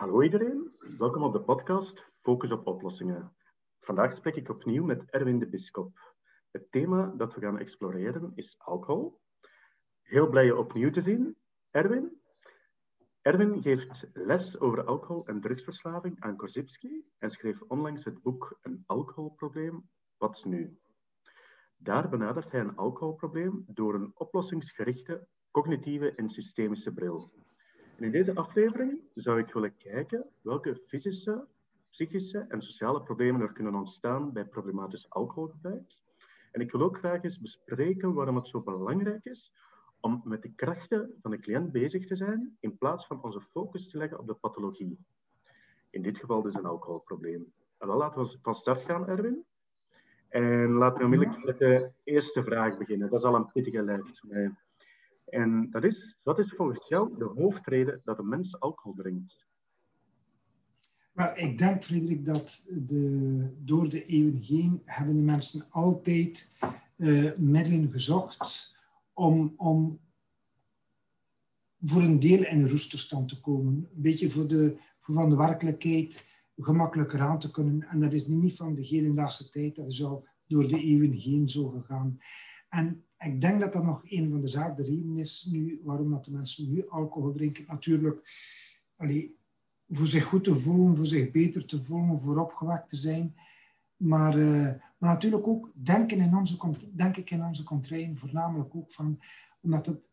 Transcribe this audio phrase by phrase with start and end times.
[0.00, 3.32] Hallo iedereen, welkom op de podcast Focus op oplossingen.
[3.80, 6.14] Vandaag spreek ik opnieuw met Erwin de Biskop.
[6.50, 9.20] Het thema dat we gaan exploreren is alcohol.
[10.02, 11.36] Heel blij je opnieuw te zien,
[11.70, 12.20] Erwin.
[13.22, 18.82] Erwin geeft les over alcohol- en drugsverslaving aan Korzybski en schreef onlangs het boek Een
[18.86, 20.78] alcoholprobleem, wat nu?
[21.76, 27.18] Daar benadert hij een alcoholprobleem door een oplossingsgerichte cognitieve en systemische bril
[28.04, 31.46] in deze aflevering zou ik willen kijken welke fysische,
[31.90, 35.92] psychische en sociale problemen er kunnen ontstaan bij problematisch alcoholgebruik.
[36.52, 39.52] En ik wil ook graag eens bespreken waarom het zo belangrijk is
[40.00, 43.88] om met de krachten van de cliënt bezig te zijn, in plaats van onze focus
[43.88, 44.98] te leggen op de pathologie.
[45.90, 47.52] In dit geval dus een alcoholprobleem.
[47.78, 49.44] En dan laten we van start gaan, Erwin.
[50.28, 53.10] En laten we onmiddellijk met de eerste vraag beginnen.
[53.10, 54.22] Dat is al een pittige lijst.
[55.30, 59.48] En dat is, wat is volgens jou de hoofdreden dat een mens alcohol drinkt?
[61.12, 66.52] Maar ik denk, Frederik, dat de, door de eeuwen heen hebben de mensen altijd
[66.96, 68.76] uh, middelen gezocht
[69.12, 70.00] om, om
[71.80, 73.74] voor een deel in een roestoestand te komen.
[73.74, 76.24] Een beetje voor, de, voor van de werkelijkheid
[76.56, 77.82] gemakkelijker aan te kunnen.
[77.82, 81.48] En dat is niet van de hedendaagse tijd, dat is al door de eeuwen heen
[81.48, 82.18] zo gegaan.
[82.68, 86.30] En ik denk dat dat nog een van dezelfde redenen is nu, waarom dat de
[86.30, 87.64] mensen nu alcohol drinken.
[87.68, 88.22] Natuurlijk,
[88.96, 89.38] allee,
[89.88, 93.34] voor zich goed te voelen, voor zich beter te voelen, voor opgewekt te zijn.
[93.96, 96.56] Maar, uh, maar natuurlijk ook denken in onze,
[96.92, 99.20] denk ik in onze contrain, voornamelijk ook van,
[99.60, 100.08] omdat het,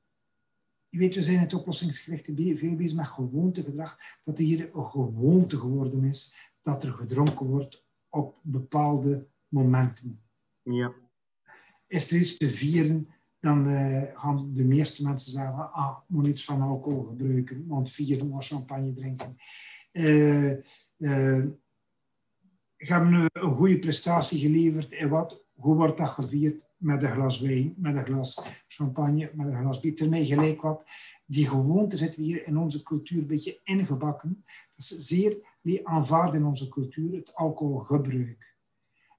[0.89, 5.59] je weet, we zijn het oplossingsgerichte veel bezig met gewoontegedrag, dat het hier een gewoonte
[5.59, 10.19] geworden is dat er gedronken wordt op bepaalde momenten.
[10.63, 10.93] Ja
[11.87, 13.07] is er iets te vieren,
[13.39, 18.27] dan uh, gaan de meeste mensen zeggen, ah, moet iets van alcohol gebruiken, want vieren,
[18.27, 19.37] moet champagne drinken.
[19.91, 20.51] Uh,
[20.97, 21.45] uh,
[22.77, 26.65] hebben een goede prestatie geleverd en wat, hoe wordt dat gevierd?
[26.77, 30.09] Met een glas wijn, met een glas champagne, met een glas bier.
[30.09, 30.83] Mij gelijk wat.
[31.25, 34.33] Die gewoonte zit hier in onze cultuur een beetje ingebakken.
[34.35, 38.55] Dat is zeer die aanvaard in onze cultuur, het alcoholgebruik.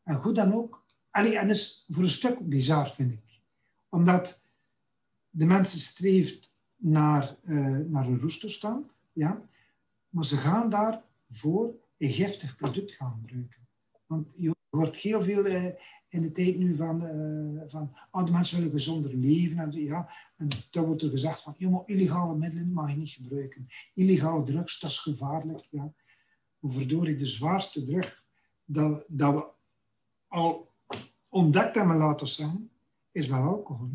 [0.05, 0.78] En goed dan ook,
[1.11, 3.41] Allee, en dat is voor een stuk bizar, vind ik.
[3.89, 4.45] Omdat
[5.31, 9.49] de mensen streeft naar, uh, naar een roestoestand, ja,
[10.09, 13.67] maar ze gaan daarvoor een giftig product gaan gebruiken.
[14.07, 15.65] Want je hoort heel veel uh,
[16.09, 19.59] in de tijd nu van, uh, van oh, de mensen willen gezonder leven.
[19.59, 23.69] En, ja, en dan wordt er gezegd van, jongen, illegale middelen mag je niet gebruiken.
[23.95, 25.67] Illegale drugs, dat is gevaarlijk.
[25.71, 25.93] Ja.
[26.59, 28.23] Waardoor ik de zwaarste drug
[28.65, 29.45] dat, dat we
[30.29, 30.68] al
[31.29, 32.71] ontdekt en me laten zijn,
[33.13, 33.91] is wel alcohol.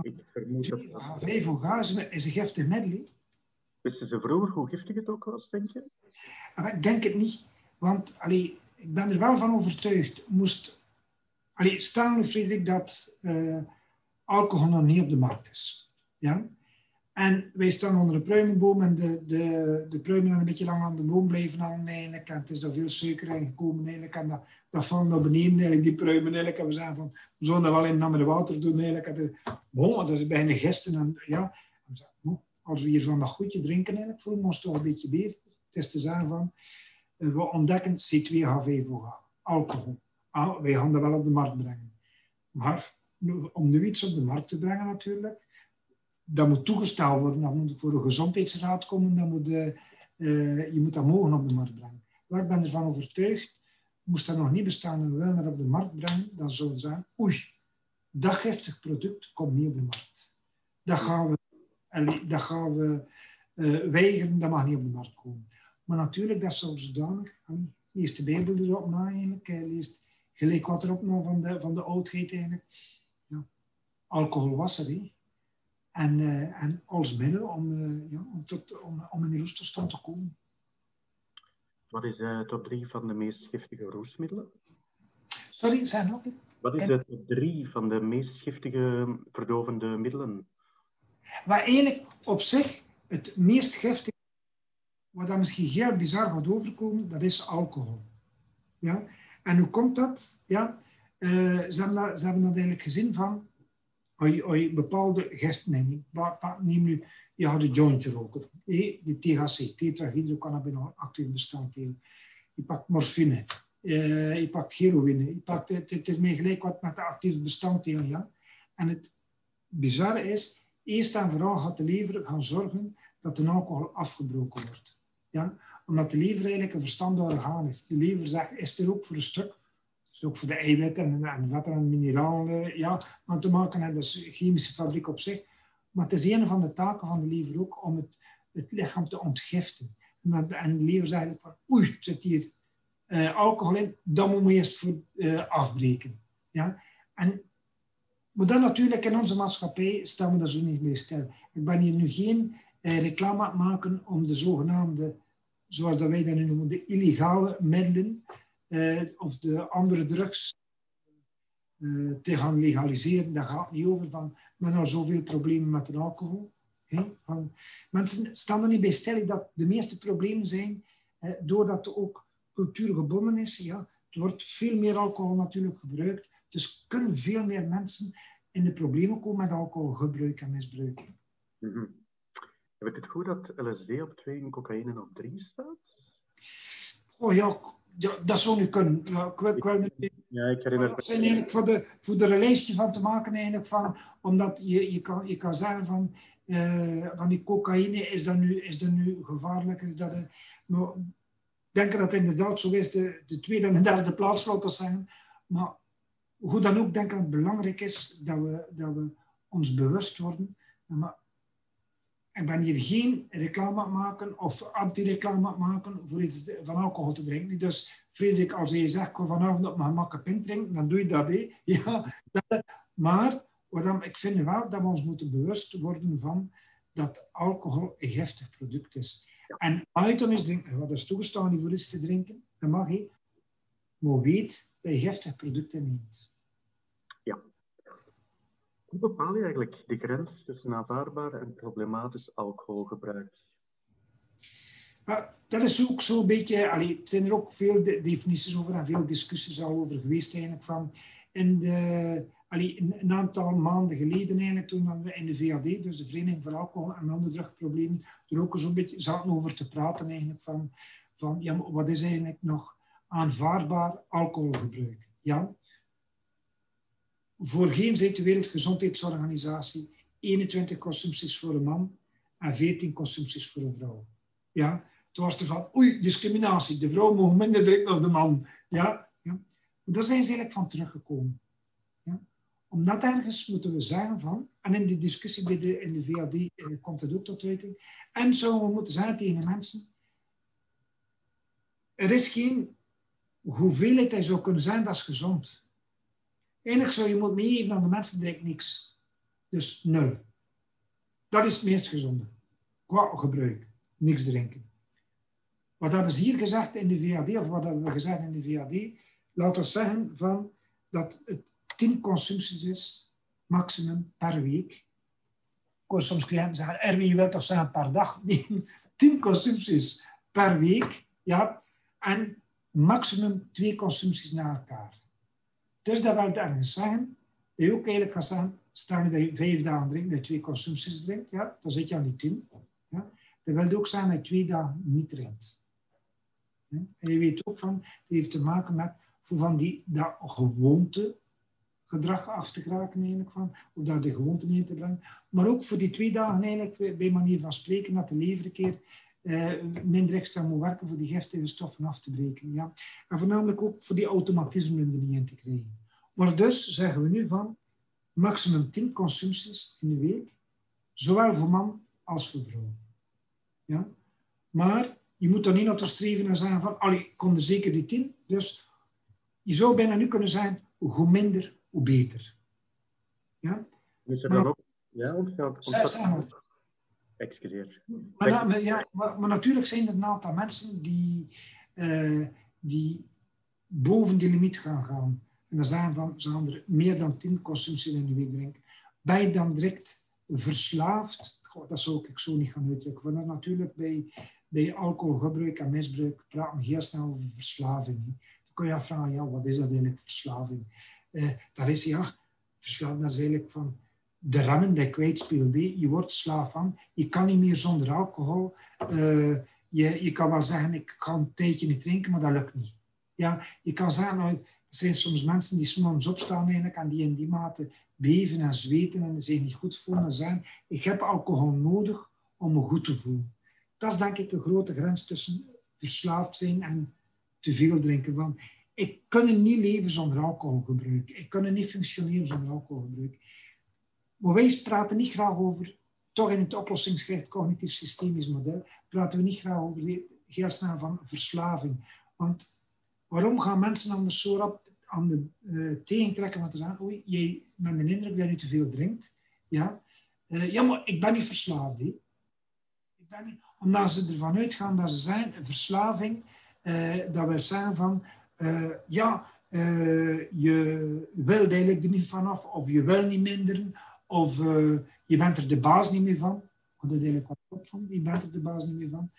[0.00, 0.80] Ik vermoed dat...
[1.22, 3.06] HV is een giftig middel.
[3.80, 5.84] Wisten ze vroeger hoe giftig het ook was, denk je?
[6.54, 7.44] Ah, ik denk het niet.
[7.78, 10.28] Want allee, ik ben er wel van overtuigd.
[10.28, 10.78] Moest,
[11.52, 13.58] allee, staan, Frederik, dat uh,
[14.24, 15.92] alcohol nog niet op de markt is.
[16.18, 16.46] Ja?
[17.18, 20.96] En wij staan onder een pruimenboom en de, de, de pruimen een beetje lang aan
[20.96, 22.28] de boom blijven hangen eigenlijk.
[22.28, 24.14] En het is er veel suiker in gekomen eigenlijk.
[24.14, 24.40] En dat,
[24.70, 26.58] dat valt naar beneden die pruimen eigenlijk.
[26.58, 29.06] En we zeggen van, we zullen dat wel in de water doen eigenlijk.
[29.06, 29.36] En de,
[29.70, 30.94] bon, dat is bijna gisten.
[30.94, 31.54] En, ja,
[32.62, 35.40] als we hier van dat goedje drinken eigenlijk, voelen we ons toch een beetje beter.
[35.44, 36.52] Het is te zeggen van,
[37.16, 40.00] eh, we ontdekken C2H5OH, alcohol.
[40.30, 41.92] Ah, wij gaan dat wel op de markt brengen.
[42.50, 42.94] Maar
[43.52, 45.46] om nu iets op de markt te brengen natuurlijk,
[46.30, 47.40] dat moet toegestaan worden.
[47.40, 49.16] Dat moet voor een gezondheidsraad komen.
[49.16, 52.02] Dat moet, uh, je moet dat mogen op de markt brengen.
[52.26, 53.54] Maar ik ben ervan overtuigd,
[54.02, 56.76] moest dat nog niet bestaan en we willen dat op de markt brengen, dan zouden
[56.76, 57.44] we zeggen, oei,
[58.10, 60.32] dat giftig product komt niet op de markt.
[60.82, 63.04] Dat gaan we, dat gaan we
[63.54, 65.46] uh, weigeren, dat mag niet op de markt komen.
[65.84, 67.32] Maar natuurlijk, dat is zodanig.
[67.90, 69.48] Lees de Bijbel erop na eigenlijk.
[69.48, 69.98] Lees
[70.32, 72.64] gelijk wat erop na van de, van de oudheid eigenlijk.
[73.26, 73.44] Ja.
[74.06, 75.10] Alcohol was er, hè.
[75.98, 79.90] En, uh, en als middel om, uh, ja, om, tot, om, om in die roestoestand
[79.90, 80.36] te komen.
[81.88, 84.50] Wat is de top 3 van de meest giftige roestmiddelen?
[85.50, 86.22] Sorry, zijn nog
[86.60, 90.48] Wat is de top 3 van de meest giftige verdovende middelen?
[91.44, 94.16] Waar eigenlijk op zich het meest giftige,
[95.10, 98.00] wat dan misschien heel bizar gaat overkomen, dat is alcohol.
[98.78, 99.02] Ja?
[99.42, 100.38] En hoe komt dat?
[100.46, 100.78] Ja,
[101.18, 101.30] uh,
[101.68, 103.48] ze, hebben dat, ze hebben dat eigenlijk gezien van
[104.18, 106.04] als je, bepaalde gisten neemt,
[106.62, 107.04] neem nu,
[107.34, 111.94] je gaat een jointje roken, de THC, tetrahydrocannabinol, actief bestanddeel.
[112.54, 113.44] Je pakt morfine,
[113.80, 117.40] eh, je pakt heroïne, je pakt, het, het is meer gelijk wat met de actieve
[117.40, 118.08] bestanddelen.
[118.08, 118.30] Ja?
[118.74, 119.12] En het
[119.66, 124.98] bizarre is, eerst en vooral gaat de lever gaan zorgen dat de alcohol afgebroken wordt.
[125.30, 125.56] Ja?
[125.86, 127.86] Omdat de lever eigenlijk een verstandig orgaan is.
[127.86, 129.54] De lever zegt, is er ook voor een stuk.
[130.20, 133.82] Ook voor de eiwitten en, en vetten en mineralen ja, aan te maken.
[133.82, 135.40] En dat is chemische fabriek op zich.
[135.90, 138.18] Maar het is een van de taken van de lever ook om het,
[138.52, 139.96] het lichaam te ontgiften.
[140.22, 142.50] En, en de lever zegt van, oei, zit hier
[143.08, 146.20] uh, alcohol in, dat moet je eerst uh, afbreken.
[146.50, 146.82] Ja?
[147.14, 147.42] En,
[148.30, 151.30] maar dan natuurlijk in onze maatschappij staan we daar zo niet mee stil.
[151.52, 155.16] Ik ben hier nu geen reclame aan het maken om de zogenaamde,
[155.68, 158.24] zoals dat wij dat nu noemen, de illegale middelen
[159.16, 160.54] of de andere drugs
[162.22, 163.32] te gaan legaliseren.
[163.32, 166.52] Daar gaat niet over van, men al zoveel problemen met de alcohol.
[167.24, 167.52] Van,
[167.90, 170.84] mensen staan er niet bij stil dat de meeste problemen zijn
[171.40, 173.56] doordat er ook cultuur gebonden is.
[173.56, 176.30] Ja, er wordt veel meer alcohol natuurlijk gebruikt.
[176.48, 178.12] Dus kunnen veel meer mensen
[178.50, 181.00] in de problemen komen met alcoholgebruik en misbruik.
[181.58, 182.06] Mm -hmm.
[182.78, 185.76] Heb ik het goed dat LSD op 2 en cocaïne op 3 staat?
[187.16, 187.60] Oh ja,
[187.98, 189.00] ja dat zou nu kunnen.
[189.04, 191.02] Ja, ik, ik, ik, ja, ik herinner me.
[191.02, 195.00] zijn eigenlijk voor de, voor de lijstje van te maken, eigenlijk van, omdat je, je,
[195.00, 196.14] kan, je kan zeggen van,
[196.46, 199.82] uh, van die cocaïne, is dat nu, is dat nu gevaarlijk?
[199.82, 200.12] Is dat,
[200.66, 200.92] maar
[201.70, 205.08] denken dat het inderdaad zo is, de, de tweede en de derde plaatsvlotters zijn.
[205.46, 205.76] Maar
[206.36, 209.10] hoe dan ook, denk ik dat het belangrijk is dat we, dat we
[209.48, 210.56] ons bewust worden.
[210.86, 211.16] Maar
[212.38, 217.24] ik ben hier geen reclame maken of anti-reclame aan maken voor iets van alcohol te
[217.24, 217.58] drinken.
[217.58, 220.98] Dus Frederik, als je zegt, ik vanavond op mijn gemak een pint drinken, dan doe
[220.98, 221.28] je dat.
[221.64, 222.62] Ja, dat,
[222.94, 226.52] maar wat ik vind wel dat we ons moeten bewust worden van
[226.92, 229.28] dat alcohol een giftig product is.
[229.58, 233.10] En item is drinken, wat is toegestaan voor is te drinken, dat mag je.
[233.98, 236.36] Maar weet dat je giftige producten neemt.
[238.98, 243.32] Hoe bepaal je eigenlijk de grens tussen aanvaardbaar en problematisch alcoholgebruik?
[245.48, 249.62] Dat is ook zo'n beetje, allee, zijn er ook veel definities over en veel discussies
[249.62, 250.92] al over geweest eigenlijk van.
[251.32, 256.04] In de, allee, een, aantal maanden geleden eigenlijk, toen we in de VAD, dus de
[256.04, 260.40] Vereniging voor Alcohol en Andere Drugproblemen, er ook zo'n beetje zaten over te praten eigenlijk
[260.40, 260.70] van,
[261.16, 262.76] van ja, wat is eigenlijk nog
[263.08, 265.08] aanvaardbaar alcoholgebruik?
[265.20, 265.56] Ja?
[267.38, 269.90] Voor geen de Wereldgezondheidsorganisatie
[270.20, 271.98] 21 consumpties voor een man
[272.38, 274.06] en 14 consumpties voor een vrouw.
[274.52, 274.90] Ja?
[275.12, 278.46] Toen was er van, oei, discriminatie, de vrouw mag minder drinken dan de man.
[278.68, 279.08] Ja?
[279.22, 279.40] ja?
[279.84, 281.40] Daar zijn ze eigenlijk van teruggekomen
[282.68, 286.34] omdat ergens moeten we zeggen van, en in die discussie bij de, in de VAD
[286.34, 289.80] eh, komt het ook tot uiting, en zouden we moeten zeggen tegen mensen,
[291.94, 292.76] er is geen
[293.40, 295.62] hoeveelheid die zou kunnen zijn, dat is gezond.
[296.62, 298.98] Eigenlijk zou je moeten meegeven aan de mensen, drink niks.
[299.48, 300.16] Dus nul.
[301.28, 302.24] Dat is het meest gezonde.
[302.86, 303.66] Qua gebruik.
[303.96, 304.70] Niks drinken.
[305.76, 308.42] Wat hebben ze hier gezegd in de VAD, of wat hebben we gezegd in de
[308.42, 309.00] VAD?
[309.32, 310.50] Laten we zeggen van
[310.90, 311.42] dat het
[311.76, 313.12] 10 consumpties is,
[313.46, 314.70] maximum per week.
[314.70, 318.20] Ik hoor soms cliënten zeggen, Erwin, je wilt toch zeggen per dag?
[318.24, 318.64] Nee,
[318.96, 321.06] 10 consumpties per week.
[321.22, 321.62] Ja,
[321.98, 324.97] en maximum twee consumpties na elkaar.
[325.88, 327.16] Dus dat wil ergens zeggen,
[327.54, 328.26] dat je ook eigenlijk gaat
[328.72, 331.88] zeggen, je dat je vijf dagen drinkt, dat je twee consumpties drinkt, ja, dan zit
[331.88, 332.48] je aan die tien.
[332.88, 333.10] Ja.
[333.44, 335.66] Dat wil ook zeggen dat je twee dagen niet drinkt.
[336.68, 341.16] En je weet ook van, dat heeft te maken met voor van die dat gewoonte
[341.86, 345.00] gedrag af te geraken eigenlijk van, of daar de gewoonte in te brengen.
[345.28, 348.52] Maar ook voor die twee dagen eigenlijk, bij manier van spreken, dat de lever een
[348.52, 348.80] keer
[349.22, 349.52] eh,
[349.84, 352.52] minder extra moet werken voor die giftige stoffen af te breken.
[352.52, 352.72] Ja.
[353.08, 355.77] En voornamelijk ook voor die automatismen er niet in te krijgen.
[356.18, 357.56] Maar dus zeggen we nu van
[358.12, 360.32] maximum 10 consumpties in de week,
[360.92, 362.72] zowel voor man als voor vrouw.
[363.64, 363.88] Ja.
[364.50, 367.72] Maar je moet er niet naar streven en zeggen van, allee, ik kom er zeker
[367.72, 368.14] die 10.
[368.26, 368.68] Dus
[369.42, 372.34] je zou bijna nu kunnen zijn, hoe minder, hoe beter.
[373.38, 373.66] Ja?
[374.04, 374.58] Is er dan ook...
[374.88, 375.64] Ja, ontstaat...
[377.16, 377.82] Excuseer.
[378.16, 381.36] Maar, ja, maar, maar, natuurlijk zijn er een aantal mensen die,
[381.74, 382.26] uh,
[382.60, 383.08] die
[383.66, 385.27] boven die limiet gaan gaan.
[385.48, 388.62] En dan zijn van, ze er meer dan 10 consumpties in de week drinken.
[389.00, 391.40] Ben dan direct verslaafd?
[391.68, 393.12] Dat zou ik zo niet gaan uitdrukken.
[393.12, 394.12] Want natuurlijk bij,
[394.48, 398.04] bij alcoholgebruik en misbruik praten we heel snel over verslaving.
[398.04, 400.66] Dan kun je afvragen, ja, wat is dat eigenlijk, verslaving?
[401.10, 402.14] eh, dat is ja,
[402.58, 403.76] verslaafd dat is eigenlijk van
[404.18, 405.54] de remmen die kwijtspeelt.
[405.54, 406.78] Je wordt slaaf van.
[406.94, 408.54] Je kan niet meer zonder alcohol.
[408.90, 409.36] Uh,
[409.68, 412.74] je, je kan wel zeggen, ik ga een tijdje niet drinken, maar dat lukt niet.
[413.14, 417.02] Ja, je kan zeggen, nou, er zijn soms mensen die soms opstaan eigenlijk en die
[417.02, 421.00] in die mate beven en zweten en zich niet goed voelen en zeggen, ik heb
[421.00, 423.32] alcohol nodig om me goed te voelen.
[423.76, 425.46] Dat is denk ik een grote grens tussen
[425.76, 426.94] verslaafd zijn en
[427.40, 428.14] te veel drinken.
[428.14, 428.38] Want
[428.74, 431.10] ik kan niet leven zonder alcoholgebruik.
[431.10, 433.18] Ik kan niet functioneren zonder alcoholgebruik.
[434.16, 435.76] Maar wij praten niet graag over,
[436.12, 442.04] toch in het oplossingsgericht cognitief-systemisch model, praten we niet graag over heel snel van verslaving.
[442.16, 442.57] Want
[443.08, 447.42] waarom gaan mensen anders zo rap aan de uh, tegentrekken wat te zeggen, oei, jij
[447.54, 449.16] met de indruk dat je te veel drinkt.
[449.48, 449.82] Ja,
[450.28, 451.80] uh, ja maar ik ben niet verslaafd.
[451.80, 456.24] Ik ben niet, omdat ze ervan uitgaan dat ze zijn, verslaving,
[456.62, 458.04] uh, dat we zeggen van,
[458.88, 459.26] ja,
[460.30, 463.72] je wil eigenlijk er niet vanaf, of je wil niet minderen,
[464.06, 464.36] of
[465.06, 466.42] je bent er de baas niet meer van.
[466.80, 469.10] Want dat eigenlijk wat van, je bent er de baas niet meer van.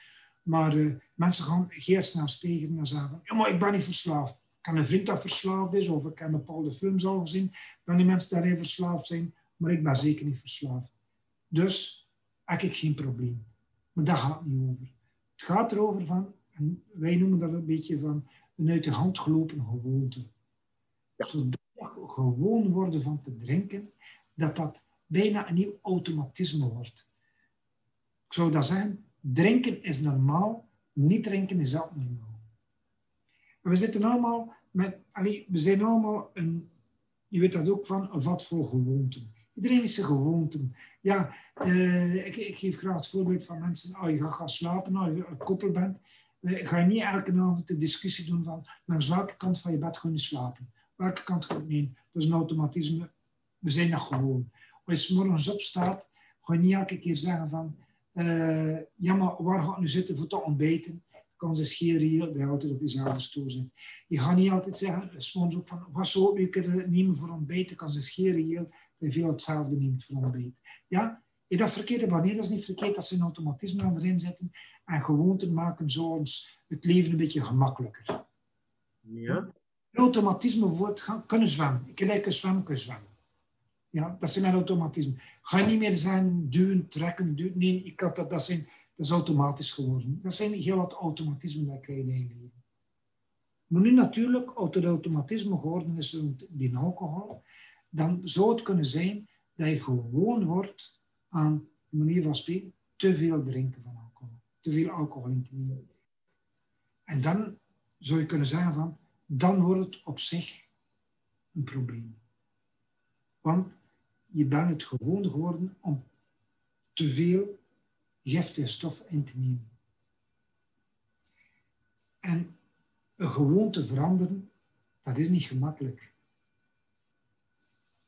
[0.49, 4.33] Maar mensen gaan heel snel stegen en zeggen ja, maar ik ben niet verslaafd.
[4.33, 7.53] Ik heb een vriend dat verslaafd is, of ik heb bepaalde films al gezien,
[7.83, 10.91] dan die mensen daarin verslaafd zijn, maar ik ben zeker niet verslaafd.
[11.47, 12.07] Dus
[12.43, 13.45] heb ik geen probleem.
[13.91, 14.87] Maar dat gaat niet over.
[15.35, 19.19] Het gaat erover van, en wij noemen dat een beetje van een uit de hand
[19.19, 20.21] gelopen gewoonte.
[21.15, 21.25] Ja.
[21.25, 21.59] Zodat
[22.07, 23.91] gewoon worden van te drinken,
[24.33, 27.07] dat dat bijna een nieuw automatisme wordt.
[28.25, 32.29] Ik zou dat zeggen, drinken is normaal, niet drinken is abnormaal
[33.69, 34.97] we zitten allemaal met,
[35.47, 36.69] we zijn allemaal een,
[37.27, 39.27] je weet dat ook van, een vat vol gewoonten.
[39.53, 40.75] Iedereen is zijn gewoonten.
[41.01, 41.33] Ja,
[41.65, 45.15] uh, ik, ik, geef graag het voorbeeld van mensen, als je gaat gaan slapen, als
[45.15, 45.97] je een koppel bent,
[46.41, 49.77] uh, ga je niet elke avond de discussie doen van langs welke kant van je
[49.77, 50.69] bed ga je slapen.
[50.95, 51.93] Welke kant gaat nee?
[52.11, 53.09] Dat is een automatisme.
[53.59, 54.49] We zijn dat gewoon.
[54.85, 56.09] Als je morgens opstaat,
[56.41, 57.77] ga je niet elke keer zeggen van
[58.19, 61.03] uh, ja, maar waar ga je nu zitten voor te ontbijten?
[61.39, 63.71] kan ze scheren die altijd op jezelf stoel zijn.
[64.07, 67.75] Je gaat niet altijd zeggen, soms ook van, wat zou je kunnen nemen voor ontbijt?
[67.75, 70.53] kan ze scheren heel, veel hetzelfde neemt voor ontbijt.
[70.87, 72.09] Ja, is dat verkeerd?
[72.09, 72.95] Maar nee, dat is niet verkeerd.
[72.95, 74.51] Dat ze een automatisme erin zetten
[74.85, 78.25] en gewoonten maken zo ons het leven een beetje gemakkelijker.
[78.99, 79.53] Ja.
[79.91, 81.83] Automatisme wordt gaan, kunnen zwemmen.
[81.87, 83.07] Ik lijk een zwemmen, kunnen zwemmen.
[83.89, 85.13] Ja, dat zijn mijn automatisme.
[85.41, 87.57] Ga niet meer zijn duwen, trekken, duwen.
[87.57, 88.69] Nee, ik had dat, dat zijn
[88.99, 90.19] dat is automatisch geworden.
[90.21, 92.51] Dat zijn heel wat automatismen dat ik in je leven.
[93.67, 97.43] Maar nu natuurlijk, als het automatisme geworden is rond die alcohol,
[97.89, 103.15] dan zou het kunnen zijn dat je gewoon wordt aan de manier van spreken te
[103.15, 104.35] veel drinken van alcohol.
[104.59, 105.89] Te veel alcohol in te nemen.
[107.03, 107.57] En dan
[107.97, 110.65] zou je kunnen zeggen van, dan wordt het op zich
[111.53, 112.17] een probleem.
[113.41, 113.67] Want
[114.31, 116.03] je bent het gewoon geworden om
[116.93, 117.59] te veel
[118.23, 119.69] giftige stof in te nemen.
[122.19, 122.55] En
[123.15, 124.49] een gewoonte veranderen,
[125.03, 126.11] dat is niet gemakkelijk.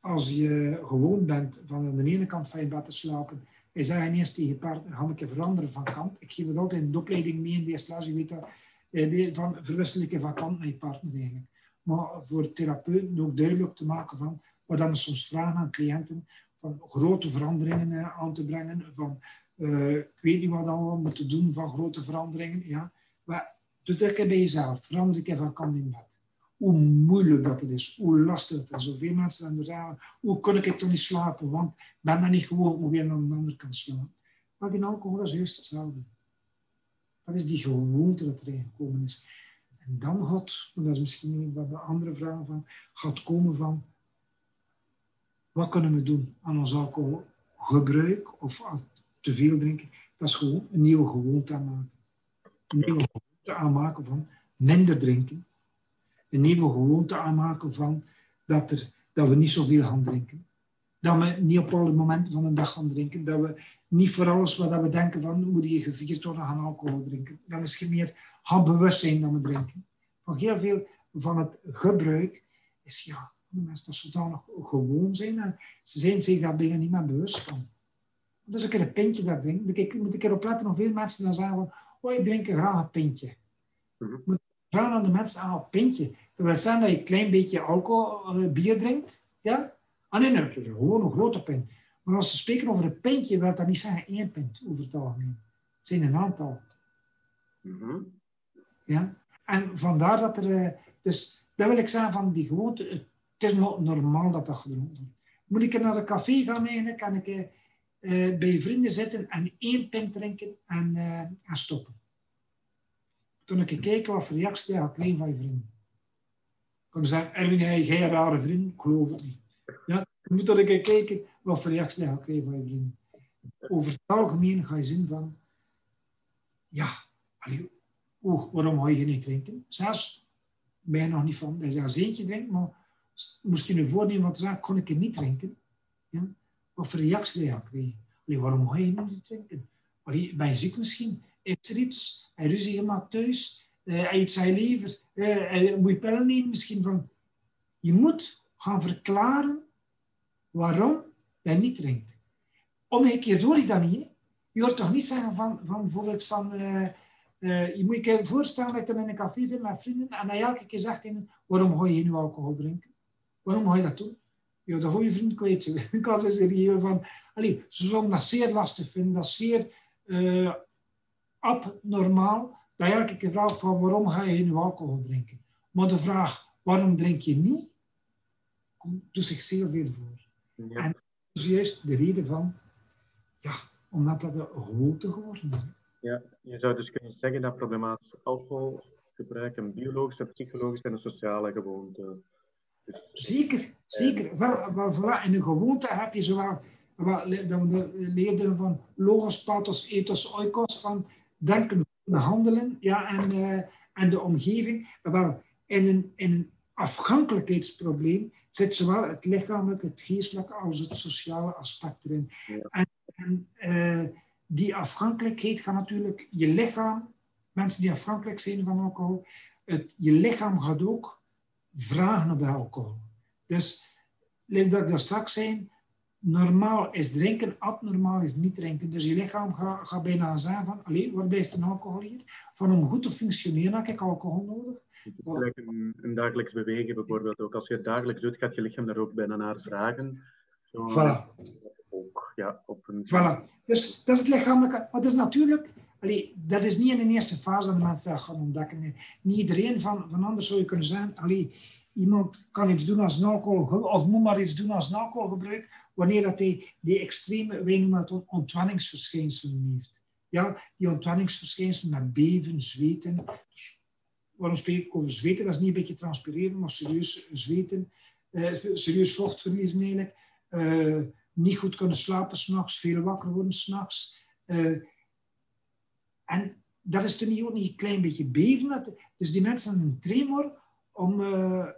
[0.00, 3.84] Als je gewoon bent van aan de ene kant van je bed te slapen, en
[3.84, 6.16] zeg ineens tegen je partner, ga ik veranderen van kant.
[6.20, 8.48] Ik geef het altijd in de opleiding mee in deze les, je weet dat,
[8.90, 11.46] eh, van verwisselijke van kant naar je partner eigenlijk.
[11.82, 16.82] Maar voor therapeuten ook duidelijk te maken van, wat dan soms vragen aan cliënten, van
[16.88, 19.18] grote veranderingen eh, aan te brengen, van
[19.56, 22.68] uh, ik weet niet wat allemaal moeten doen van grote veranderingen.
[22.68, 22.92] Ja.
[23.24, 24.86] Maar doe het bij jezelf.
[24.86, 25.96] Verander ik even kan in.
[26.56, 28.84] Hoe moeilijk dat het is, hoe lastig het is.
[28.84, 31.50] Zoveel mensen dan zeggen, hoe kan ik toch niet slapen?
[31.50, 34.14] Want ik ben dan niet gewoon om weer aan de andere kant slapen.
[34.56, 36.02] Maar die alcohol is juist hetzelfde.
[37.24, 39.28] Dat is die gewoonte dat erin gekomen is.
[39.78, 43.84] En dan gaat, dat is misschien wat de andere vraag van, gaat komen van,
[45.52, 48.62] wat kunnen we doen aan ons alcoholgebruik of
[49.20, 49.90] te veel drinken.
[50.16, 51.90] Dat is gewoon een nieuwe gewoonte aanmaken.
[52.66, 55.46] Een nieuwe gewoonte aanmaken van minder drinken.
[56.30, 58.02] Een nieuwe gewoonte aanmaken van
[58.46, 60.46] dat, er, dat we niet zoveel gaan drinken.
[60.98, 63.24] Dat we niet op alle momenten van de dag gaan drinken.
[63.24, 67.04] Dat we niet voor alles wat we denken van moet je gevierd worden gaan alcohol
[67.08, 67.40] drinken.
[67.46, 69.86] Dan is je meer gaan bewust zijn dan we drinken.
[70.24, 72.42] Van heel veel van het gebruik
[72.82, 75.38] is ja, mensen dat zodanig gewoon zijn.
[75.38, 77.58] En ze zijn zich daar bijna niet meer bewust van.
[78.44, 79.44] Dus ik een pintje dat.
[79.44, 82.90] Ik moet ik erop letten of veel mensen dan zeggen oh, ik drink graag een
[82.90, 83.34] pintje.
[83.98, 84.38] Mm Moet
[84.70, 86.10] vragen aan de mensen aan een pintje.
[86.34, 89.22] Dat wil zeggen dat je een klein beetje alcohol, uh, bier drinkt.
[89.40, 89.74] Ja?
[90.08, 91.70] Ah nee, nee, is gewoon een grote pint.
[92.02, 94.94] Maar als ze spreken over een pintje, wil dat niet zeggen één pint over het
[94.94, 95.38] algemeen.
[95.78, 96.60] Het zijn een aantal.
[97.60, 98.20] Mm
[98.84, 99.14] Ja?
[99.44, 100.46] En vandaar dat er...
[100.46, 100.68] Uh,
[101.02, 103.04] dus dat wil ik zeggen van die gewoonte.
[103.42, 105.12] Het is normaal dat dat gedronken wordt.
[105.46, 107.48] Moet ik naar een café gaan eigenlijk, kan ik...
[108.00, 111.94] Uh, bij vrienden zitten en één pint drinken en, uh, en stoppen.
[113.44, 115.70] Toen ik kijken wat voor reactie je kreeg van je vrienden.
[116.84, 118.72] Ik kon zeggen, Erwin, jij geen rare vriend?
[118.72, 119.38] Ik geloof het niet.
[119.86, 122.96] Ja, je moet dan een kijken wat voor reactie je kreeg van je vrienden.
[123.68, 125.36] Over het algemeen ga je zien van,
[126.68, 126.88] ja,
[128.22, 129.64] oeh, waarom ga je niet drinken?
[129.68, 130.26] Zelfs,
[130.80, 132.81] mij nog niet van, dat je zelfs eentje drinkt, maar
[133.42, 135.56] moest je nu voornemen wat zeggen, kon ik niet drinken?
[136.08, 136.26] Ja?
[136.74, 138.00] Wat voor reactie je krijgen?
[138.24, 139.68] waarom ga je niet drinken?
[140.02, 141.22] Allee, ben je ziek misschien?
[141.42, 142.30] Is er iets?
[142.34, 143.70] Hij ruzie gemaakt thuis?
[143.84, 145.00] Uh, hij eet zijn lever?
[145.14, 146.82] Uh, moet je pillen nemen misschien?
[146.82, 147.08] Van,
[147.78, 149.62] je moet gaan verklaren
[150.50, 151.02] waarom
[151.42, 152.18] hij niet drinkt.
[152.88, 154.08] Omgekeerd hoor ik dat niet.
[154.52, 156.54] Je hoort toch niet zeggen van, van bijvoorbeeld van...
[156.54, 156.88] Uh,
[157.76, 160.66] je moet je voorstellen dat je in een café zit met vrienden en hij elke
[160.66, 162.91] keer zegt in, waarom ga je nu alcohol drinken?
[163.42, 164.16] Waarom ga je dat doen?
[164.64, 165.86] Ja, de goede vriend kwijt zijn.
[166.00, 167.04] Ik was eens hier van...
[167.34, 169.12] Allee, ze zullen dat zeer lastig vinden.
[169.12, 170.54] Dat is zeer uh,
[171.38, 172.60] abnormaal.
[172.76, 175.40] Dat je elke keer vraagt van waarom ga je nu alcohol drinken?
[175.70, 177.68] Maar de vraag waarom drink je niet,
[179.12, 180.20] doet zich zeer veel voor.
[180.68, 180.84] Ja.
[180.84, 182.54] En dat is juist de reden van...
[183.40, 183.52] Ja,
[183.88, 185.58] omdat dat een gewoonte geworden is.
[186.00, 191.52] Ja, je zou dus kunnen zeggen dat problematisch alcoholgebruik een biologische, psychologische en een sociale
[191.52, 192.20] gewoonte
[193.12, 194.38] zeker, zeker.
[194.38, 195.24] Wel, wel, voilà.
[195.24, 196.60] In een gewoonte heb je zowel,
[197.48, 203.60] dan we leerden van logos, pathos, ethos, oikos, van denken, handelen ja, en, uh,
[203.92, 204.98] en de omgeving.
[205.02, 211.54] Wel, in een, in een afhankelijkheidsprobleem zit zowel het lichamelijke, het geestelijke als het sociale
[211.54, 212.30] aspect erin.
[212.70, 214.08] En, en uh,
[214.46, 217.14] die afhankelijkheid gaat natuurlijk je lichaam,
[217.52, 219.26] mensen die afhankelijk zijn van alcohol,
[219.64, 221.21] het, je lichaam gaat ook
[221.74, 222.96] vragen naar de alcohol.
[223.46, 223.96] Dus,
[224.46, 225.70] dat ik daar straks zei,
[226.18, 228.90] normaal is drinken, abnormaal is niet drinken.
[228.90, 232.22] Dus je lichaam gaat, gaat bijna zeggen van, alleen, waar blijft een alcohol hier?
[232.52, 234.80] Van om goed te functioneren heb ik alcohol nodig.
[235.54, 237.54] Een, een, dagelijks bewegen bijvoorbeeld ook.
[237.54, 240.22] Als je het dagelijks doet, gaat je lichaam daar ook bijna naar vragen.
[240.64, 241.44] Zo, voilà.
[241.88, 243.06] Ook, ja, op een...
[243.06, 243.64] Voilà.
[243.64, 244.88] Dus dat is het lichamelijke.
[244.92, 245.68] Maar dat is natuurlijk...
[246.02, 248.94] Allee, dat is niet in de eerste fase dat de mensen dat gaan ontdekken.
[249.22, 251.14] Niet iedereen van, van anders zou je kunnen zeggen...
[251.14, 251.54] Allee,
[251.92, 253.82] iemand kan iets doen als alcohol...
[253.82, 255.90] Of moet maar iets doen als alcoholgebruik...
[255.94, 257.62] Wanneer dat hij die extreme...
[257.62, 259.92] Wij noemen het ontwenningsverschijnselen heeft.
[260.28, 263.24] Ja, die ontwenningsverschijnselen met beven, zweten...
[264.36, 265.44] waarom spreek ik over zweten?
[265.44, 267.92] Dat is niet een beetje transpireren, maar serieus zweten.
[268.30, 270.14] Uh, serieus vochtverlies eigenlijk.
[270.50, 271.00] Uh,
[271.32, 274.26] niet goed kunnen slapen s'nachts, veel wakker worden s'nachts.
[274.46, 274.76] Uh,
[276.24, 278.96] en dat is toen ook niet een klein beetje beven.
[279.16, 280.60] Dus die mensen een tremor
[280.92, 281.68] om, uh,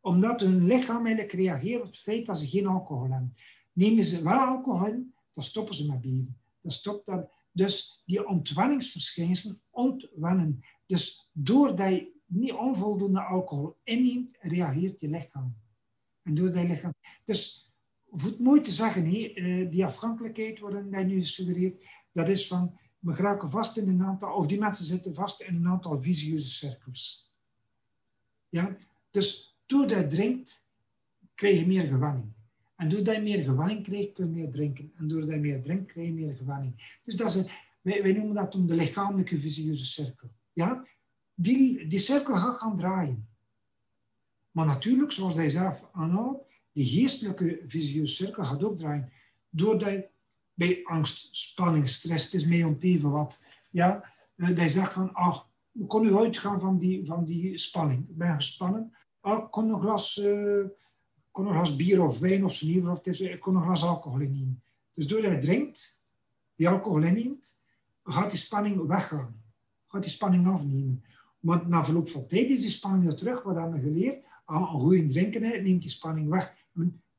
[0.00, 3.34] omdat hun lichaam eigenlijk reageert op het feit dat ze geen alcohol hebben.
[3.72, 6.38] Nemen ze wel alcohol in, dan stoppen ze met beven.
[6.60, 7.30] Dan stopt dat.
[7.52, 10.60] Dus die ontwenningsverschijnselen ontwennen.
[10.86, 15.56] Dus doordat je niet onvoldoende alcohol inneemt, reageert je lichaam.
[16.22, 16.94] En doordat je lichaam...
[17.24, 17.68] Dus
[18.10, 23.14] voet mooi te zeggen, eh, die afhankelijkheid waarin hij nu suggereert, dat is van, we
[23.14, 27.32] geraken vast in een aantal, of die mensen zitten vast in een aantal visieuze cirkels.
[28.48, 28.76] Ja?
[29.10, 30.66] Dus doordat je drinkt,
[31.34, 32.32] krijg je meer gewanning.
[32.76, 34.92] En doordat je meer gewanning krijgt, kun je meer drinken.
[34.96, 36.98] En doordat je meer drinkt, krijg je meer gewanning.
[37.04, 37.46] Dus dat is
[37.80, 40.28] wij, wij noemen dat om de lichamelijke visieuze cirkel.
[40.52, 40.86] Ja?
[41.34, 43.28] Die, die cirkel gaat gaan draaien.
[44.50, 49.12] Maar natuurlijk, zoals hij zelf aanhoudt, die geestelijke visieuze cirkel gaat ook draaien.
[49.50, 50.08] Doordat je
[50.54, 53.44] bij angst, spanning, stress, het is mee even wat.
[53.70, 58.08] Ja, dat je zegt van, ach, ik kon nu uitgaan van die, van die spanning.
[58.08, 58.94] Ik ben gespannen.
[59.20, 60.66] Ah, ik kon nog glas, uh,
[61.30, 64.20] kon nog glas bier of wijn of zo of het ik kon nog glas alcohol
[64.20, 64.62] innemen.
[64.94, 66.08] Dus doordat je drinkt,
[66.54, 67.58] die alcohol inneemt,
[68.04, 69.42] gaat die spanning weggaan.
[69.86, 71.04] Gaat die spanning afnemen.
[71.40, 73.42] Want na verloop van tijd is die spanning weer terug.
[73.42, 74.24] Wat hebben we geleerd?
[74.44, 76.54] Ah, een goede drinken neemt die spanning weg.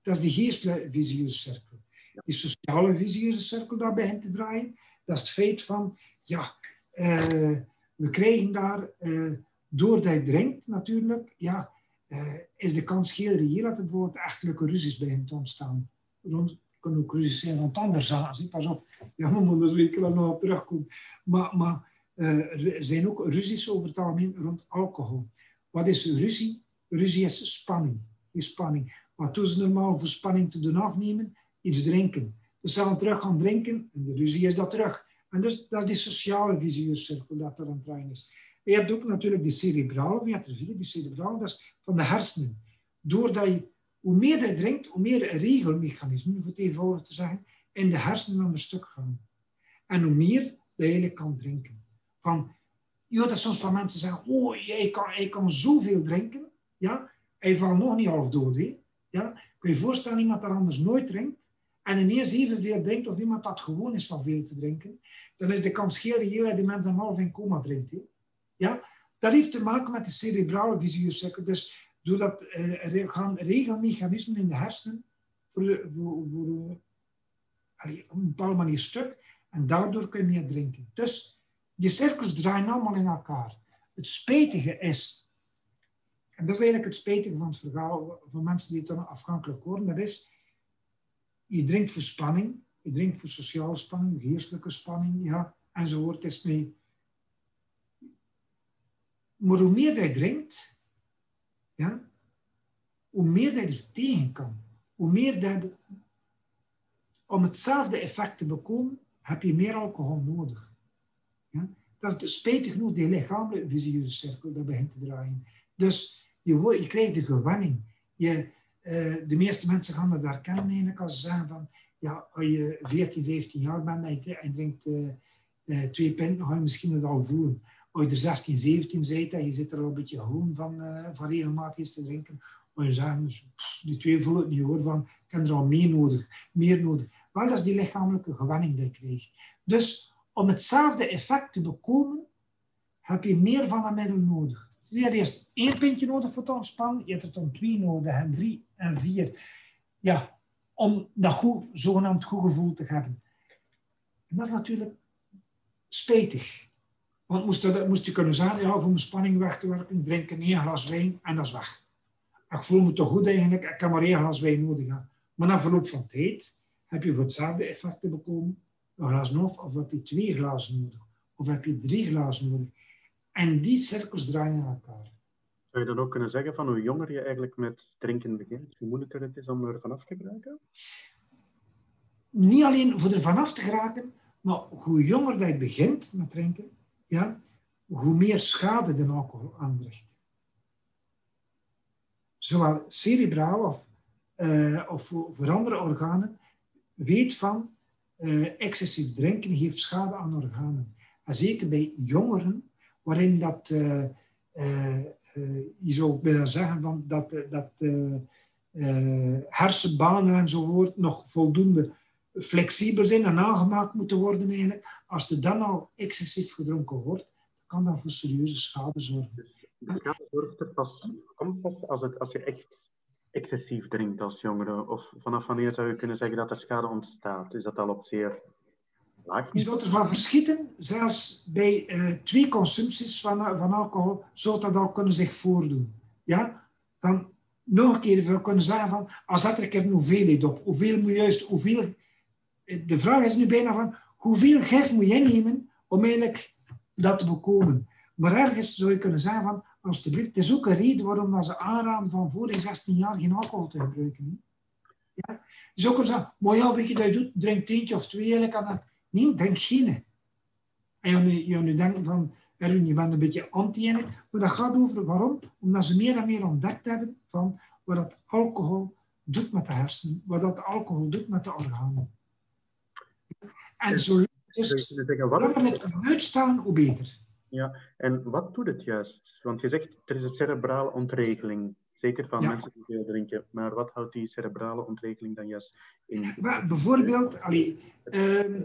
[0.02, 1.80] Dat is de geestelijke visieuze cirkel.
[2.24, 4.76] Die sociale visieuze cirkel daar begint te draaien.
[5.06, 6.56] Dat is het feit van, ja,
[6.94, 7.58] uh,
[7.96, 9.32] we krijgen daar, uh,
[9.68, 11.72] doordat je drinkt natuurlijk, ja,
[12.08, 15.90] uh, is de kans heel reëel dat er bijvoorbeeld echtelijke ruzies begint te ontstaan.
[16.22, 18.50] Rond, kunnen ook ruzies zijn rond andere zaken.
[18.50, 20.88] Pas op, ja, we moeten er zeker nog terugkomen.
[21.24, 25.30] Maar, maar er zijn ook ruzies over het algemeen rond alcohol.
[25.70, 26.64] Wat is ruzie?
[26.90, 28.00] Ruzie is spanning.
[28.32, 29.04] Is spanning.
[29.16, 31.38] Wat doen ze normaal voor spanning te doen afnemen?
[31.66, 32.36] Iets drinken.
[32.62, 35.06] Dus ze terug gaan drinken en de ruzie is dat terug.
[35.30, 38.34] En dus, dat is die sociale visueurcirkel dat er aan het is.
[38.64, 40.76] je hebt ook natuurlijk die cerebrale viatrevie.
[40.76, 42.58] Die cerebrale, dat is van de hersenen.
[43.00, 43.68] Doordat je,
[44.00, 48.46] hoe meer je drinkt, hoe meer regelmechanismen, om het eenvoudig te zeggen, in de hersenen
[48.46, 49.22] aan stuk gaan.
[49.88, 50.42] En hoe meer
[50.76, 51.84] je eigenlijk kan drinken.
[52.22, 52.56] Van,
[53.08, 56.52] ja, dat soms van mensen zeggen, oh, ik kan, ik kan zoveel drinken.
[56.78, 58.56] Ja, hij valt nog niet half dood.
[58.56, 58.78] Hè?
[59.10, 59.32] Ja?
[59.58, 61.40] Kun je je voorstellen, iemand dat anders nooit drinkt,
[61.86, 65.00] en ineens evenveel drinkt, of iemand dat gewoon is van veel te drinken,
[65.36, 67.94] dan is de kans heel reëel dat die mensen een half in coma drinkt.
[68.56, 68.84] Ja?
[69.20, 74.56] Dat heeft te maken met de cerebrale visueuze Dus doordat er gaan regelmechanismen in de
[74.56, 75.06] hersenen
[75.50, 76.78] voor, voor, voor
[77.76, 79.18] allee, op een bepaalde manier stuk.
[79.50, 80.90] En daardoor kun je meer drinken.
[80.94, 81.42] Dus
[81.76, 83.58] die cirkels draaien allemaal in elkaar.
[83.94, 85.30] Het spijtige is,
[86.30, 89.64] en dat is eigenlijk het spijtige van het verhaal van mensen die het dan afhankelijk
[89.64, 90.35] worden, dat is,
[91.46, 96.24] je drinkt voor spanning, je drinkt voor sociale spanning, geestelijke spanning, ja, enzovoort.
[96.24, 96.78] Is mee.
[99.36, 100.80] Maar hoe meer je drinkt,
[101.76, 102.10] ja,
[103.10, 104.64] hoe meer je er tegen kan.
[104.96, 105.78] Hoe meer dat,
[107.26, 110.74] om hetzelfde effect te bekomen, heb je meer alcohol nodig.
[111.50, 111.70] Ja?
[112.00, 115.46] Dat is spijtig genoeg die lichamelijke visieuze cirkel dat begint te draaien.
[115.76, 117.82] Dus je, je krijgt de gewenning.
[118.16, 118.50] Je,
[119.28, 123.24] de meeste mensen gaan dat herkennen eigenlijk als ze zeggen van ja, als je 14,
[123.24, 125.10] 15 jaar bent en je, drinkt uh,
[125.66, 127.62] uh, twee pinten, dan ga je misschien het al voelen.
[127.92, 130.82] Als je er 16, 17 bent en je zit er al een beetje gewoon van,
[131.14, 132.40] van regelmatig te drinken,
[132.74, 133.46] maar je zegt, dus,
[133.82, 137.08] die twee voelen het niet hoor, van ik heb er al meer nodig, meer nodig.
[137.32, 139.30] Wel, dat is die lichamelijke gewenning die je krijgt.
[139.64, 142.26] Dus om hetzelfde effect te bekomen,
[143.02, 144.72] heb je meer van een middel nodig.
[144.88, 148.14] je hebt eerst één pintje nodig voor te ontspannen, je hebt er dan twee nodig,
[148.14, 149.40] en drie en vier.
[150.00, 150.40] Ja,
[150.74, 153.22] om dat goed, zogenaamd goed gevoel te hebben.
[154.30, 154.96] En dat is natuurlijk
[155.88, 156.68] spijtig.
[157.26, 160.62] Want moest, moest je kunnen zeggen, ja, voor mijn spanning weg te werken, drinken één
[160.62, 161.84] glas wijn en dat is weg.
[162.50, 165.10] Ik voel me toch goed eigenlijk, ik kan maar één glas wijn nodig hebben.
[165.34, 168.64] Maar na verloop van tijd heb je voor hetzelfde effect te bekomen
[168.96, 172.68] een glas nog, of heb je twee glazen nodig, of heb je drie glazen nodig.
[173.32, 175.12] En die cirkels draaien in elkaar.
[175.76, 178.88] Zou je dan ook kunnen zeggen van hoe jonger je eigenlijk met drinken begint, hoe
[178.88, 180.60] moeilijker het is om er vanaf te geraken?
[182.30, 186.70] Niet alleen voor er vanaf te geraken, maar hoe jonger dat je begint met drinken,
[187.08, 187.40] ja,
[187.86, 190.06] hoe meer schade de alcohol aanricht.
[192.38, 193.86] Zowel cerebraal of,
[194.38, 196.40] uh, of voor andere organen,
[196.94, 197.76] weet van
[198.18, 200.96] uh, excessief drinken heeft schade aan organen.
[201.24, 202.70] En zeker bij jongeren,
[203.02, 204.06] waarin dat, uh,
[205.80, 207.72] je zou willen zeggen van dat, dat
[209.50, 211.94] hersenbanen enzovoort nog voldoende
[212.34, 215.04] flexibel zijn en aangemaakt moeten worden eigenlijk.
[215.08, 217.28] Als er dan al excessief gedronken wordt,
[217.66, 219.46] kan dat voor serieuze schade zorgen.
[219.78, 222.90] De schade zorgt er pas, komt pas als, het, als je echt
[223.32, 224.90] excessief drinkt als jongere?
[224.90, 227.54] Of vanaf wanneer zou je kunnen zeggen dat er schade ontstaat?
[227.54, 228.42] Is dat al op zeer
[229.52, 234.92] Je zult ervan verschieten, zelfs bij uh, twee consumpties van, van alcohol, zou dat al
[234.92, 235.94] kunnen zich voordoen.
[236.24, 236.70] Ja?
[237.00, 237.28] Dan
[237.64, 240.62] nog een keer we kunnen zeggen van, als zet er een keer een hoeveelheid op.
[240.64, 241.94] Hoeveel moet juist, hoeveel...
[242.64, 246.54] Eh, de vraag is nu bijna van, hoeveel gif moet je nemen om eigenlijk
[246.94, 247.88] dat te bekomen?
[248.16, 250.28] Maar ergens zou je kunnen zeggen van, alsjeblieft.
[250.28, 253.68] Het is ook een reden waarom ze aanraden van voor je 16 jaar geen alcohol
[253.68, 254.44] te gebruiken.
[255.14, 255.42] Ja?
[255.74, 258.56] Dus ook zeggen, maar ja, weet je dat je doet, drink eentje of twee eigenlijk
[258.56, 258.84] aan dat.
[259.16, 260.04] Nee, drink geen.
[261.00, 264.42] En je, nu, je nu denkt van, Erwin, je bent een beetje anti in Maar
[264.42, 265.40] dat gaat over waarom?
[265.60, 270.24] Omdat ze meer en meer ontdekt hebben van wat dat alcohol doet met de hersenen,
[270.26, 272.12] wat dat alcohol doet met de organen.
[273.78, 277.18] En zo dus, het uitstellen, hoe beter.
[277.50, 279.40] Ja, en wat doet het juist?
[279.44, 281.76] Want je zegt, er is een cerebrale ontregeling.
[281.92, 283.46] Zeker van mensen die veel drinken.
[283.50, 285.76] Maar wat houdt die cerebrale ontregeling dan juist
[286.06, 286.36] in?
[286.68, 288.62] bijvoorbeeld, allee, uh,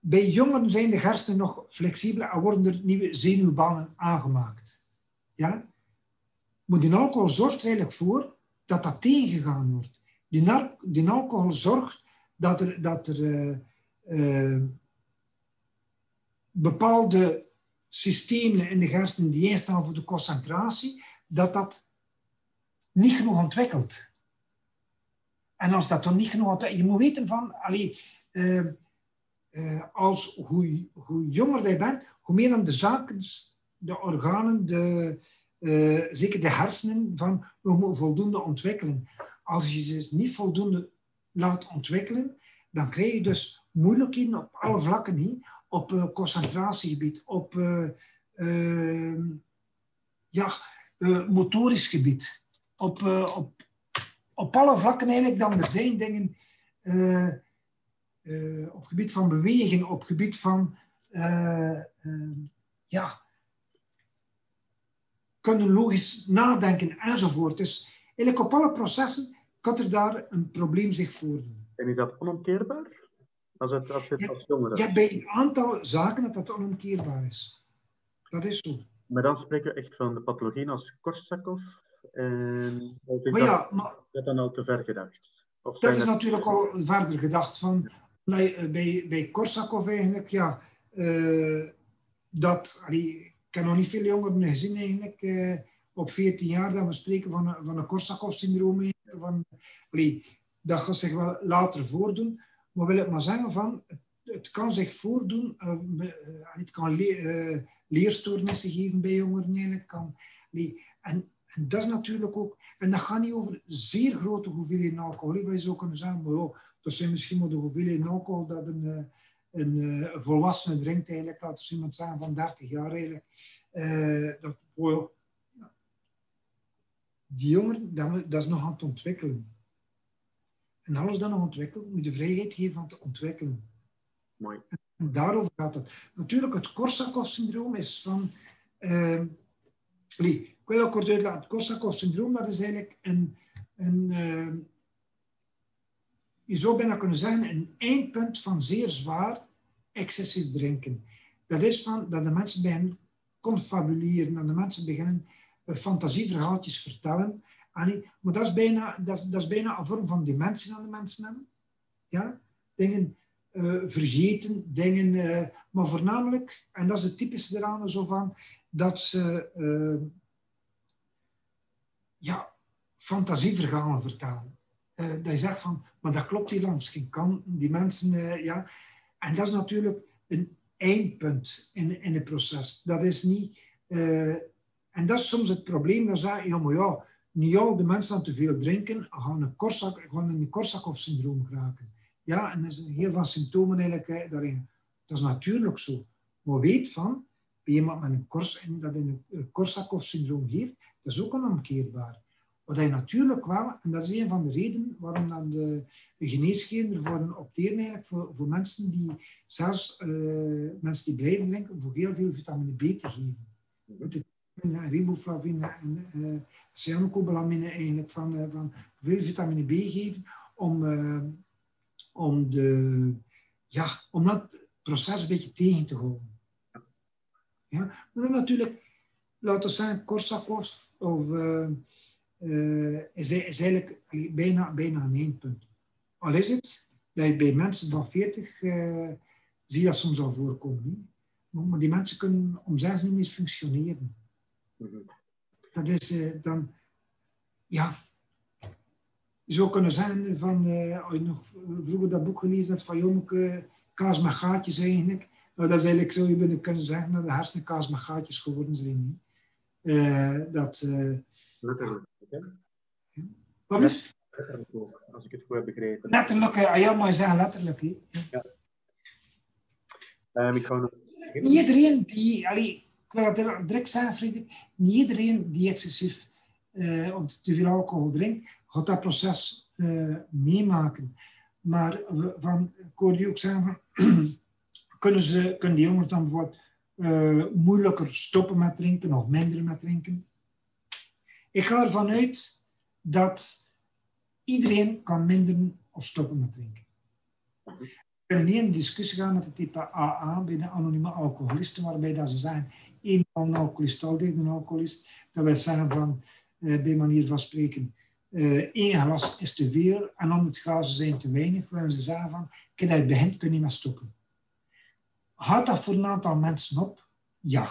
[0.00, 4.82] bij jongeren zijn de hersenen nog flexibeler en worden er nieuwe zenuwbanen aangemaakt.
[5.34, 5.68] Ja?
[6.64, 10.00] Maar die alcohol zorgt er eigenlijk voor dat dat tegengegaan wordt.
[10.28, 10.44] Die,
[10.82, 12.04] die alcohol zorgt
[12.36, 13.56] dat er, dat er uh,
[14.08, 14.62] uh,
[16.50, 17.46] bepaalde
[17.88, 21.84] systemen in de hersenen die instaan voor de concentratie, dat dat
[22.92, 24.08] niet genoeg ontwikkelt.
[25.56, 28.00] En als dat dan niet genoeg ontwikkelt, je moet weten van, allee,
[28.32, 28.66] uh,
[29.50, 33.20] uh, als, hoe, hoe jonger je bent, hoe meer dan de zaken,
[33.76, 35.18] de organen, de,
[35.58, 39.08] uh, zeker de hersenen, van we voldoende ontwikkelen.
[39.42, 40.88] Als je ze niet voldoende
[41.30, 42.36] laat ontwikkelen,
[42.70, 47.88] dan krijg je dus moeilijkheden op alle vlakken op uh, concentratiegebied, op uh,
[50.26, 50.52] ja,
[51.28, 53.02] motorisch gebied, op,
[53.34, 53.52] op,
[54.34, 56.36] op alle vlakken eigenlijk dan er zijn dingen
[58.70, 60.76] op gebied van bewegen, op gebied van
[62.86, 63.22] ja,
[65.40, 67.56] kunnen logisch nadenken enzovoort.
[67.56, 71.66] Dus eigenlijk op alle processen kan er daar een probleem zich voordoen.
[71.76, 73.08] En is dat onomkeerbaar?
[73.56, 74.76] Als het, als het als jongere.
[74.76, 77.64] Ja, bij een aantal zaken dat dat onomkeerbaar is.
[78.28, 78.78] Dat is zo.
[79.06, 81.62] Maar dan spreken we echt van de pathologieën als Korsakoff.
[82.12, 85.18] En is Maar ja, maar dat dan al te ver gedacht?
[85.62, 87.58] Of dat is natuurlijk al verder gedacht.
[87.58, 87.90] Van,
[88.30, 91.62] bij, bij, bij Korsakoff eigenlijk, ja, eh,
[92.30, 95.58] dat, ik heb nog niet veel jongeren gezien eigenlijk, eh,
[95.92, 97.86] op 14 jaar, dat we spreken van, van een
[99.90, 100.24] allee,
[100.60, 102.40] dat gaat zich wel later voordoen.
[102.72, 103.82] Maar wil ik maar zeggen van,
[104.24, 106.12] het, kan zich voordoen, eh, eh,
[106.42, 109.86] het kan le- eh, leerstoornissen geven bij jongeren eigenlijk.
[109.86, 110.16] Kan,
[111.00, 115.44] en, en dat is natuurlijk ook, en dat gaat niet over zeer grote hoeveelheden alcohol.
[115.44, 119.04] Wij zou kunnen zeggen, maar dat zijn misschien maar de hoeveelheden alcohol dat een, eh,
[119.50, 121.40] een, eh, een volwassene drinkt eigenlijk.
[121.40, 123.24] Laten we iemand zeggen van 30 jaar eigenlijk.
[123.70, 125.08] Eh, dat, oh
[127.32, 129.50] die jongen, dat, moet- dat is nog aan het ontwikkelen.
[130.82, 133.64] En alles dat nog ontwikkelt, moet je de vrijheid geven om te ontwikkelen.
[134.36, 134.58] Mooi.
[134.96, 136.10] En daarover gaat het.
[136.14, 138.30] Natuurlijk, het Korsakoff-syndroom is van...
[138.78, 139.22] eh,
[140.16, 141.40] allee, ik wil ook kort uitleggen.
[141.40, 143.36] Het Korsakoff-syndroom, dat is eigenlijk een...
[143.76, 144.48] een eh,
[146.50, 149.46] je zou bijna kunnen zeggen, een eindpunt van zeer zwaar
[149.92, 151.04] excessief drinken.
[151.46, 152.98] Dat is van dat de mensen beginnen
[153.40, 155.26] confabuleren, dat de mensen beginnen
[155.64, 157.44] eh, fantasieverhaaltjes vertellen.
[157.72, 160.88] Maar dat is, bijna, dat, is, dat is bijna een vorm van dementie aan de
[160.88, 161.48] mensen hebben.
[162.08, 162.40] Ja?
[162.74, 163.16] Dingen
[163.50, 168.36] eh, vergeten, dingen, eh, maar voornamelijk, en dat is het typische eraan, zo van,
[168.70, 169.48] dat ze
[172.16, 172.52] ja,
[172.96, 174.58] fantasieverhalen vertellen.
[175.00, 178.70] Eh, dat je zegt van, maar dat klopt niet, misschien kan die mensen, eh, ja.
[179.18, 182.82] En dat is natuurlijk een eindpunt in, in het proces.
[182.82, 184.34] Dat is niet, eh,
[184.90, 187.84] en dat is soms het probleem, dan zeg je, ja, maar ja, niet al de
[187.84, 191.92] mensen aan te veel drinken, gaan een, Korsak, gaan een Korsakoff-syndroom geraken.
[192.22, 194.68] Ja, en er zijn heel veel symptomen eigenlijk daarin.
[195.06, 196.04] Dat is natuurlijk zo.
[196.42, 197.24] Maar weet van,
[197.62, 202.22] bij iemand met een Kors, dat een Korsakoff-syndroom heeft, dat is ook onomkeerbaar.
[202.70, 205.84] Wat hij natuurlijk wel, en dat is een van de redenen waarom dan de,
[206.18, 209.10] geneeskunde ervoor opteren voor, voor mensen die,
[209.46, 210.08] zelfs eh,
[210.80, 213.46] mensen die blijven drinken, voor heel veel vitamine B te geven.
[214.54, 216.40] Vitamine, riboflavine en uh,
[216.72, 221.22] cyanocobalamine eigenlijk van, uh, van veel vitamine B geven om, uh,
[222.12, 223.14] om, de,
[223.66, 226.38] ja, om dat proces een beetje tegen te houden.
[227.68, 228.08] Ja?
[228.12, 229.02] Maar dan natuurlijk,
[229.38, 231.26] laten we zeggen, Korsakoff of,
[232.40, 234.00] uh, uh, is, is eigenlijk
[234.34, 235.66] bijna, bijna een eindpunt.
[236.18, 239.08] Al is het dat je bij mensen van 40 uh,
[239.64, 241.10] zie je dat soms al voorkomen.
[241.50, 241.60] Hè?
[241.60, 244.14] Maar die mensen kunnen om zes niet meer functioneren.
[244.76, 244.96] Mhm.
[245.72, 246.74] Dat is uh, dan,
[247.66, 247.96] ja,
[249.44, 250.56] je zou kunnen zeggen van,
[251.02, 251.44] als je nog
[251.84, 255.28] vroeger dat boek gelezen hebt van Jommeke, kaas met gaatjes eigenlijk.
[255.54, 258.40] Nou, dat is eigenlijk zo, je bent kunnen zeggen dat de hersenen kaas met gaatjes
[258.40, 259.20] geworden zijn.
[260.52, 260.86] Dat,
[261.60, 262.09] Letterlijk.
[263.66, 264.14] Wat is?
[264.30, 266.10] Letterlijk ook, als ik het goed heb begrepen.
[266.10, 267.80] Letterlijk, ah, ja, maar je zegt letterlijk.
[267.80, 267.96] Hè.
[268.30, 268.44] Ja.
[270.32, 270.90] Um, ik ga nog...
[271.32, 276.28] Niet iedereen die, allee, ik wil het direct zeggen, Frederik, niet iedereen die excessief
[276.72, 281.16] uh, of te veel alcohol drinkt, gaat dat proces uh, meemaken.
[281.60, 282.00] Maar
[282.40, 283.78] van, ik hoorde je ook zeggen,
[284.98, 286.56] kunnen, ze, kunnen die jongens dan bijvoorbeeld
[286.96, 290.26] uh, moeilijker stoppen met drinken of minder met drinken?
[291.50, 292.64] Ik ga ervan uit
[293.00, 293.68] dat
[294.44, 296.84] iedereen kan minderen of stoppen met drinken.
[298.26, 302.14] Ik wil niet in discussie gaan met het type AA bij de anonieme alcoholisten, waarbij
[302.14, 302.70] dat ze zeggen,
[303.32, 305.10] van een alcoholist, altijd een alcoholist.
[305.32, 306.22] Dat wil zeggen van,
[306.58, 307.94] uh, bij manier van spreken,
[308.28, 311.68] uh, één glas is te veel en 100 glazen zijn te weinig.
[311.68, 314.14] Willen ze zeggen van, kijk, dat je begint, kun je niet meer stoppen.
[315.34, 317.08] Houdt dat voor een aantal mensen op?
[317.40, 317.62] Ja.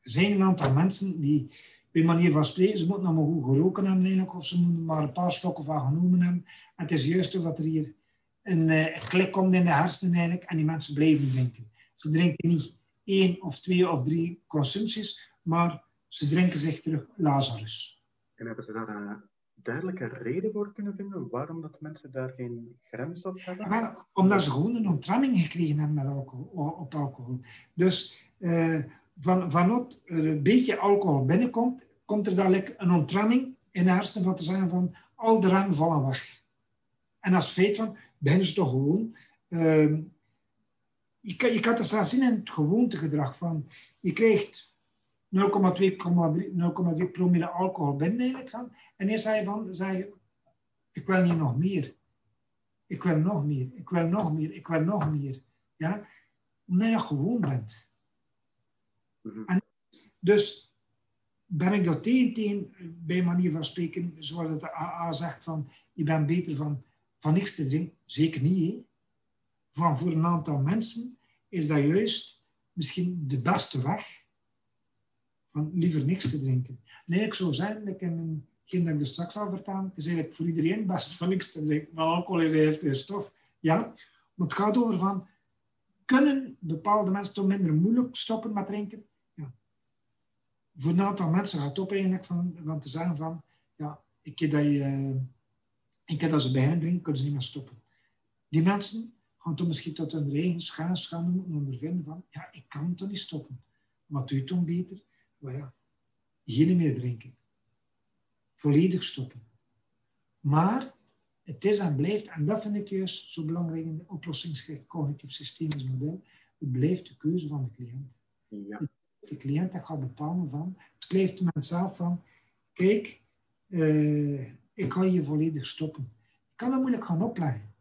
[0.00, 1.50] Er zijn een aantal mensen die
[1.92, 4.84] bij manier van spreken, ze moeten nog maar goed geroken hebben eigenlijk, of ze moeten
[4.84, 6.44] maar een paar stokken van genomen hebben.
[6.76, 7.94] En het is juist of dat er hier
[8.42, 11.70] een, uh, een klik komt in de hersenen eigenlijk, en die mensen blijven drinken.
[11.94, 12.74] Ze drinken niet
[13.04, 18.04] één of twee of drie consumpties, maar ze drinken zich terug Lazarus.
[18.34, 19.22] En hebben ze daar een
[19.54, 23.68] duidelijke reden voor kunnen vinden waarom dat mensen daar geen grens op hebben?
[23.68, 27.40] Wel, omdat ze gewoon een ontramming gekregen hebben met alcohol, op alcohol.
[27.74, 28.84] Dus uh,
[29.20, 34.34] van, vanop een beetje alcohol binnenkomt, komt er dadelijk een ontramming in de hersenen van
[34.34, 36.42] te zeggen van al de remmen vallen weg.
[37.20, 39.16] En als feit van, beginnen ze toch gewoon...
[39.48, 39.98] Uh,
[41.20, 43.68] je, kan, je kan het zelfs zien in het gewoontegedrag van,
[44.00, 44.74] je krijgt
[45.36, 50.14] 0,2 promille alcohol binnen eigenlijk en eerst zei je van, zei
[50.92, 51.94] ik wil niet nog meer.
[52.86, 55.42] Ik wil nog meer, ik wil nog meer, ik wil nog meer.
[55.76, 56.06] Ja?
[56.66, 57.89] Omdat je gewoon bent.
[59.22, 59.58] Mhm.
[60.18, 60.74] Dus
[61.46, 66.04] ben ik dat tegen, tegen, bij manier van spreken, zoals het AA zegt, van je
[66.04, 66.82] bent beter van,
[67.18, 67.96] van niks te drinken.
[68.04, 68.72] Zeker niet.
[68.72, 68.84] Hè?
[69.70, 74.24] Van voor een aantal mensen is dat juist misschien de beste weg
[75.52, 76.80] van liever niks te drinken.
[77.06, 80.06] Nee, ik zou zeggen, ik een, geen dat ik er straks al vertellen, het is
[80.06, 81.94] eigenlijk voor iedereen best van niks te drinken.
[81.94, 83.34] Maar alcohol is heftige stof.
[83.60, 83.76] Ja,
[84.34, 85.26] maar het gaat over van,
[86.04, 89.04] kunnen bepaalde mensen toch minder moeilijk stoppen met drinken?
[90.76, 93.42] Voor een aantal mensen gaat het op eigenlijk van, van te zeggen van,
[93.76, 95.20] ja, ik heb dat, je,
[96.04, 97.82] ik heb dat ze bijna drinken, kunnen ze niet meer stoppen.
[98.48, 102.94] Die mensen gaan toch misschien tot hun eigen schaars gaan ondervinden van, ja, ik kan
[102.94, 103.62] toch niet stoppen.
[104.06, 105.02] Wat doe je dan beter?
[105.38, 105.74] Maar ja,
[106.44, 107.34] geen meer drinken.
[108.54, 109.42] Volledig stoppen.
[110.40, 110.94] Maar
[111.42, 115.30] het is en blijft, en dat vind ik juist zo belangrijk in de oplossingsgericht cognitief
[115.30, 116.24] systemisch model,
[116.58, 118.12] het blijft de keuze van de cliënt.
[118.68, 118.80] Ja.
[119.20, 122.22] De cliënt dat gaat bepalen van, het blijft de mens zelf van,
[122.72, 123.20] kijk,
[123.68, 124.40] uh,
[124.74, 126.02] ik ga je volledig stoppen.
[126.50, 127.74] Ik kan dat moeilijk gaan opleggen.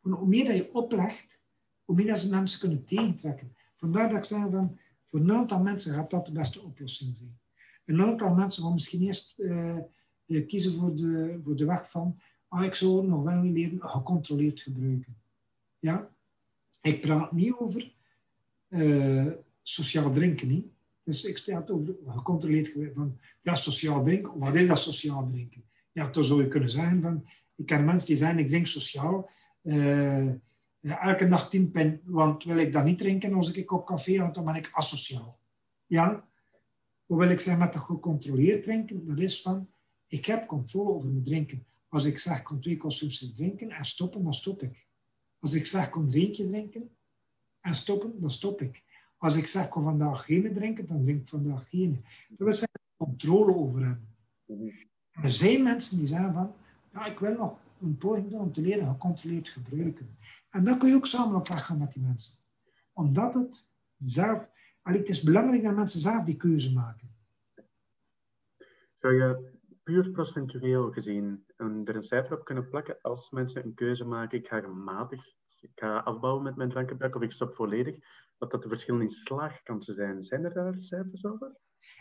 [0.00, 1.42] hoe meer dat je oplegt,
[1.84, 3.56] hoe meer dat ze mensen kunnen tegentrekken.
[3.76, 7.38] Vandaar dat ik zeg van, voor een aantal mensen gaat dat de beste oplossing zijn.
[7.84, 12.64] Een aantal mensen gaan misschien eerst uh, kiezen voor de, voor de weg van ah,
[12.64, 15.16] ik zou nog wel leren gecontroleerd gebruiken.
[15.78, 16.10] Ja?
[16.82, 17.94] Ik praat niet over
[19.62, 20.48] sociaal drinken.
[20.48, 20.66] Niet?
[21.06, 21.38] Dus ik
[21.70, 22.72] over gecontroleerd.
[22.94, 24.38] Van, ja, sociaal drinken.
[24.38, 25.64] Wat is dat sociaal drinken?
[25.92, 27.28] Ja, dan zou je kunnen zeggen van...
[27.56, 29.30] Ik ken mensen die zeggen, ik drink sociaal.
[29.62, 30.28] Uh,
[30.80, 34.34] elke dag tien pen, want wil ik dat niet drinken als ik op café, want
[34.34, 35.38] dan ben ik asociaal.
[35.86, 36.28] Ja?
[37.06, 39.06] Wat wil ik zeggen met dat gecontroleerd drinken?
[39.06, 39.68] Dat is van,
[40.06, 41.66] ik heb controle over mijn drinken.
[41.88, 44.86] Als ik zeg, kom twee consumpties drinken en stoppen, dan stop ik.
[45.38, 46.90] Als ik zeg, kom drie keer drinken
[47.60, 48.82] en stoppen, dan stop ik.
[49.18, 52.04] Als ik zeg, kom vandaag geen drinken, dan drink ik vandaag geen.
[52.28, 54.08] Dat wil zeggen, controle over hebben.
[55.10, 56.52] Er zijn mensen die zeggen van,
[56.92, 60.16] ja, ik wil nog een poging doen om te leren gecontroleerd gebruiken.
[60.50, 62.36] En dan kun je ook samen op weg gaan met die mensen.
[62.92, 64.48] Omdat het zelf...
[64.82, 67.14] Het is belangrijk dat mensen zelf die keuze maken.
[68.98, 74.04] Zou je puur procentueel gezien er een cijfer op kunnen plakken als mensen een keuze
[74.04, 75.26] maken, ik ga matig,
[75.60, 77.96] ik ga afbouwen met mijn drankgebruik of ik stop volledig,
[78.38, 80.24] wat dat de verschillende slaagkansen zijn.
[80.24, 81.52] Zijn er daar cijfers over?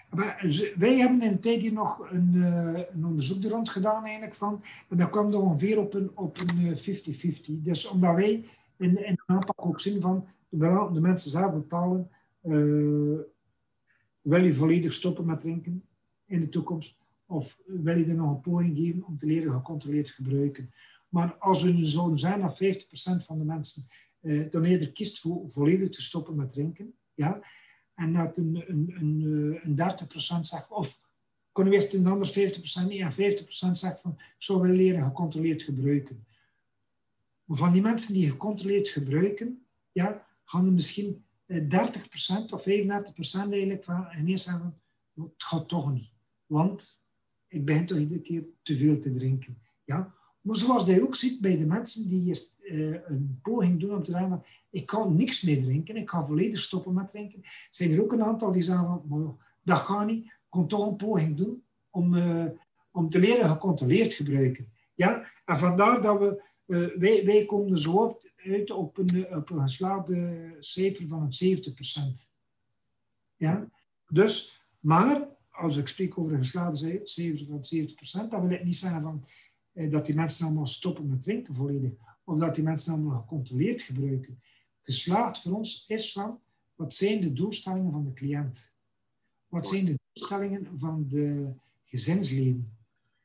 [0.10, 0.46] Maar
[0.78, 4.36] wij hebben in een tijd hier nog een, uh, een onderzoek er rond gedaan eigenlijk
[4.36, 6.12] van, en dat kwam dan ongeveer op een 50-50.
[6.16, 8.46] Op een, uh, dus omdat wij
[8.78, 12.10] in, in de aanpak ook zien van, de, mensen zelf bepalen,
[12.44, 13.20] uh,
[14.22, 15.84] wil je volledig stoppen met drinken
[16.26, 20.10] in de toekomst, of wil je er nog een poging geven om te leren gecontroleerd
[20.10, 20.74] gebruiken.
[21.10, 21.86] Maar als we nu
[22.18, 23.84] zijn dat 50% van de mensen
[24.26, 27.44] uh, dan eerder kiest voor volledig te stoppen met drinken, ja,
[27.94, 29.98] en dat een, een, een, een
[30.38, 31.00] 30% zegt, of
[31.52, 35.64] kunnen we eerst een ander 50% niet, en 50% zegt van, zou willen leren gecontroleerd
[35.64, 36.26] gebruiken.
[37.44, 42.66] Maar van die mensen die gecontroleerd gebruiken, ja, gaan er misschien 30% eh, of 35%
[43.50, 44.82] eigenlijk van ineens zeggen,
[45.14, 46.10] het gaat toch niet.
[46.46, 47.04] Want
[47.48, 49.62] ik begin toch iedere keer te veel te drinken.
[49.84, 50.14] Ja?
[50.46, 54.04] Maar zoals je ook ziet bij de mensen die eerst, uh, een poging doen om
[54.04, 58.02] te zeggen, ik kan niks meer drinken, ik ga volledig stoppen met drinken, zijn er
[58.04, 62.14] ook een aantal die zeggen, van, dat gaat niet, ik toch een poging doen om,
[62.14, 62.46] uh,
[62.92, 64.72] om te leren gecontroleerd gebruiken.
[64.96, 65.26] Ja?
[65.46, 70.50] En vandaar dat we, uh, wij, wij komen zo uit op een, op een geslaagde
[70.60, 72.30] cijfer van een 70%.
[73.36, 73.70] Ja?
[74.08, 78.76] Dus, maar als ik spreek over een geslaagde 70 van 70% dan wil ik niet
[78.76, 79.45] zeggen van, eh,
[79.76, 81.92] dat die mensen allemaal stoppen met drinken volledig.
[82.24, 84.40] Of dat die mensen allemaal gecontroleerd gebruiken.
[84.82, 86.40] Geslaagd voor ons is van,
[86.76, 88.72] wat zijn de doelstellingen van de cliënt?
[89.48, 92.78] Wat zijn de doelstellingen van de gezinsleden?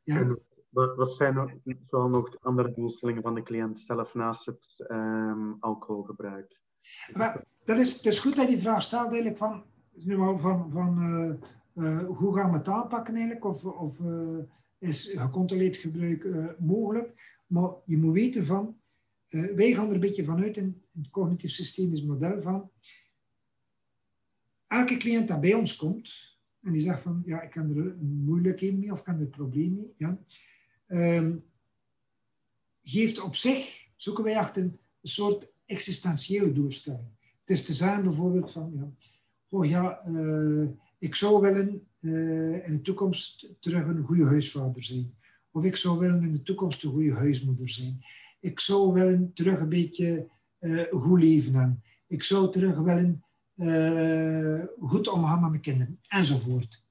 [0.03, 0.37] Ja?
[0.71, 1.53] Wat, zijn nog,
[1.89, 6.61] zoal nog andere doelstellingen van de cliënt zelf naast het um, alcoholgebruik?
[7.15, 9.63] Maar, dat is, het is goed dat je die vraag stelt eigenlijk van,
[10.41, 13.45] van, van uh, uh, hoe gaan we het aanpakken eigenlijk?
[13.45, 14.39] Of, of uh,
[14.81, 17.39] is gecontroleerd gebruik uh, mogelijk?
[17.47, 18.81] Maar je moet weten van,
[19.29, 22.71] wij gaan er een beetje vanuit in, in het cognitief systemisch model van,
[24.67, 28.23] elke cliënt dat bij ons komt, en die zegt van, ja, ik kan er een
[28.25, 30.19] moeilijkheid mee of ik kan er een probleem mee, ja,
[30.87, 31.45] um,
[32.83, 37.09] geeft op zich, zoeken wij achter een soort existentiële doelstelling.
[37.45, 38.93] Het is te zijn bijvoorbeeld van, ja,
[39.49, 40.69] oh ja, uh,
[41.01, 45.11] ik zou willen uh, in de toekomst terug een goede huisvader zijn.
[45.51, 48.05] Of ik zou willen in de toekomst een goede huismoeder zijn.
[48.41, 50.29] Ik zou willen terug een beetje
[50.61, 51.83] uh, goed leven.
[52.07, 53.25] Ik zou terug willen
[53.57, 56.83] uh, goed omgaan met mijn kinderen, enzovoort.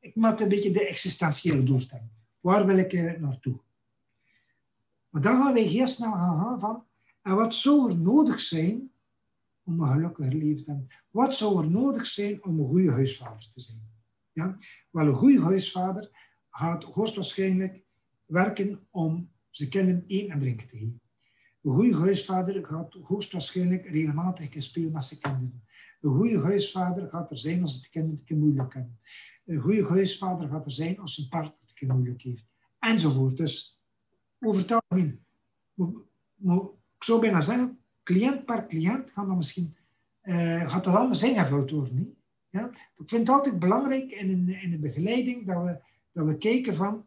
[0.00, 2.08] Ik maak een beetje de existentiële doelstelling.
[2.40, 3.60] Waar wil ik naartoe?
[5.08, 6.84] Maar dan gaan wij heel snel gaan van,
[7.22, 8.91] en wat zou er nodig zijn
[9.72, 10.88] om een gelukkiger leven te hebben?
[11.10, 13.82] Wat zou er nodig zijn om een goede huisvader te zijn?
[14.32, 14.58] Ja?
[14.90, 16.10] Wel, een goede huisvader
[16.50, 17.82] gaat hoogstwaarschijnlijk
[18.26, 21.00] werken om zijn kinderen eten en drinken te geven.
[21.62, 25.64] Een goede huisvader gaat hoogstwaarschijnlijk regelmatig spelen met zijn kinderen.
[26.00, 28.98] Een goede huisvader gaat er zijn als het kinderen het moeilijk hebben.
[29.44, 32.44] Een goede huisvader gaat er zijn als zijn partner het moeilijk heeft.
[32.78, 33.36] Enzovoort.
[33.36, 33.80] Dus
[34.40, 34.82] over het
[36.96, 39.74] ik zou bijna zeggen, cliënt per cliënt gaat dat misschien
[40.22, 41.94] uh, gaat dat allemaal ingevuld worden.
[41.94, 42.14] Niet?
[42.48, 42.70] Ja?
[42.96, 45.82] Ik vind het altijd belangrijk in een, in de begeleiding dat we,
[46.12, 47.06] dat we kijken van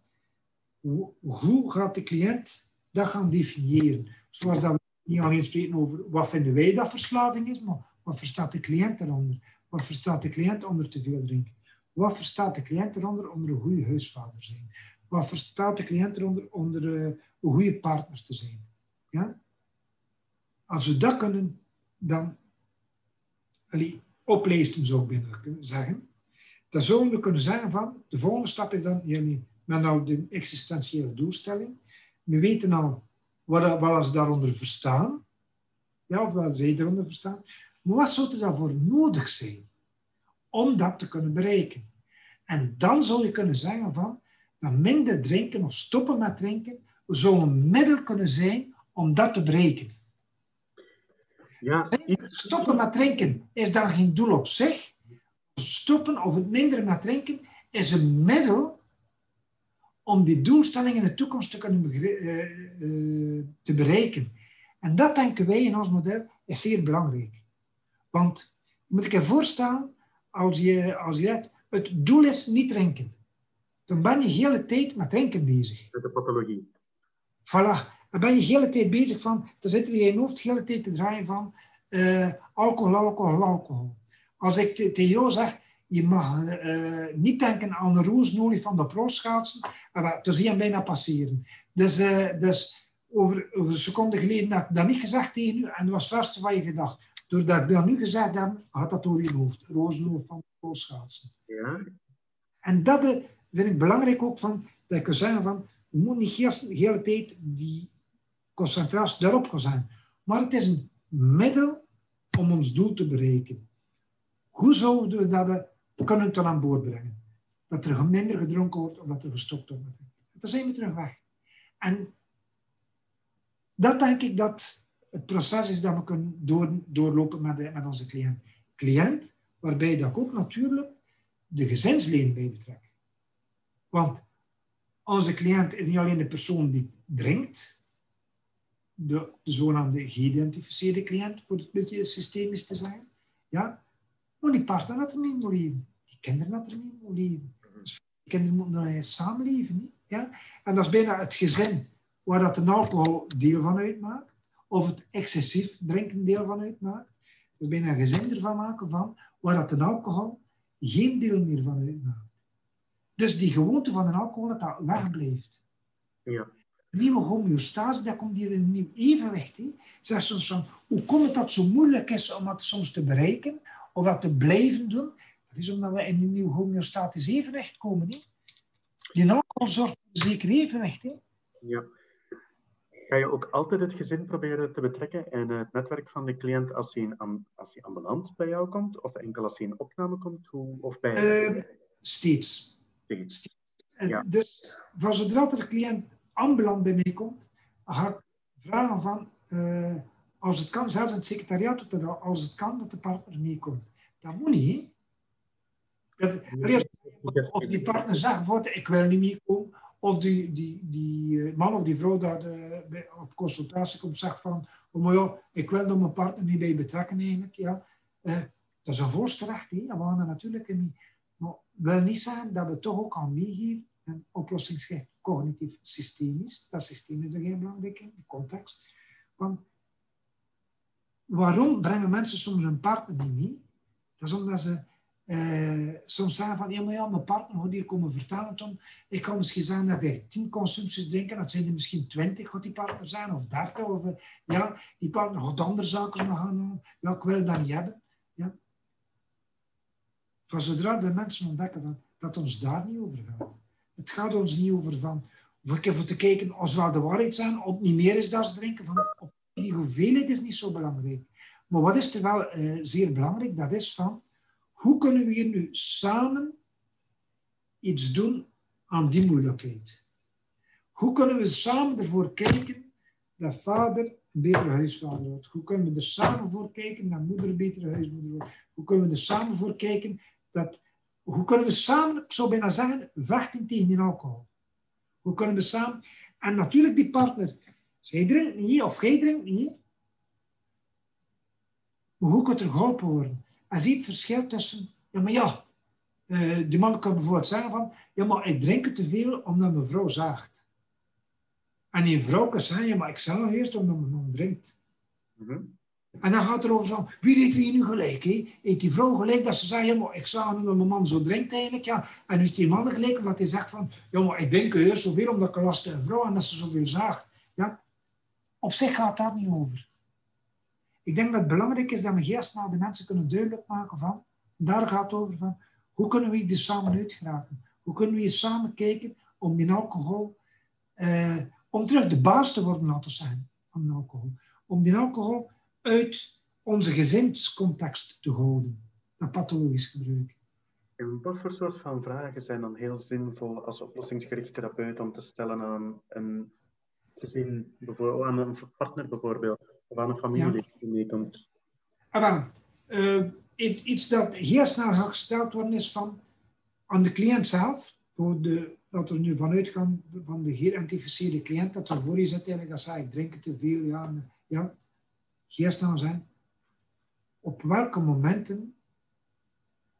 [0.80, 4.08] hoe, hoe gaat de cliënt dat gaan definiëren.
[4.30, 8.18] Zoals dat we niet alleen spreken over wat vinden wij dat verslaving is, maar wat
[8.18, 9.40] verstaat de cliënt eronder?
[9.70, 11.54] Wat verstaat de cliënt onder te veel drinken?
[11.94, 14.72] Wat verstaat de cliënt eronder onder een goede huisvader zijn?
[15.08, 18.68] Wat verstaat de cliënt eronder onder uh, een goede partner te zijn?
[19.10, 19.40] Ja?
[20.66, 21.60] Als we dat kunnen,
[21.98, 22.38] dan
[23.70, 26.10] allee, oplezen zou ik binnen kunnen zeggen.
[26.70, 30.26] Dan zouden we kunnen zeggen van, de volgende stap is dan, jullie, met nou de
[30.30, 31.78] existentiële doelstelling.
[32.24, 33.08] We weten al
[33.44, 35.26] wat, wat ze daaronder verstaan.
[36.06, 37.44] Ja, of wat zij eronder verstaan.
[37.82, 39.70] Maar wat zou er daarvoor nodig zijn
[40.50, 41.90] om dat te kunnen bereiken?
[42.46, 44.22] En dan zou je kunnen zeggen van,
[44.60, 49.44] dat minder drinken of stoppen met drinken zou een middel kunnen zijn om dat te
[49.44, 49.95] bereiken.
[51.60, 51.88] Ja.
[52.28, 54.92] Stoppen met drinken is dan geen doel op zich.
[55.54, 57.40] Stoppen of het minder met drinken
[57.70, 58.80] is een middel
[60.04, 62.02] om die doelstelling in de toekomst te kunnen uh,
[62.80, 64.32] uh, te bereiken.
[64.80, 67.42] En dat denken wij in ons model is zeer belangrijk.
[68.10, 69.96] Want moet ik je voorstellen,
[70.30, 73.16] als je, als je hebt, het doel is niet drinken.
[73.86, 75.88] Dan ben je de hele tijd met drinken bezig.
[75.92, 76.72] Met de pathologie.
[77.42, 77.95] Voilà.
[78.16, 80.50] Dan ben je de hele tijd bezig van, dan zit er in je hoofd de
[80.50, 81.54] hele tijd te draaien van
[81.90, 83.96] uh, alcohol, alcohol, alcohol.
[84.38, 88.86] Als ik tegen jou zeg, je mag uh, niet denken aan een roosnolie van de
[88.86, 89.70] pro-schaatsen,
[90.22, 91.46] dan zie je hem bijna passeren.
[91.74, 95.70] Dus, uh, dus over, over een seconde geleden heb ik dat niet gezegd tegen u
[95.74, 97.00] en dat was het wat je gedacht.
[97.28, 99.66] Doordat ik dat nu gezegd heb, had dat door je hoofd.
[99.68, 101.32] Roosnolie van de pro-schaatsen.
[101.46, 101.80] Ja.
[102.60, 103.02] En dat
[103.52, 107.02] vind ik belangrijk ook, van, dat ik kan zeggen van, we moeten niet de hele
[107.02, 107.94] tijd die
[108.56, 109.90] concentratie daarop gaan zijn.
[110.24, 111.88] Maar het is een middel
[112.40, 113.68] om ons doel te bereiken.
[114.50, 115.68] Hoe zouden we dat
[116.06, 117.24] kunnen dan aan boord brengen?
[117.68, 119.86] Dat er minder gedronken wordt of dat er gestopt wordt.
[120.32, 121.20] Dan zijn we terug weg.
[121.78, 122.14] En
[123.76, 127.86] dat denk ik dat het proces is dat we kunnen door, doorlopen met, de, met
[127.86, 128.44] onze cliënt.
[128.76, 130.90] Cliënt, waarbij dat ook natuurlijk
[131.48, 132.90] de gezinsleden bij betrekt.
[133.90, 134.20] Want
[135.04, 137.75] onze cliënt is niet alleen de persoon die drinkt,
[138.96, 143.08] de, de zogenaamde geïdentificeerde cliënt, voor het beetje systemisch te zijn.
[143.48, 143.84] Ja?
[144.40, 145.88] Maar die partner had er niet leven.
[146.06, 147.56] Die kinderen had er niet leven.
[147.84, 149.94] Dus die kinderen moeten dan samenleven.
[150.04, 150.30] Ja?
[150.64, 151.88] En dat is bijna het gezin
[152.24, 154.34] waar dat een alcohol deel van uitmaakt,
[154.68, 157.10] of het excessief drinken deel van uitmaakt.
[157.58, 160.42] Dus bijna een gezin ervan maken van waar dat een alcohol
[160.80, 162.34] geen deel meer van uitmaakt.
[163.16, 165.62] Dus die gewoonte van een alcohol dat dat wegblijft.
[166.24, 166.48] Ja
[166.96, 169.60] nieuwe homeostase, dat komt hier in een nieuw evenwicht.
[170.02, 173.60] Zeg soms van, hoe komt het dat zo moeilijk is om dat soms te bereiken
[173.94, 175.12] of dat te blijven doen?
[175.50, 178.12] Dat is omdat we in een nieuw homeostatisch evenwicht komen.
[178.12, 178.18] Hè.
[179.12, 181.04] Die alcohol zorgt voor een zeker evenwicht.
[181.04, 181.12] Hè.
[181.60, 181.84] Ja.
[182.92, 186.74] Ga je ook altijd het gezin proberen te betrekken en het netwerk van de cliënt
[186.74, 189.02] als hij, in, als hij ambulant bij jou komt?
[189.02, 190.48] Of enkel als hij in opname komt?
[190.48, 191.48] Hoe, of bij...
[191.48, 191.64] Uh,
[192.02, 192.82] steeds.
[193.04, 193.58] steeds.
[193.98, 194.24] Ja.
[194.28, 197.50] Dus van zodra de cliënt ambulant bij mij komt,
[197.86, 198.22] ga ik
[198.60, 199.96] vragen van, uh,
[200.40, 203.84] als het kan, zelfs het secretariaat, dat als het kan, dat de partner meekomt.
[204.20, 204.94] Dat moet niet,
[206.16, 206.38] hè?
[207.52, 211.84] of die partner zegt ik wil niet meekomen, of die, die, die eh, man of
[211.84, 215.98] die vrouw dat uh, op consultatie komt zegt van, oh, maar ja, ik wil er
[215.98, 217.56] mijn partner niet bij betrekken eigenlijk.
[217.56, 217.86] Ja.
[218.22, 218.42] Uh,
[218.84, 219.84] dat is een voorstrecht, hè?
[219.88, 220.96] gaan er natuurlijk niet.
[221.36, 226.68] Maar wil niet zeggen dat we toch ook aan meegeven en oplossingsgericht cognitief systemisch.
[226.70, 228.94] Dat systeem is er heel belangrijk in, de context.
[229.36, 229.60] Want
[231.26, 233.64] waarom brengen mensen soms hun partner niet mee?
[234.18, 234.84] Dat is omdat ze
[235.26, 238.80] eh, soms zeggen van, ja, maar ja, mijn partner moet hier komen vertellen, Tom.
[239.10, 242.64] Ik kan misschien zeggen dat hij tien consumpties drinken, dat zijn er misschien twintig, gaat
[242.64, 244.14] die partner zijn, of dertig, of eh,
[244.46, 246.82] ja, die partner gaat andere zaken nog gaan doen.
[247.00, 248.02] Ja, wil dat niet hebben.
[248.34, 248.56] Ja.
[250.42, 253.65] van zodra de mensen ontdekken van, dat ons daar niet over gaat.
[253.96, 255.24] Het gaat ons niet over van,
[255.62, 258.86] ik even te kijken als wel de waarheid zijn, of niet meer is dat drinken.
[258.86, 261.22] Van, op die hoeveelheid is niet zo belangrijk.
[261.68, 263.58] Maar wat is er wel uh, zeer belangrijk?
[263.58, 264.22] Dat is van,
[264.72, 266.54] hoe kunnen we hier nu samen
[267.80, 268.46] iets doen
[268.86, 270.08] aan die moeilijkheid?
[270.92, 272.94] Hoe kunnen we samen ervoor kijken
[273.36, 275.46] dat vader een betere huisvader wordt?
[275.46, 278.68] Hoe kunnen we er samen voor kijken dat moeder een betere huismoeder wordt?
[278.74, 280.22] Hoe kunnen we er samen voor kijken
[280.52, 280.82] dat...
[281.26, 284.46] Hoe kunnen we samen, ik zou bijna zeggen, vechten tegen die alcohol?
[285.22, 286.04] Hoe kunnen we samen...
[286.40, 287.56] En natuurlijk die partner.
[288.00, 289.72] Zij drinkt niet, of jij drinkt niet.
[292.18, 293.46] Hoe kan er geholpen worden?
[293.68, 294.88] En zie het verschil tussen...
[295.10, 295.64] Ja, maar ja,
[296.26, 297.94] uh, die man kan bijvoorbeeld zeggen van...
[298.14, 300.64] Ja, maar ik drink te veel omdat mijn vrouw zaagt.
[301.90, 304.82] En die vrouw kan zeggen, ja, maar ik zal eerst omdat mijn man drinkt.
[305.34, 305.75] Mm
[306.22, 308.24] En dan gaat het erover van, wie deed hier nu gelijk?
[308.24, 308.54] He?
[308.62, 311.24] Heeft die vrouw gelijk dat ze zegt, ja, ik zag nu dat mijn man zo
[311.24, 311.86] drinkt eigenlijk.
[311.86, 312.06] Ja.
[312.28, 315.04] En nu is die man gelijk omdat hij zegt van, ja, maar ik drink eerst
[315.04, 317.28] zoveel omdat ik een vrouw en dat ze zoveel zaagt.
[317.54, 317.84] Ja.
[318.60, 319.88] Op zich gaat daar niet over.
[321.04, 324.00] Ik denk dat het belangrijk is dat we eerst naar de mensen kunnen duidelijk maken
[324.00, 324.24] van,
[324.56, 325.58] daar gaat het over van,
[325.94, 327.64] hoe kunnen we er samen uitgeraken?
[327.84, 330.38] Hoe kunnen we hier samen kijken om die alcohol,
[330.94, 331.38] eh,
[331.70, 334.32] om terug de baas te worden, laten zijn van alcohol.
[334.66, 335.50] Om die alcohol
[335.86, 338.84] uit onze gezinscontext te houden,
[339.18, 340.36] dat pathologisch gebruik.
[340.96, 345.22] En wat voor soort van vragen zijn dan heel zinvol als oplossingsgericht therapeut om te
[345.22, 346.52] stellen aan een
[347.10, 351.48] gezin, aan een partner bijvoorbeeld, of aan een familie die meekomt?
[352.10, 352.46] Ah,
[352.88, 353.24] uh,
[353.56, 356.20] iets dat heel snel gesteld worden is van
[356.86, 361.74] aan de cliënt zelf, voor de, dat we nu vanuit gaan van de geïdentificeerde cliënt,
[361.74, 364.14] dat er voor je zit eigenlijk, dat zei ik drink te veel, ja,
[364.48, 364.74] ja,
[365.56, 366.28] heel snel zijn.
[367.40, 368.76] Op welke momenten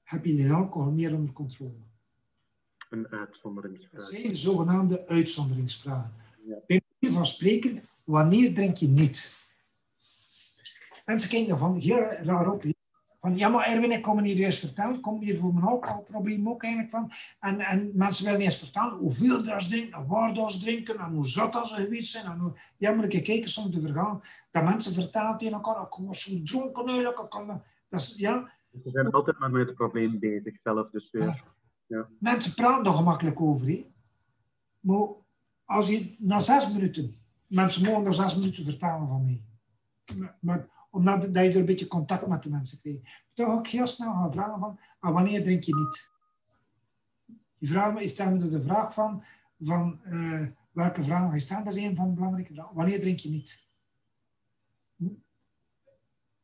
[0.04, 1.84] heb je de alcohol meer onder controle?
[2.90, 4.02] Een uitzonderingsvraag.
[4.02, 6.14] Dat zijn de zogenaamde uitzonderingsvragen.
[6.46, 6.58] Ja.
[6.68, 9.48] Bij manier van spreken, wanneer drink je niet?
[11.06, 12.64] Mensen kijken van heel raar op.
[13.26, 14.96] Van, ja, maar Erwin, ik kom hier eerst vertellen.
[14.96, 17.12] Ik kom hier voor mijn alcoholprobleem ook eigenlijk van.
[17.40, 21.12] En, en mensen willen eerst vertellen hoeveel dat ze drinken, en waar ze drinken, en
[21.12, 22.26] hoe zat dat ze geweest zijn.
[22.26, 24.22] En hoe, ja, maar ik kijken soms te vergaan.
[24.52, 27.20] Dat mensen vertellen tegen elkaar, ik was zo dronken eigenlijk.
[27.20, 27.48] Ik kan,
[27.90, 28.52] dat is, ja.
[28.84, 30.90] Ze zijn altijd maar met het probleem bezig zelf.
[30.90, 31.44] Dus weer,
[31.86, 32.08] ja.
[32.20, 33.68] Mensen praten er gemakkelijk over.
[33.68, 33.86] Hè.
[34.80, 35.08] Maar
[35.66, 37.16] als je na zes minuten,
[37.48, 39.42] mensen mogen na zes minuten vertellen van mij.
[40.40, 43.24] Maar, omdat dat je er een beetje contact met de mensen krijgt.
[43.34, 46.10] Toch ook heel snel gaan vragen van, ah, wanneer drink je niet?
[47.58, 49.24] Die vraag is dan de vraag van,
[49.60, 51.64] van uh, welke vragen je staan.
[51.64, 52.76] Dat is een van de belangrijke vragen.
[52.76, 53.68] Wanneer drink je niet?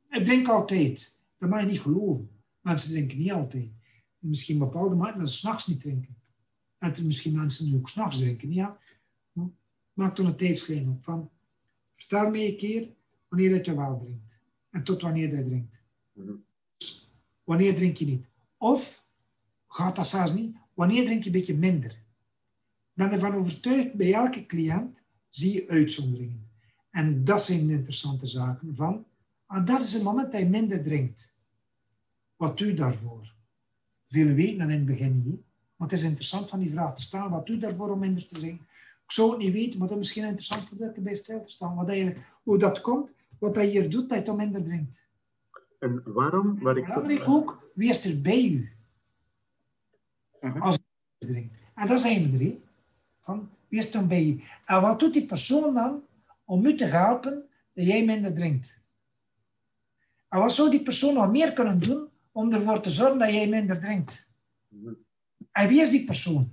[0.10, 1.24] Ik drink altijd.
[1.38, 2.30] Dat mag je niet geloven.
[2.62, 3.70] Mensen drinken niet altijd.
[4.20, 6.16] Misschien bepaalde mensen dat ze s'nachts niet drinken.
[6.78, 8.54] En er misschien mensen die ook s'nachts drinken.
[8.54, 8.78] Ja,
[9.34, 9.48] hm?
[9.94, 11.04] maak dan een tijdslijn op.
[11.04, 11.30] Van,
[11.96, 12.90] vertel me een keer
[13.28, 14.31] wanneer dat je wel drinkt.
[14.72, 15.76] En tot wanneer je drinkt.
[16.14, 16.32] Mhm.
[17.44, 18.26] Wanneer drink je niet?
[18.58, 19.06] Of,
[19.68, 21.92] gaat dat zelfs niet, wanneer drink je een beetje minder?
[21.92, 24.98] Ik ben ervan overtuigd, bij elke cliënt
[25.30, 26.50] zie je uitzonderingen.
[26.90, 28.76] En dat zijn de interessante zaken.
[28.76, 29.06] Van,
[29.46, 31.34] ah, dat is het moment dat je minder drinkt.
[32.36, 33.34] Wat doe je daarvoor?
[34.08, 35.42] Veel weten dan in het begin niet.
[35.76, 37.30] Maar het is interessant van die vraag te stellen.
[37.30, 38.66] Wat doe je daarvoor om minder te drinken?
[39.04, 41.50] Ik zou het niet weten, maar dat is misschien interessant voor dat bij stil te
[41.52, 41.76] staan.
[41.76, 43.10] Wat eigenlijk, hoe dat komt,
[43.42, 45.00] wat hij hier doet, dat je toch minder drinkt.
[45.80, 46.60] En waarom?
[46.60, 48.70] Waar ik Belangrijk ook, wie is er bij u?
[50.42, 50.80] Uh Als
[51.18, 51.54] je drinkt.
[51.76, 52.56] En dat zijn we er,
[53.22, 54.42] van wie is dan bij u?
[54.66, 56.04] En wat doet die persoon dan
[56.46, 58.82] om u te helpen dat jij minder drinkt?
[60.28, 63.48] En wat zou die persoon nog meer kunnen doen om ervoor te zorgen dat jij
[63.48, 64.34] minder drinkt?
[64.68, 64.94] Mhm.
[65.52, 66.52] En wie is die persoon?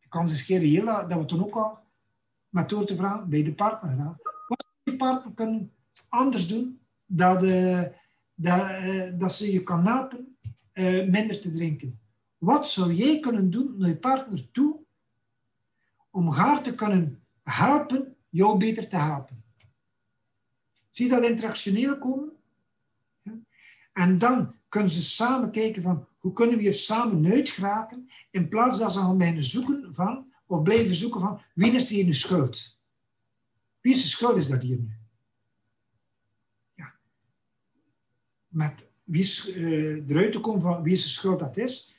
[0.00, 1.78] De kans is reëel dat we toen ook al
[2.48, 4.16] met door te vragen bij de partner gaan.
[4.48, 5.72] Wat zou die partner kunnen
[6.08, 7.82] anders doen dat, uh,
[8.34, 10.36] dat, uh, dat ze je kan helpen
[10.74, 12.00] uh, minder te drinken?
[12.38, 14.76] Wat zou jij kunnen doen naar je partner toe
[16.10, 19.42] om haar te kunnen helpen jou beter te helpen?
[20.90, 22.32] Zie dat interactioneel komen?
[23.92, 28.78] En dan kunnen ze samen kijken van hoe kunnen we hier samen uitgeraken in plaats
[28.78, 32.76] dat ze beginnen zoeken van of blijven zoeken van wie is hier nu schuld?
[33.80, 34.92] Wie is de schuld is dat hier nu?
[36.74, 36.94] Ja.
[38.48, 41.96] Met wie uh, eruit te komen van wie de schuld dat is,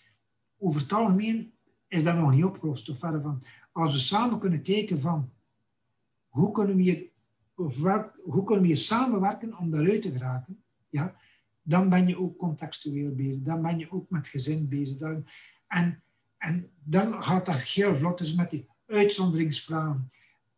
[0.57, 1.53] over het algemeen
[1.87, 2.89] is dat nog niet opgelost.
[2.89, 5.31] Of verder van, als we samen kunnen kijken van
[6.27, 7.03] hoe kunnen we hier,
[7.55, 7.81] of
[8.23, 11.15] hoe kunnen we samenwerken om daaruit te geraken, ja,
[11.61, 13.41] dan ben je ook contextueel bezig.
[13.41, 14.97] Dan ben je ook met gezin bezig.
[14.97, 15.25] Dan,
[15.67, 16.01] en,
[16.37, 20.09] en dan gaat dat heel vlot, dus met die uitzonderingsvragen.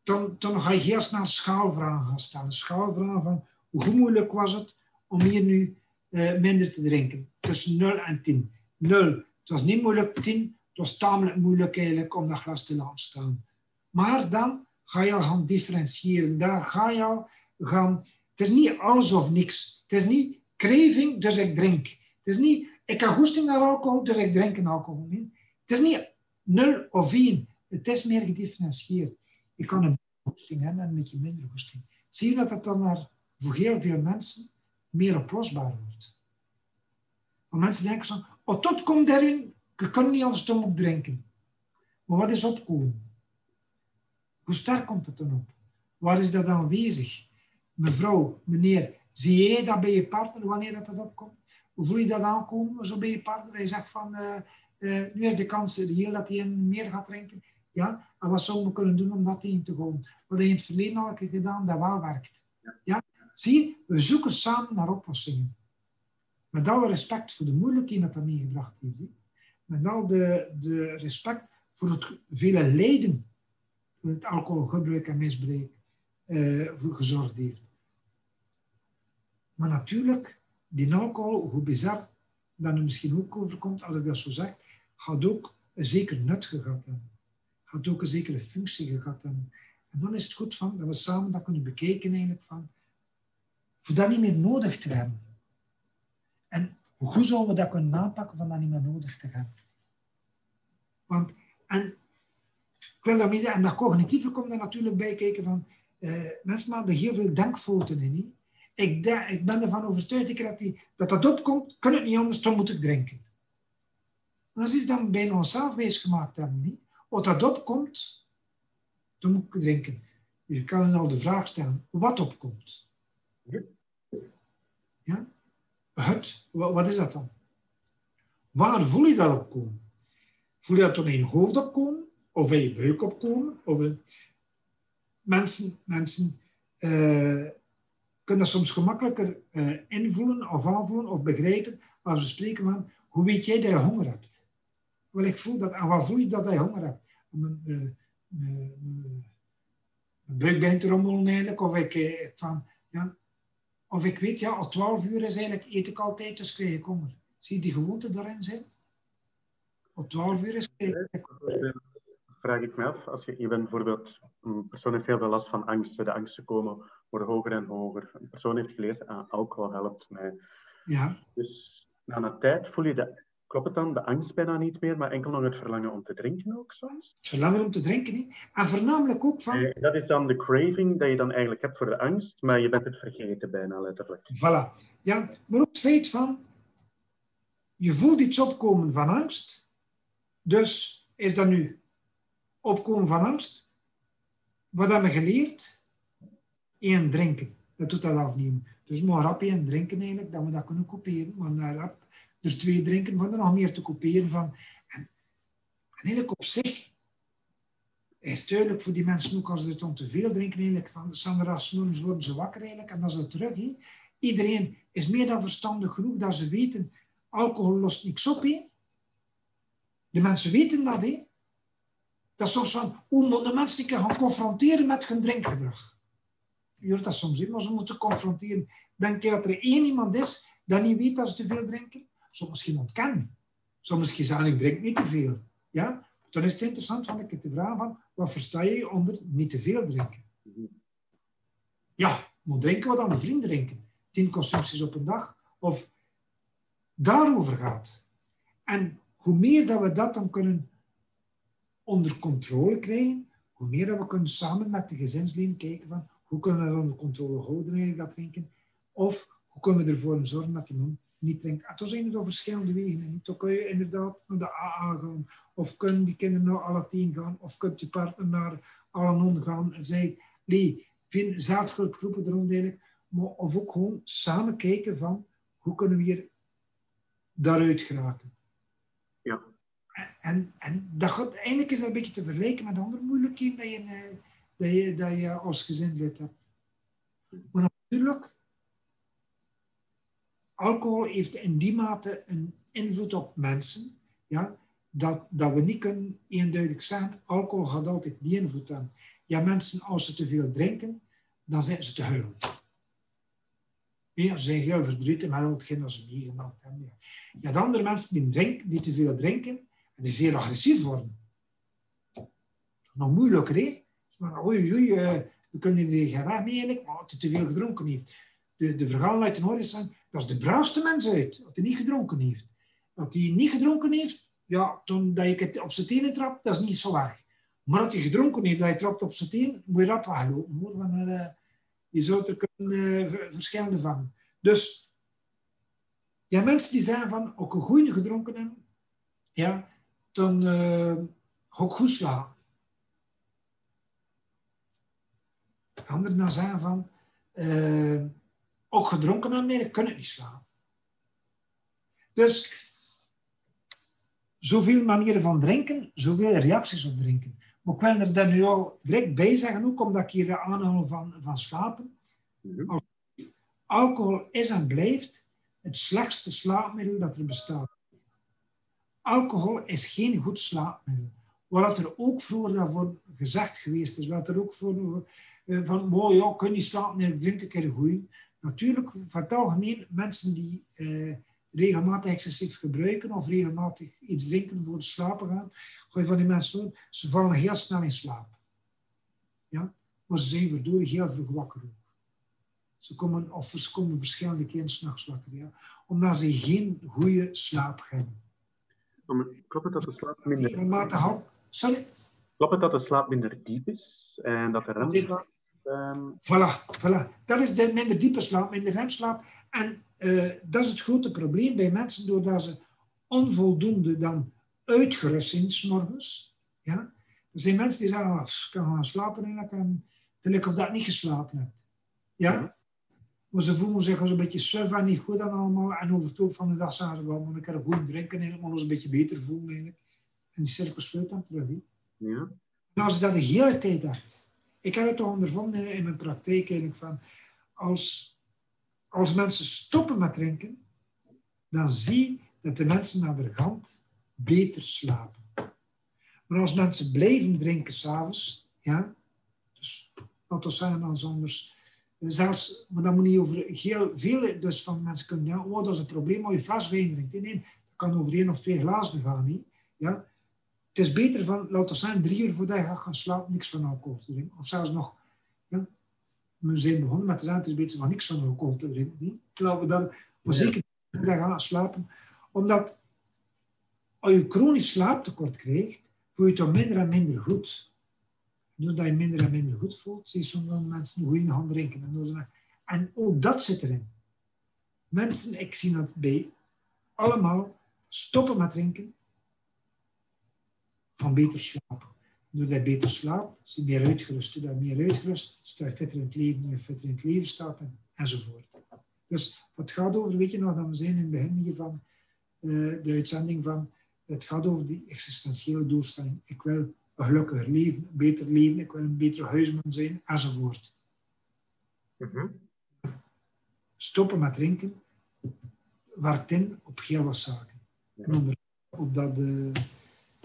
[0.03, 2.51] Dan, dan ga je heel snel schaalvragen gaan stellen.
[2.51, 4.75] Schaalvragen van hoe moeilijk was het
[5.07, 5.77] om hier nu
[6.11, 7.31] uh, minder te drinken?
[7.39, 8.51] Tussen 0 en 10.
[8.77, 10.19] 0, het was niet moeilijk.
[10.19, 13.45] 10, het was tamelijk moeilijk eigenlijk om dat glas te laten staan.
[13.89, 16.37] Maar dan ga je al gaan differentiëren.
[16.37, 18.05] Dan ga je al gaan...
[18.35, 19.83] Het is niet alles of niks.
[19.87, 21.87] Het is niet craving, dus ik drink.
[21.87, 25.05] Het is niet, ik heb goesting naar alcohol, dus ik drink een alcohol.
[25.09, 25.31] Nee.
[25.65, 27.47] Het is niet 0 of 1.
[27.67, 29.13] Het is meer gedifferentieerd.
[29.55, 31.83] Je kan een goesting hebben en een beetje minder goesting.
[32.09, 34.43] Zie je dat het dan naar, voor heel veel mensen
[34.91, 36.15] meer oplosbaar wordt.
[37.49, 41.25] Want mensen denken zo, oh, tot komt erin, je kan niet anders dan op drinken.
[42.05, 43.11] Maar wat is opkomen?
[44.43, 45.49] Hoe sterk komt het dan op?
[45.97, 47.25] Waar is dat aanwezig?
[47.73, 51.39] Mevrouw, meneer, zie jij dat bij je partner wanneer dat, dat opkomt?
[51.73, 53.55] Hoe voel je dat aankomen zo bij je partner?
[53.55, 54.35] Hij zegt van, uh,
[54.79, 57.43] uh, nu is de kans reëel dat hij meer gaat drinken.
[57.71, 60.05] Ja, en wat zouden we kunnen doen om dat tegen te gaan?
[60.27, 62.41] Wat heb je in het verleden al een keer gedaan dat wel werkt.
[62.83, 63.01] Ja?
[63.41, 65.55] Zie je, we zoeken samen naar oplossingen.
[66.49, 69.11] Met alle respect voor de moeilijkheden dat dat meegebracht heeft.
[69.65, 73.25] Met al de, de respect voor het vele lijden
[73.99, 75.71] dat het alcoholgebruik en misbruik
[76.25, 77.65] uh, voor gezorgd heeft.
[79.53, 82.09] Maar natuurlijk, die alcohol, hoe bizar
[82.55, 84.55] dat er misschien ook overkomt, als ik dat zo zeg,
[84.95, 87.09] gaat ook een zeker nut gehad hebben.
[87.63, 89.23] Gaat ook een zekere functie gehad.
[89.23, 89.51] En
[89.89, 92.69] dan is het goed van, dat we samen dat kunnen bekijken eigenlijk van,
[93.81, 95.21] voor dat niet meer nodig te hebben.
[96.47, 99.53] En hoe zouden we dat kunnen aanpakken van dat niet meer nodig te hebben?
[101.05, 101.33] Want,
[101.67, 101.85] en
[102.77, 105.65] ik wil daarmee, en dat cognitieve komt er natuurlijk bij kijken van,
[105.99, 108.35] uh, mensen maken heel veel denkfouten in.
[108.75, 112.55] Ik, ik ben ervan overtuigd dat, die, dat dat opkomt, kan het niet anders, dan
[112.55, 113.21] moet ik drinken.
[114.53, 116.61] dat is dan bijna onszelf bezig gemaakt hebben.
[116.61, 116.79] Niet?
[117.09, 118.25] Als dat opkomt,
[119.19, 120.03] dan moet ik drinken.
[120.45, 122.80] Je kan dan al de vraag stellen, wat opkomt?
[125.11, 125.25] Ja?
[126.51, 127.29] Wat is dat dan?
[128.51, 129.81] Waar voel je dat opkomen?
[130.59, 132.05] Voel je dat dan in je hoofd opkomen?
[132.31, 133.59] Of in je buik opkomen?
[133.65, 133.77] Of
[135.21, 136.39] Mensen, mensen
[136.79, 137.49] uh,
[138.23, 143.25] kunnen dat soms gemakkelijker uh, invoelen of aanvoelen of begrijpen als we spreken van hoe
[143.25, 144.47] weet jij dat je honger hebt?
[145.09, 147.03] Wel, ik voel dat, en wat voel je dat je honger hebt?
[147.29, 147.89] Mijn, uh,
[150.25, 153.15] mijn begint te rommelen of ik, van, ja,
[153.91, 156.83] of ik weet, ja, al 12 uur is eigenlijk, eet ik altijd, dus krijg ik
[156.83, 157.15] honger.
[157.37, 158.63] Zie je die gewoonte daarin zijn?
[159.93, 161.27] Op 12 uur is ik
[162.39, 165.49] Vraag ik me af, als je, je bent bijvoorbeeld, een persoon heeft heel veel last
[165.49, 168.11] van angsten, de angsten komen worden hoger en hoger.
[168.13, 170.39] Een persoon heeft geleerd, ah, alcohol helpt mij.
[170.85, 171.17] Ja.
[171.33, 174.97] Dus na een tijd voel je de, klopt het dan, de angst bijna niet meer,
[174.97, 177.15] maar enkel nog het verlangen om te drinken ook soms?
[177.17, 178.35] Het verlangen om te drinken, niet?
[178.53, 179.57] En voornamelijk ook van...
[179.57, 182.59] Eh, dat is dan de craving dat je dan eigenlijk hebt voor de angst, maar
[182.59, 184.21] je bent het vergeten bijna letterlijk.
[184.35, 184.83] Voilà.
[185.01, 186.45] Ja, maar ook het feit van,
[187.75, 189.69] je voelt iets opkomen van angst,
[190.41, 191.81] dus is dat nu
[192.59, 193.69] opkomen van angst?
[194.69, 195.79] Wat hebben we geleerd?
[196.79, 197.55] één drinken.
[197.75, 198.67] Dat doet dat afnemen.
[198.83, 201.33] Dus maar rap één drinken eigenlijk, dat we dat kunnen kopiëren.
[201.37, 202.05] Maar naar rap
[202.41, 204.55] er twee drinken, van er nog meer te kopiëren van.
[204.87, 205.09] En,
[205.91, 206.89] en eigenlijk op zich
[208.19, 211.57] is duidelijk voor die mensen ook als ze om te veel drinken eigenlijk, van Sandra
[211.57, 213.55] Smoens worden ze wakker eigenlijk en dan is het terug.
[213.55, 213.75] He.
[214.19, 216.91] Iedereen is meer dan verstandig genoeg dat ze weten,
[217.29, 218.41] alcohol lost niks op.
[218.43, 218.65] He.
[220.09, 221.01] De mensen weten dat.
[221.01, 221.23] He.
[222.35, 225.99] Dat is soms van hoe moet de mensen gaan confronteren met hun drinkgedrag
[226.81, 228.67] je hoort dat soms in, maar ze moeten confronteren.
[228.95, 232.07] Denk je dat er één iemand is dat niet weet dat ze te veel drinken?
[232.31, 233.35] Zo misschien ontkennen.
[233.79, 235.39] Zo misschien zeggen, ik drink niet te veel.
[235.69, 236.07] Ja?
[236.29, 239.59] Dan is het interessant van ik te vragen van, wat versta je onder niet te
[239.59, 240.23] veel drinken?
[241.95, 243.85] Ja, moet drinken wat aan een vriend drinken.
[244.11, 245.35] Tien consumpties op een dag.
[245.59, 245.91] Of
[246.93, 248.03] daarover gaat.
[248.63, 250.69] En hoe meer dat we dat dan kunnen
[251.83, 256.39] onder controle krijgen, hoe meer dat we kunnen samen met de gezinsleden kijken van hoe
[256.39, 258.51] kunnen we dat onder controle houden, dat drinken?
[258.91, 261.65] Of hoe kunnen we ervoor zorgen dat iemand niet drinkt?
[261.65, 263.01] En toen zijn er door verschillende wegen.
[263.01, 265.27] En dan kun je inderdaad naar de AA gaan.
[265.53, 267.37] Of kunnen die kinderen naar alle tien gaan.
[267.39, 269.73] Of kunt je partner naar alle gaan.
[269.73, 272.81] En zei, nee, vind zelfhulpgroepen er eigenlijk.
[273.07, 275.25] Maar of ook gewoon samen kijken van,
[275.57, 276.27] hoe kunnen we hier
[277.33, 278.31] daaruit geraken?
[279.21, 279.41] Ja.
[280.21, 283.69] En, en dat gaat, eigenlijk is dat een beetje te vergelijken met andere moeilijkheden dat
[283.69, 284.19] je
[284.61, 286.49] dat je, dat je als gezin lid hebt.
[287.51, 288.33] Maar natuurlijk,
[290.61, 293.91] alcohol heeft in die mate een invloed op mensen,
[294.27, 294.57] ja,
[294.89, 298.91] dat, dat we niet kunnen eenduidig zeggen, alcohol gaat altijd die invloed aan.
[299.25, 301.01] Ja, mensen, als ze te veel drinken,
[301.43, 302.35] dan zijn ze te huilen.
[304.13, 306.93] Ja, ze zijn heel verdrietig met al hetgeen dat ze meegemaakt hebben.
[307.41, 309.59] Ja, de andere mensen die, drinken, die te veel drinken,
[309.95, 311.17] en die zeer agressief worden.
[312.93, 313.83] Nog moeilijker, hè?
[314.17, 315.19] Maar oei, oei, uh,
[315.51, 318.15] we kunnen er geen weg maar als te veel gedronken heeft.
[318.55, 321.77] De, de verhalen uit de horizon, dat is de braafste mens uit, dat hij niet
[321.77, 322.45] gedronken heeft.
[322.93, 326.55] Dat hij niet gedronken heeft, ja, toen dat je het op zijn tenen trapt, dat
[326.55, 327.21] is niet zo erg.
[327.63, 330.57] Maar als hij gedronken heeft, dat je trapt op zijn tenen, moet je rap weglopen.
[330.59, 330.77] Hoor.
[330.77, 331.27] Want, uh,
[331.89, 334.13] je zou er kunnen verschillende van.
[334.39, 334.91] Dus,
[336.27, 338.65] ja, mensen die zeggen van, ook een goede gedronken hebben,
[339.31, 339.69] ja,
[340.11, 340.97] dan uh,
[341.49, 342.35] ook goed slaan.
[345.85, 346.89] Anderen dan zeggen van,
[347.33, 348.03] uh,
[348.73, 350.45] ook gedronken nee, kunnen niet slaan.
[352.13, 352.35] Dus,
[354.39, 357.39] zoveel manieren van drinken, zoveel reacties op drinken.
[357.61, 360.87] Maar ik wil er dan nu al direct bij zeggen, ook omdat ik hier aanhaal
[360.87, 361.97] van, van slapen.
[362.41, 362.77] Mhm.
[363.65, 365.23] Alcohol is en blijft
[365.61, 367.69] het slechtste slaapmiddel dat er bestaat.
[369.01, 371.11] Alcohol is geen goed slaapmiddel.
[371.47, 375.05] Wat er ook voor daarvoor gezegd geweest is, wat er ook voor
[375.45, 378.01] eh, van, wow, ja, kun je slapen, drink een keer goed.
[378.41, 381.15] Natuurlijk, van het algemeen, mensen die eh,
[381.51, 385.51] regelmatig excessief gebruiken of regelmatig iets drinken voor het slapen gaan,
[385.89, 388.27] gooi van die mensen doen, ze vallen heel snel in slaap.
[389.47, 389.73] Ja?
[390.05, 391.61] Maar ze zijn verdorie heel vroeg wakker
[392.79, 395.35] Ze komen, of ze komen verschillende keren s'nachts wakker.
[395.35, 395.51] Ja?
[395.85, 398.21] Omdat ze geen goede slaap hebben.
[399.47, 400.49] Klopt het dat de slaap minder...
[400.49, 401.87] Regelmatig Sorry?
[402.37, 404.19] Klopt het dat de slaap minder diep is?
[404.23, 404.89] En dat de rem...
[405.63, 406.15] Um...
[406.19, 407.07] Voilà, voilà.
[407.25, 409.23] Dat is de minder diepe slaap, minder remslaap.
[409.49, 412.63] En uh, dat is het grote probleem bij mensen, doordat ze
[413.07, 414.33] onvoldoende dan
[414.65, 416.37] uitgerust zijn s'morgens.
[416.61, 416.93] Ja?
[417.31, 419.83] Er zijn mensen die zeggen, oh, ik kan gaan slapen en dan kan
[420.21, 421.55] het of dat niet geslapen hebt.
[422.15, 422.55] Ja?
[423.29, 425.73] Maar ze voelen zich een beetje suf en niet goed en allemaal.
[425.73, 428.39] En over het loop van de dag zeggen ze, wel, ik kan goed drinken en
[428.39, 429.77] maar ons een beetje beter voelen eigenlijk.
[430.33, 431.49] En die cirkel sluit dan terug.
[431.97, 432.27] Ja.
[432.73, 434.29] En als je dat de hele tijd hebt.
[434.61, 436.99] Ik heb het toch ondervonden in mijn praktijk eigenlijk van,
[437.53, 438.17] als,
[438.87, 440.65] als mensen stoppen met drinken,
[441.49, 443.85] dan zie je dat de mensen naar de rand
[444.15, 445.23] beter slapen.
[446.27, 448.95] Maar als mensen blijven drinken s'avonds, ja,
[449.59, 449.93] dus
[450.47, 451.55] zeggen dan anders,
[451.99, 455.73] zelfs, maar dat moet niet over heel veel dus van mensen kunnen, ja, oh, dat
[455.73, 457.21] is een probleem als je wijn drinkt.
[457.21, 457.43] Nee, dat
[457.75, 459.47] kan over één of twee glazen gaan, niet?
[459.77, 460.10] Ja.
[460.73, 463.49] Het is beter van, laten we zeggen, drie uur voordat je gaat gaan slapen, niks
[463.49, 464.37] van alcohol te drinken.
[464.37, 464.95] Of zelfs nog,
[465.47, 465.65] ja,
[466.37, 468.97] we zijn begonnen met te zeggen, het is beter van niks van alcohol te drinken.
[468.99, 469.19] Niet?
[469.33, 469.91] Terwijl we dan,
[470.21, 471.87] maar zeker voordat je gaat slapen,
[472.31, 472.79] omdat
[473.99, 477.71] als je chronisch slaaptekort krijgt, voel je je toch minder en minder goed.
[478.55, 481.83] Doordat je minder en minder goed voelt, zie je sommige mensen goede gaan drinken.
[481.83, 482.27] En,
[482.65, 483.87] en ook dat zit erin.
[484.87, 486.29] Mensen, ik zie dat bij
[486.95, 488.93] allemaal, stoppen met drinken,
[491.01, 491.89] van beter slapen.
[492.29, 494.33] Doordat je beter slaapt, je meer uitgerust.
[494.33, 497.27] Doordat je meer uitgerust, sta je fitter in het leven, je fitter in het leven
[497.27, 498.45] staat en, enzovoort.
[499.07, 501.83] Dus wat gaat over, weet je nog, dat we zijn in het begin hier van
[502.39, 503.71] uh, de uitzending van
[504.05, 506.21] het gaat over die existentiële doelstelling.
[506.25, 510.73] Ik wil een gelukkiger leven, een beter leven, ik wil een betere huisman zijn, enzovoort.
[511.97, 512.49] Mm
[513.77, 514.73] Stoppen met drinken
[515.95, 517.61] werkt in op heel wat zaken.
[517.95, 518.35] onder
[518.69, 519.53] op dat uh,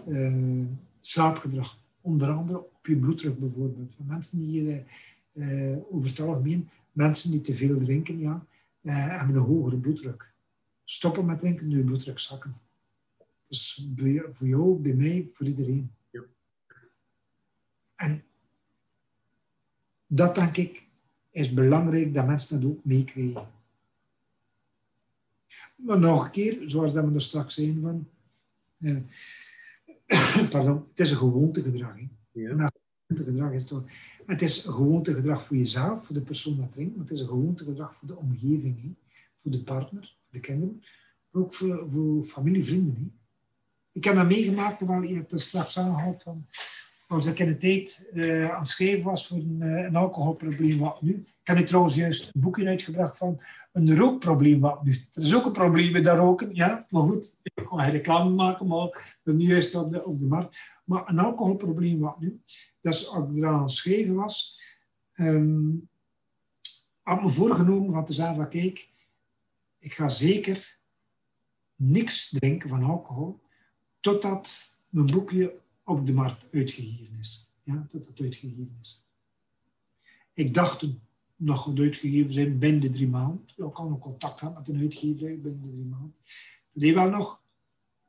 [0.06, 0.66] uh,
[1.00, 1.78] slaapgedrag.
[2.00, 3.92] Onder andere op je bloeddruk bijvoorbeeld.
[3.96, 4.84] Van mensen die
[5.32, 8.46] uh, over het algemeen, mensen die te veel drinken, ja,
[8.80, 10.30] hebben een hogere bloeddruk.
[10.84, 12.54] Stoppen met drinken, nu je bloeddruk zakken.
[13.48, 13.88] Dus
[14.32, 15.90] voor jou, bij mij, voor iedereen.
[16.10, 16.22] Ja.
[17.96, 18.22] En
[20.06, 20.86] dat denk ik
[21.36, 23.48] is belangrijk dat mensen dat ook meekrijgen.
[25.76, 28.08] Maar nog een keer, zoals dat we er straks zijn van,
[28.80, 29.02] eh,
[30.50, 31.94] pardon, het is een gewoontegedrag.
[31.96, 32.06] Hè.
[32.40, 32.72] Ja.
[33.06, 33.84] Gewoontegedrag is toch,
[34.26, 37.28] het is een gewoontegedrag voor jezelf, voor de persoon dat drinkt, maar het is een
[37.28, 38.88] gewoontegedrag voor de omgeving, hè.
[39.36, 40.82] voor de partner, voor de kinderen,
[41.30, 42.94] maar ook voor, voor familie, vrienden.
[42.94, 43.24] Hè.
[43.92, 46.46] Ik heb dat meegemaakt, terwijl je het straks aangehaald van
[47.06, 50.78] als ik in de tijd uh, aan het schrijven was voor een, uh, een, alcoholprobleem
[50.78, 51.12] wat nu.
[51.12, 53.40] Ik heb nu trouwens juist een boekje uitgebracht van
[53.76, 54.92] een rookprobleem wat nu.
[55.12, 56.86] Er is ook een probleem met dat roken, ja.
[56.90, 60.26] Maar goed, ik kan geen reclame maken, maar dat nu juist op de, op de
[60.26, 60.58] markt.
[60.84, 62.40] Maar een alcoholprobleem wat nu.
[62.80, 64.62] Dus als ik eraan schrijven was,
[65.14, 65.88] um,
[67.02, 68.88] had me voorgenomen van te zeggen van kijk,
[69.78, 70.78] ik ga zeker
[71.74, 73.40] niks drinken van alcohol
[74.00, 77.50] totdat mijn boekje op de markt uitgegeven is.
[77.62, 79.04] Ja, tot het uitgegeven is.
[80.34, 80.82] Ik dacht
[81.36, 83.44] nog goed uitgegeven zijn binnen drie maanden.
[83.56, 86.14] Ik al nog contact had met een uitgever binnen drie maanden.
[86.72, 87.42] Het heeft wel nog,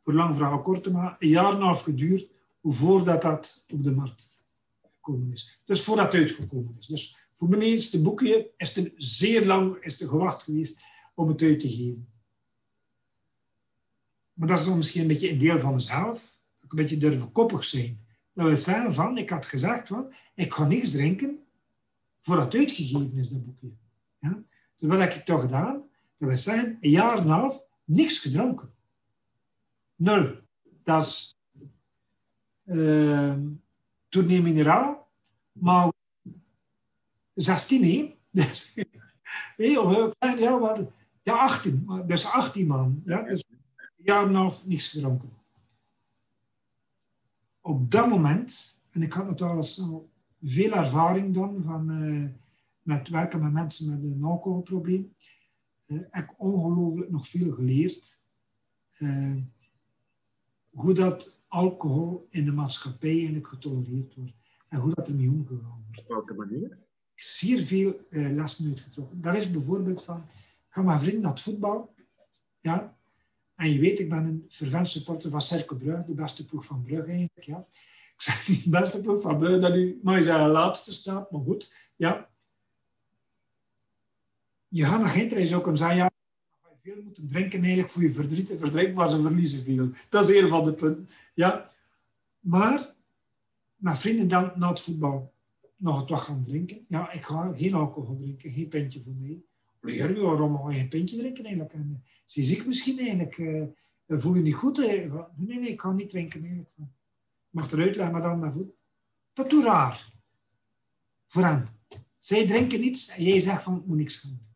[0.01, 2.27] voor lang verhaal kort maar, een jaar en een half geduurd
[2.63, 4.39] voordat dat op de markt
[4.81, 5.61] gekomen is.
[5.65, 6.85] Dus voordat het uitgekomen is.
[6.85, 10.81] Dus voor mijn eerste boekje is het zeer lang is het gewacht geweest
[11.13, 12.07] om het uit te geven.
[14.33, 16.35] Maar dat is misschien een beetje een deel van mezelf.
[16.61, 18.05] Een beetje durven koppig zijn.
[18.33, 21.46] Dat wil zeggen van, ik had gezegd van, ik ga niks drinken
[22.27, 23.71] voordat het uitgegeven is, dat boekje.
[24.19, 24.43] Ja?
[24.77, 25.73] Dus wat heb ik toch gedaan?
[26.17, 28.69] Dat wil zeggen, een jaar en een half, niks gedronken.
[29.95, 30.35] Nul.
[30.83, 31.35] Dat is
[32.65, 33.35] uh,
[34.09, 35.07] tournee mineraal,
[35.51, 35.91] maar
[37.33, 38.15] 16 hè?
[38.29, 38.73] Dus,
[39.83, 40.81] of, ja, wat,
[41.23, 42.03] ja, 18.
[42.07, 43.01] Dus 18 man.
[43.05, 43.21] Ja?
[43.21, 45.29] Dus een jaar en een half niks gedronken.
[47.61, 50.09] Op dat moment, en ik had natuurlijk al
[50.43, 52.29] veel ervaring dan van, uh,
[52.81, 55.13] met werken met mensen met een alcoholprobleem,
[55.85, 58.15] heb ik ongelooflijk nog veel geleerd.
[58.99, 59.35] Uh,
[60.69, 64.33] hoe dat alcohol in de maatschappij eigenlijk getolereerd wordt
[64.67, 65.99] en hoe dat ermee omgegaan wordt.
[66.01, 66.77] Op welke manier?
[67.15, 69.21] Zeer veel lessen uitgetrokken.
[69.21, 70.21] Daar is bijvoorbeeld van,
[70.69, 71.93] ga mijn vriend naar het voetbal,
[72.59, 72.97] ja,
[73.57, 76.83] en je weet, ik ben een fervent supporter van Cercle Brugge, de beste ploeg van
[76.83, 77.65] Brugge eigenlijk, ja.
[78.17, 82.29] Ik zeg beste ploeg van Brugge, dat nu maar zijn laatste staat, maar goed, ja.
[84.67, 86.11] Je gaat naar Ginter en je zou zeggen, ja,
[86.83, 89.89] veel moeten drinken eigenlijk voor je verdriet te verdrinken, maar ze verliezen veel.
[90.09, 91.07] Dat is een van de punten.
[91.33, 91.69] Ja.
[92.39, 92.93] Maar
[93.75, 95.33] mijn vrienden dan na het voetbal
[95.75, 96.85] nog het wat gaan drinken.
[96.87, 99.41] Ja, ik ga geen alcohol drinken, geen pintje voor mij.
[99.81, 101.73] Heer, waarom ga je geen pintje drinken eigenlijk?
[101.73, 103.37] En, zie ziek misschien eigenlijk?
[103.37, 103.63] Uh,
[104.07, 104.77] voel je niet goed?
[104.77, 106.69] Nee, nee, ik ga niet drinken eigenlijk.
[107.49, 108.69] Mag eruit leggen, maar dan naar goed.
[109.33, 110.13] Dat doet raar.
[111.27, 111.67] Voor hen.
[112.17, 114.47] Zij drinken niets en jij zegt van, ik moet niks gaan doen.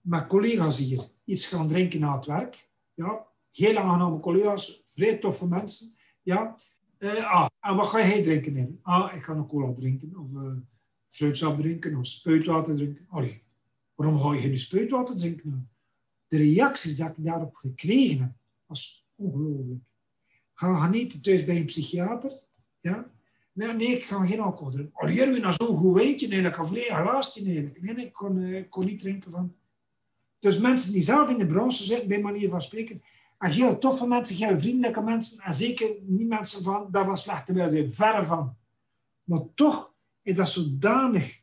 [0.00, 2.68] Maar collega's hier, iets gaan drinken na het werk.
[2.94, 5.96] Ja, heel aangename collega's, vrij toffe mensen.
[6.22, 6.56] Ja.
[6.98, 8.56] Uh, ah, en wat ga jij drinken?
[8.56, 8.78] In?
[8.82, 10.52] Ah, ik ga een cola drinken, of uh,
[11.06, 13.06] fruitsap drinken, of spuitwater drinken.
[13.08, 13.42] Allee,
[13.94, 15.70] waarom ga je geen spuitwater drinken?
[16.28, 18.32] De reacties die ik daarop gekregen heb,
[18.66, 19.82] was ongelooflijk.
[20.60, 22.40] Ga, niet thuis bij een psychiater.
[22.80, 23.10] Ja?
[23.52, 24.94] Nee, nee, ik ga geen alcohol drinken.
[24.94, 27.82] Allee, je nou zo'n goed weetje, nee, ik kan vlees glaasje eigenlijk.
[27.82, 29.54] Nee, nee, ik kon, uh, kon niet drinken van
[30.40, 33.02] dus mensen die zelf in de branche zitten, bij manier van spreken,
[33.38, 37.52] en heel toffe mensen, heel vriendelijke mensen, en zeker niet mensen van, dat van slechte
[37.52, 38.56] wil zijn, verre van.
[39.24, 39.92] Maar toch
[40.22, 41.40] is dat zodanig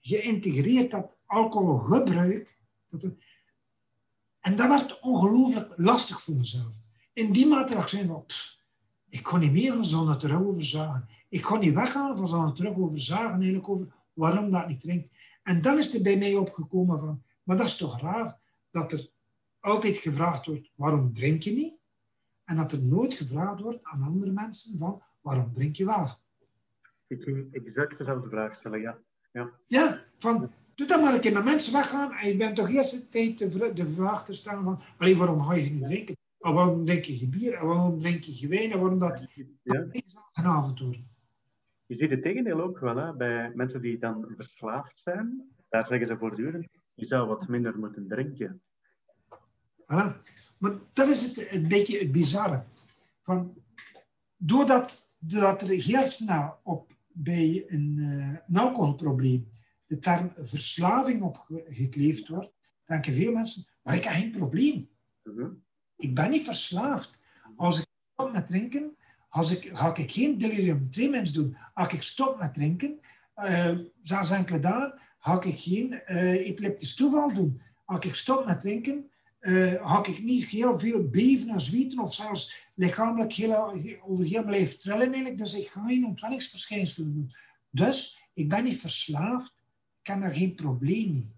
[0.00, 2.58] geïntegreerd, dat alcoholgebruik,
[2.90, 3.10] dat
[4.40, 6.72] en dat werd ongelooflijk lastig voor mezelf.
[7.18, 8.24] In die mate zei, van,
[9.08, 11.08] ik kon niet meer van zo'n terug over zagen.
[11.28, 15.08] Ik kon niet weggaan van zo'n terug over zagen, eigenlijk over waarom dat niet drinkt.
[15.42, 18.38] En dan is er bij mij opgekomen van, maar dat is toch raar
[18.70, 19.10] dat er
[19.60, 21.82] altijd gevraagd wordt, waarom drink je niet?
[22.44, 26.18] En dat er nooit gevraagd wordt aan andere mensen van, waarom drink je wel?
[27.06, 28.98] Ik wil exact dezelfde vraag stellen, ja.
[29.32, 32.68] Ja, ja van, doe dat maar een keer met mensen weggaan en je bent toch
[32.68, 36.16] eerst de tijd de, de vraag te stellen van, alleen waarom ga je niet drinken?
[36.54, 37.54] Waarom drink je bier?
[37.54, 38.72] En waarom drink je wijn?
[38.72, 39.28] En waarom dat...
[39.62, 39.86] Ja.
[40.32, 41.04] avond worden.
[41.86, 43.16] Je ziet het tegendeel ook wel, hè?
[43.16, 45.48] bij mensen die dan verslaafd zijn.
[45.68, 48.60] Daar zeggen ze voortdurend, je zou wat minder moeten drinken.
[49.82, 50.22] Voilà.
[50.58, 52.62] Maar dat is het, een beetje het bizarre.
[53.22, 53.54] Van,
[54.36, 59.48] doordat dat er heel snel op, bij een, uh, een alcoholprobleem
[59.86, 62.52] de term verslaving opgekleefd wordt,
[62.84, 64.88] denken veel mensen, maar ik heb geen probleem.
[65.22, 65.50] Mhm.
[65.98, 67.20] Ik ben niet verslaafd.
[67.56, 68.96] Als ik stop met drinken,
[69.28, 71.56] als ik, ga ik geen delirium tremens doen.
[71.74, 73.00] Als ik stop met drinken,
[73.36, 77.60] uh, zelfs enkele dagen, ga ik geen uh, epileptisch toeval doen.
[77.84, 82.14] Als ik stop met drinken, uh, ga ik niet heel veel beven en zwieten of
[82.14, 83.54] zelfs lichamelijk heel,
[84.02, 85.38] over heel mijn lijf trillen eigenlijk.
[85.38, 87.34] Dus ik ga geen ontwenningsverschijnselen doen.
[87.70, 89.54] Dus ik ben niet verslaafd,
[90.00, 91.36] ik heb daar geen probleem mee.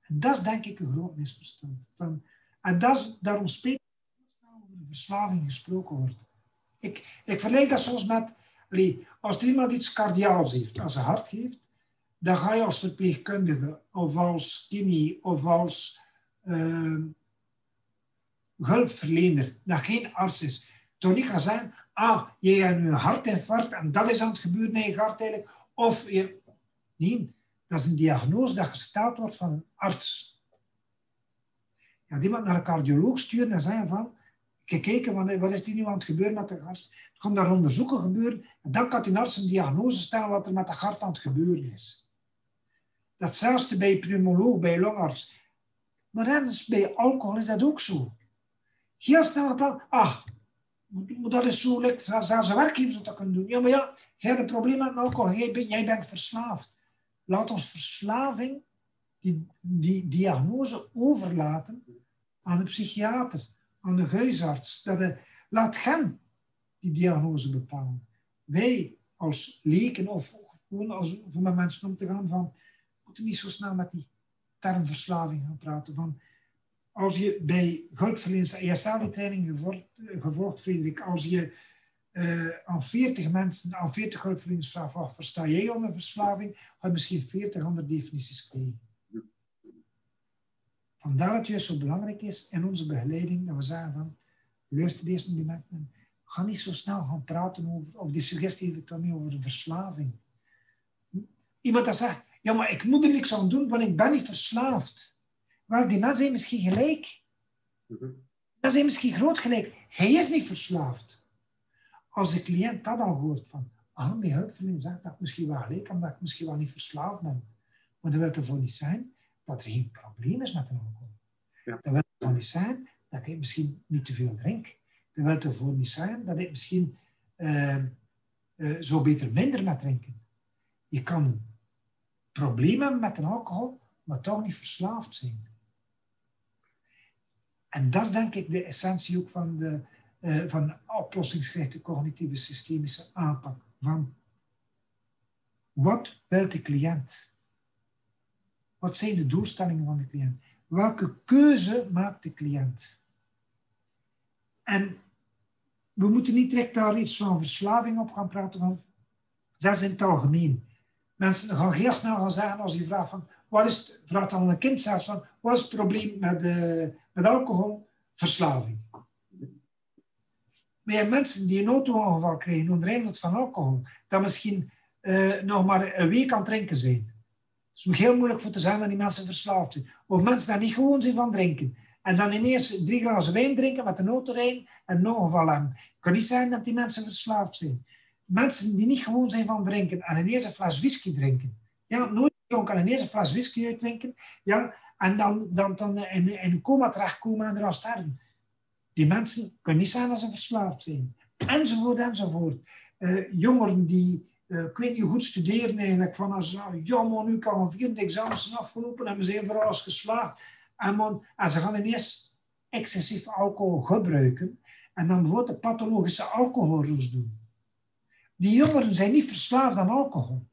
[0.00, 1.78] En dat is denk ik een groot misverstand.
[2.60, 3.80] En dat is, daarom de
[4.88, 6.24] verslaving gesproken wordt.
[6.78, 8.32] Ik, ik vergelijk dat soms met,
[9.20, 11.60] als er iemand iets cardiaals heeft, als een hart heeft,
[12.18, 16.00] dan ga je als verpleegkundige of als chemie of als
[16.44, 17.04] uh,
[18.56, 23.92] hulpverlener, dat geen arts is, toch niet gaan zeggen, ah, je hebt een hartinfarct en
[23.92, 25.50] dat is aan het gebeuren in je hart eigenlijk.
[25.74, 26.40] Of je...
[26.96, 27.34] Nee,
[27.66, 30.36] dat is een diagnose dat gesteld wordt van een arts.
[32.06, 34.16] Ja, die moet naar een cardioloog sturen en zeggen van,
[34.68, 36.78] gekeken, wat is er nu aan het gebeuren met de hart?
[36.78, 40.52] Het kan daar onderzoeken gebeuren en dan kan die arts een diagnose stellen wat er
[40.52, 42.10] met de hart aan het gebeuren is.
[43.16, 45.46] Datzelfde bij pneumoloog, bij longarts.
[46.10, 48.16] Maar dan bij alcohol is dat ook zo.
[48.96, 50.24] Heel snel gepraat, ach,
[51.28, 53.48] dat is zo leuk, zelfs een werkgever dat kunnen doen.
[53.48, 56.72] Ja, maar ja, jij hebt een probleem met alcohol, jij bent verslaafd.
[57.24, 58.62] Laat ons verslaving,
[59.20, 61.84] die, die diagnose overlaten
[62.42, 63.48] aan de psychiater,
[63.80, 64.82] aan de huisarts.
[64.82, 65.18] Dat de,
[65.48, 66.20] laat hen
[66.78, 68.06] die diagnose bepalen.
[68.44, 70.34] Wij als leken of
[70.68, 72.52] gewoon als, voor met mensen om te gaan van,
[73.04, 74.08] moeten niet zo snel met die
[74.58, 75.94] term verslaving gaan praten.
[75.94, 76.20] Van,
[76.92, 79.60] als je bij hulpverleners ESL-training
[79.96, 81.56] gevolgd, Frederik, als je
[82.12, 87.22] uh, aan 40 mensen, aan 40 hulpverleners vraagt, wat versta jij onder verslaving, je misschien
[87.22, 88.80] 40 andere definities krijgen.
[91.08, 94.16] Vandaar dat het juist zo belangrijk is in onze begeleiding, dat we zeggen van,
[94.68, 95.90] luister eerst naar die mensen
[96.24, 100.12] ga niet zo snel gaan praten over, of die suggestie heeft dan niet over verslaving.
[101.60, 104.22] Iemand dat zegt, ja, maar ik moet er niks aan doen, want ik ben niet
[104.22, 105.18] verslaafd.
[105.64, 107.22] Wel, die mensen zijn misschien gelijk.
[107.86, 108.26] Mm
[108.60, 109.86] Dat zijn misschien groot gelijk.
[109.88, 111.22] Hij is niet verslaafd.
[112.08, 115.60] Als de cliënt dat al hoort van, ah, mijn hulpverlener zegt dat ik misschien wel
[115.60, 117.44] gelijk, omdat ik misschien wel niet verslaafd ben.
[118.00, 119.12] Maar dat wil ervoor niet zijn
[119.48, 121.10] dat er geen probleem is met een alcohol.
[121.64, 121.78] Ja.
[121.82, 124.76] Dat wil ervoor niet zijn dat ik misschien niet te veel drink.
[125.12, 126.98] Dat wil ervoor niet zijn dat ik misschien
[127.36, 127.84] uh,
[128.56, 130.22] uh, zo beter minder met drinken.
[130.88, 131.42] Je kan een
[132.32, 135.46] probleem hebben met een alcohol, maar toch niet verslaafd zijn.
[137.68, 139.82] En dat is denk ik de essentie ook van de,
[140.20, 143.64] uh, van oplossingsgerichte cognitieve systemische aanpak.
[143.80, 144.14] Van
[145.72, 147.36] wat wil de cliënt?
[148.78, 150.42] Wat zijn de doelstellingen van de cliënt?
[150.66, 153.02] Welke keuze maakt de cliënt?
[154.62, 154.96] En
[155.92, 158.80] we moeten niet direct daar iets van verslaving op gaan praten, want
[159.56, 160.66] zelfs in het algemeen.
[161.14, 164.48] Mensen gaan heel snel gaan zeggen als je vraagt van, wat is het, vraagt dan
[164.48, 167.88] een kind zelfs van, wat is het probleem met, de, met alcohol?
[168.14, 168.78] Verslaving.
[170.82, 174.70] Maar je hebt mensen die een auto-ongeval krijgen onder invloed van alcohol, dat misschien
[175.00, 177.12] uh, nog maar een week aan het drinken zijn.
[177.84, 179.90] Is heel moeilijk voor te zeggen dat die mensen verslaafd zijn.
[180.06, 181.76] Of mensen die niet gewoon zijn van drinken.
[182.02, 185.72] En dan ineens drie glazen wijn drinken met een auto rijden en nog een hebben.
[185.74, 187.84] Het kan niet zijn dat die mensen verslaafd zijn.
[188.24, 191.58] Mensen die niet gewoon zijn van drinken en ineens een fles whisky drinken.
[191.86, 194.14] Ja, nooit dronken en ineens een fles whisky uitdrinken.
[194.42, 198.20] Ja, en dan, dan, dan in, een coma terechtkomen en eraan sterven.
[198.92, 201.16] Die mensen kunnen niet zijn dat ze verslaafd zijn.
[201.36, 202.56] Enzovoort, enzovoort.
[202.98, 207.26] Uh, jongeren die, uh, ik weet niet goed studeren eigenlijk, van als nou, ja man,
[207.26, 210.42] nu kan vierde examens afgelopen en we zijn voor alles geslaagd.
[210.76, 212.36] En, man, en ze gaan ineens
[212.68, 214.60] excessief alcohol gebruiken
[214.94, 217.38] en dan bijvoorbeeld de pathologische alcoholroes doen.
[218.36, 220.46] Die jongeren zijn niet verslaafd aan alcohol.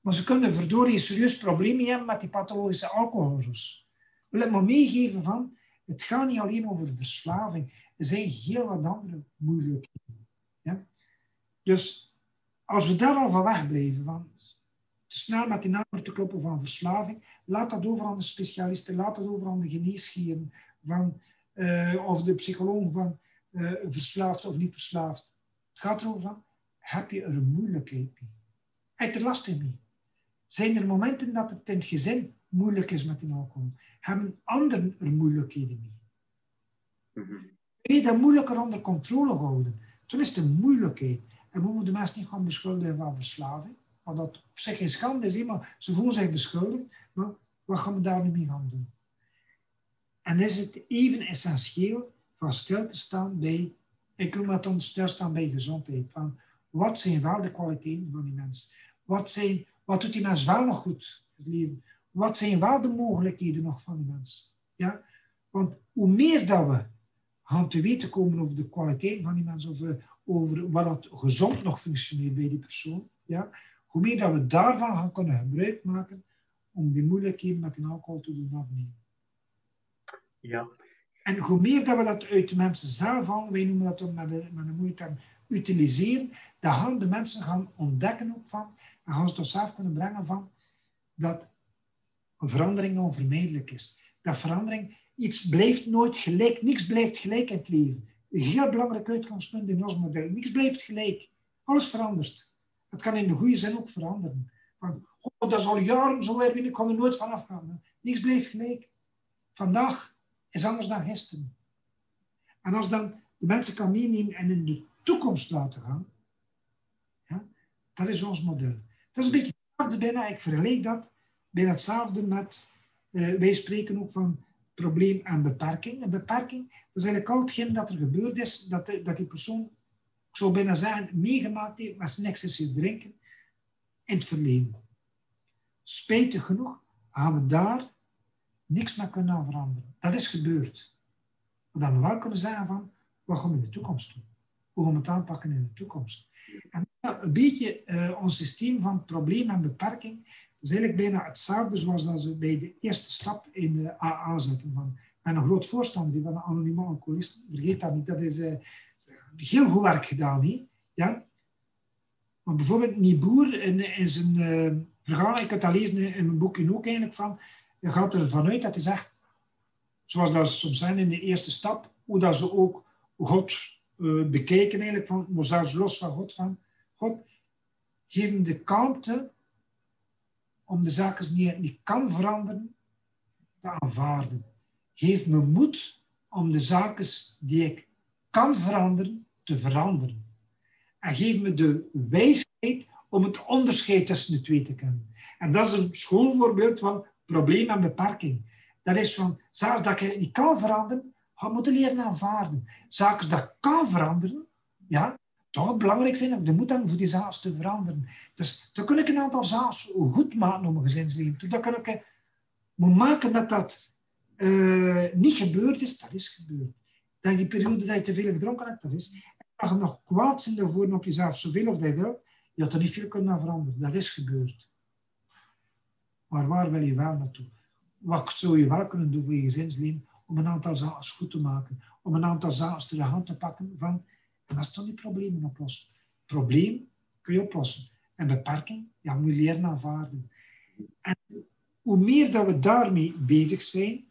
[0.00, 3.90] Maar ze kunnen verdorie een serieus probleem hebben met die pathologische alcoholroes.
[4.28, 7.92] Wil ik maar meegeven van, het gaat niet alleen over verslaving.
[7.96, 10.28] Er zijn heel wat andere moeilijkheden.
[10.60, 10.86] Ja?
[11.62, 12.15] Dus
[12.66, 14.30] als we daar al van wegblijven, van
[15.06, 18.94] te snel met die namen te kloppen van verslaving, laat dat over aan de specialisten,
[18.94, 20.52] laat dat over aan de geneesgieren,
[20.86, 21.20] van,
[21.54, 23.18] uh, of de psycholoog van
[23.50, 25.34] uh, verslaafd of niet verslaafd.
[25.72, 26.44] Het gaat erover van,
[26.78, 28.30] heb je er moeilijkheid mee?
[28.94, 29.80] Heb je er last mee?
[30.46, 33.72] Zijn er momenten dat het in het gezin moeilijk is met die alcohol?
[34.00, 37.24] Hebben anderen er moeilijkheden mee?
[37.24, 37.54] Mm
[37.94, 39.80] je dat moeilijker onder controle houden?
[40.06, 41.20] Toen is het een moeilijkheid.
[41.56, 43.76] En we moeten mensen niet gaan beschuldigen van verslaving.
[44.02, 46.84] Want dat op zich geen schande is, maar ze voelen zich beschuldigd.
[47.12, 47.30] Maar
[47.64, 48.90] wat gaan we daar nu mee gaan doen?
[50.22, 53.74] En is het even essentieel van stil te staan bij,
[54.14, 56.06] ik noem het dan stilstaan bij gezondheid.
[56.10, 56.38] Van
[56.70, 58.74] wat zijn wel de kwaliteiten van die mens?
[59.04, 61.82] Wat, zijn, wat doet die mens wel nog goed in het leven?
[62.10, 64.58] Wat zijn wel de mogelijkheden nog van die mens?
[64.74, 65.02] Ja?
[65.50, 66.84] Want hoe meer dat we
[67.42, 69.78] gaan te weten komen over de kwaliteit van die mens, of
[70.26, 73.50] over wat dat gezond nog functioneert bij die persoon, ja,
[73.86, 76.24] hoe meer dat we daarvan gaan kunnen gebruik maken
[76.72, 78.96] om die moeilijkheden met een alcohol te doen afnemen.
[80.40, 80.68] Ja.
[81.22, 84.14] En hoe meer dat we dat uit de mensen zelf halen, wij noemen dat dan
[84.14, 85.18] met een, met een mooie term,
[85.48, 88.70] utiliseren, dan gaan de mensen gaan ontdekken ook van,
[89.04, 90.50] en gaan ze tot zelf kunnen brengen van,
[91.14, 91.48] dat
[92.38, 94.14] een verandering onvermijdelijk is.
[94.22, 98.08] Dat verandering, iets blijft nooit gelijk, niks blijft gelijk in het leven.
[98.36, 100.28] Een heel belangrijk uitgangspunt in ons model.
[100.28, 101.30] Niks blijft gelijk.
[101.64, 102.58] Alles verandert.
[102.88, 104.50] Het kan in de goede zin ook veranderen.
[104.78, 107.82] Van, oh, dat is al jaren zo, Erwin, ik kan er nooit vanaf gaan.
[108.00, 108.88] Niks blijft gelijk.
[109.54, 110.16] vandaag
[110.50, 111.56] is anders dan gisteren.
[112.60, 113.06] En als dan
[113.36, 116.06] de mensen kan meenemen en in de toekomst laten gaan,
[117.28, 117.44] ja,
[117.94, 118.78] dat is ons model.
[119.12, 121.10] Dat is een beetje hetzelfde bijna, ik vergelijk dat
[121.50, 122.74] bijna hetzelfde met,
[123.10, 124.45] uh, wij spreken ook van
[124.76, 126.02] probleem en beperking.
[126.02, 129.70] Een beperking, dat is eigenlijk al hetgeen dat er gebeurd is, dat, dat die persoon,
[130.30, 133.14] ik zou bijna zeggen, meegemaakt heeft met zijn excessief drinken
[134.04, 134.74] in het verleden.
[135.82, 137.90] Spijtig genoeg gaan we daar
[138.66, 139.94] niks meer kunnen veranderen.
[140.00, 140.94] Dat is gebeurd.
[141.70, 142.92] Maar dan we wel kunnen zeggen van,
[143.24, 144.24] wat gaan we in de toekomst doen?
[144.72, 146.28] Hoe gaan we het aanpakken in de toekomst?
[146.70, 152.04] En een beetje uh, ons systeem van probleem en beperking is eigenlijk bijna hetzelfde zoals
[152.04, 154.72] dat ze bij de eerste stap in de AA zetten.
[154.72, 157.40] Van, ben een groot voorstander van een anonieme alcoholist.
[157.48, 158.06] Vergeet dat niet.
[158.06, 158.54] Dat is uh,
[159.36, 160.68] heel goed werk gedaan.
[160.94, 161.24] Ja?
[162.42, 166.74] Maar bijvoorbeeld Nieboer in, in zijn uh, verhaal, ik heb dat lezen in mijn boekje
[166.74, 167.38] ook eigenlijk van,
[167.78, 169.12] je gaat ervan uit dat hij zegt,
[170.04, 172.84] zoals dat ze soms zijn in de eerste stap, hoe dat ze ook
[173.16, 173.52] God
[173.98, 176.58] uh, bekijken eigenlijk, van, maar zelfs los van God, van
[176.96, 177.26] God,
[178.06, 179.30] hem de kalmte
[180.66, 182.74] om de zaken die ik niet kan veranderen,
[183.60, 184.44] te aanvaarden.
[184.94, 187.06] Geef me moed om de zaken
[187.40, 187.88] die ik
[188.30, 190.24] kan veranderen, te veranderen.
[190.98, 195.10] En geef me de wijsheid om het onderscheid tussen de twee te kennen.
[195.38, 198.44] En dat is een schoolvoorbeeld van probleem en beperking.
[198.82, 202.64] Dat is van, zelfs dat ik niet kan veranderen, ga moeten leren aanvaarden.
[202.88, 204.46] Zaken dat kan veranderen,
[204.88, 205.18] ja,
[205.56, 208.08] toch belangrijk zijn de moed hebben voor die zaken te veranderen.
[208.34, 211.48] Dus dan kan ik een aantal zaken goed maken om mijn gezinsleven.
[211.48, 212.00] Dan kan ik eh,
[212.74, 213.92] moet maken dat dat
[214.36, 216.70] uh, niet gebeurd is, dat is gebeurd.
[217.20, 219.12] Dat die periode dat je te veel gedronken hebt, dat is.
[219.38, 222.22] En dat je nog kwaad zijn daarvoor op jezelf, zoveel of dat je wil,
[222.54, 223.80] je had er niet veel kunnen veranderen.
[223.80, 224.68] Dat is gebeurd.
[226.26, 227.46] Maar waar wil je wel naartoe?
[227.98, 231.40] Wat zou je wel kunnen doen voor je gezinsleven om een aantal zaken goed te
[231.40, 231.80] maken?
[232.02, 234.04] Om een aantal zaken terug aan te pakken van
[234.46, 235.88] en dat is toch niet problemen oplossen.
[236.26, 236.88] Probleem
[237.20, 237.88] kun je oplossen.
[238.14, 240.30] En beperking, ja, moet je leren aanvaarden.
[241.00, 241.16] En
[241.82, 244.04] hoe meer dat we daarmee bezig zijn,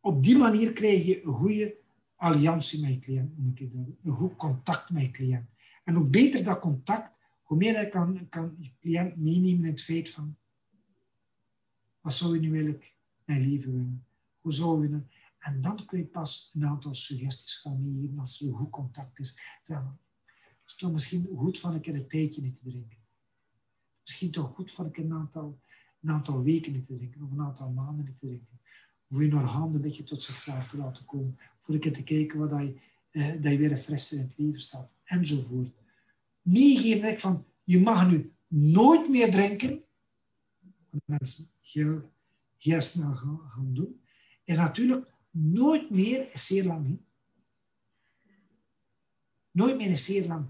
[0.00, 1.76] op die manier krijg je een goede
[2.16, 3.32] alliantie met je cliënt,
[4.02, 5.48] een goed contact met je cliënt.
[5.84, 9.82] En hoe beter dat contact, hoe meer je kan, kan je cliënt meenemen in het
[9.82, 10.36] feit van,
[12.00, 14.06] wat zou je nu eigenlijk mijn leven willen?
[14.40, 15.02] Hoe zou je
[15.48, 19.18] en dan kun je pas een aantal suggesties gaan meegeven als er een goed contact
[19.18, 19.40] is.
[19.64, 19.76] Het
[20.66, 22.98] is toch misschien goed van een keer een tijdje niet te drinken.
[24.02, 25.60] Misschien toch goed van een een aantal,
[26.00, 28.58] een aantal weken niet te drinken, of een aantal maanden niet te drinken.
[29.10, 31.38] Of je orgaan een beetje tot zichzelf te laten komen.
[31.58, 32.80] Voor een keer te kijken wat je,
[33.10, 34.90] eh, dat je weer frisser in het leven staat.
[35.04, 35.70] Enzovoort.
[36.42, 39.82] Meegeven van, je mag nu nooit meer drinken.
[40.90, 42.12] Wat mensen heel,
[42.56, 44.00] heel snel gaan, gaan doen.
[44.44, 46.98] En natuurlijk Nooit meer is zeer lang.
[49.50, 50.46] Nooit meer is zeer lang.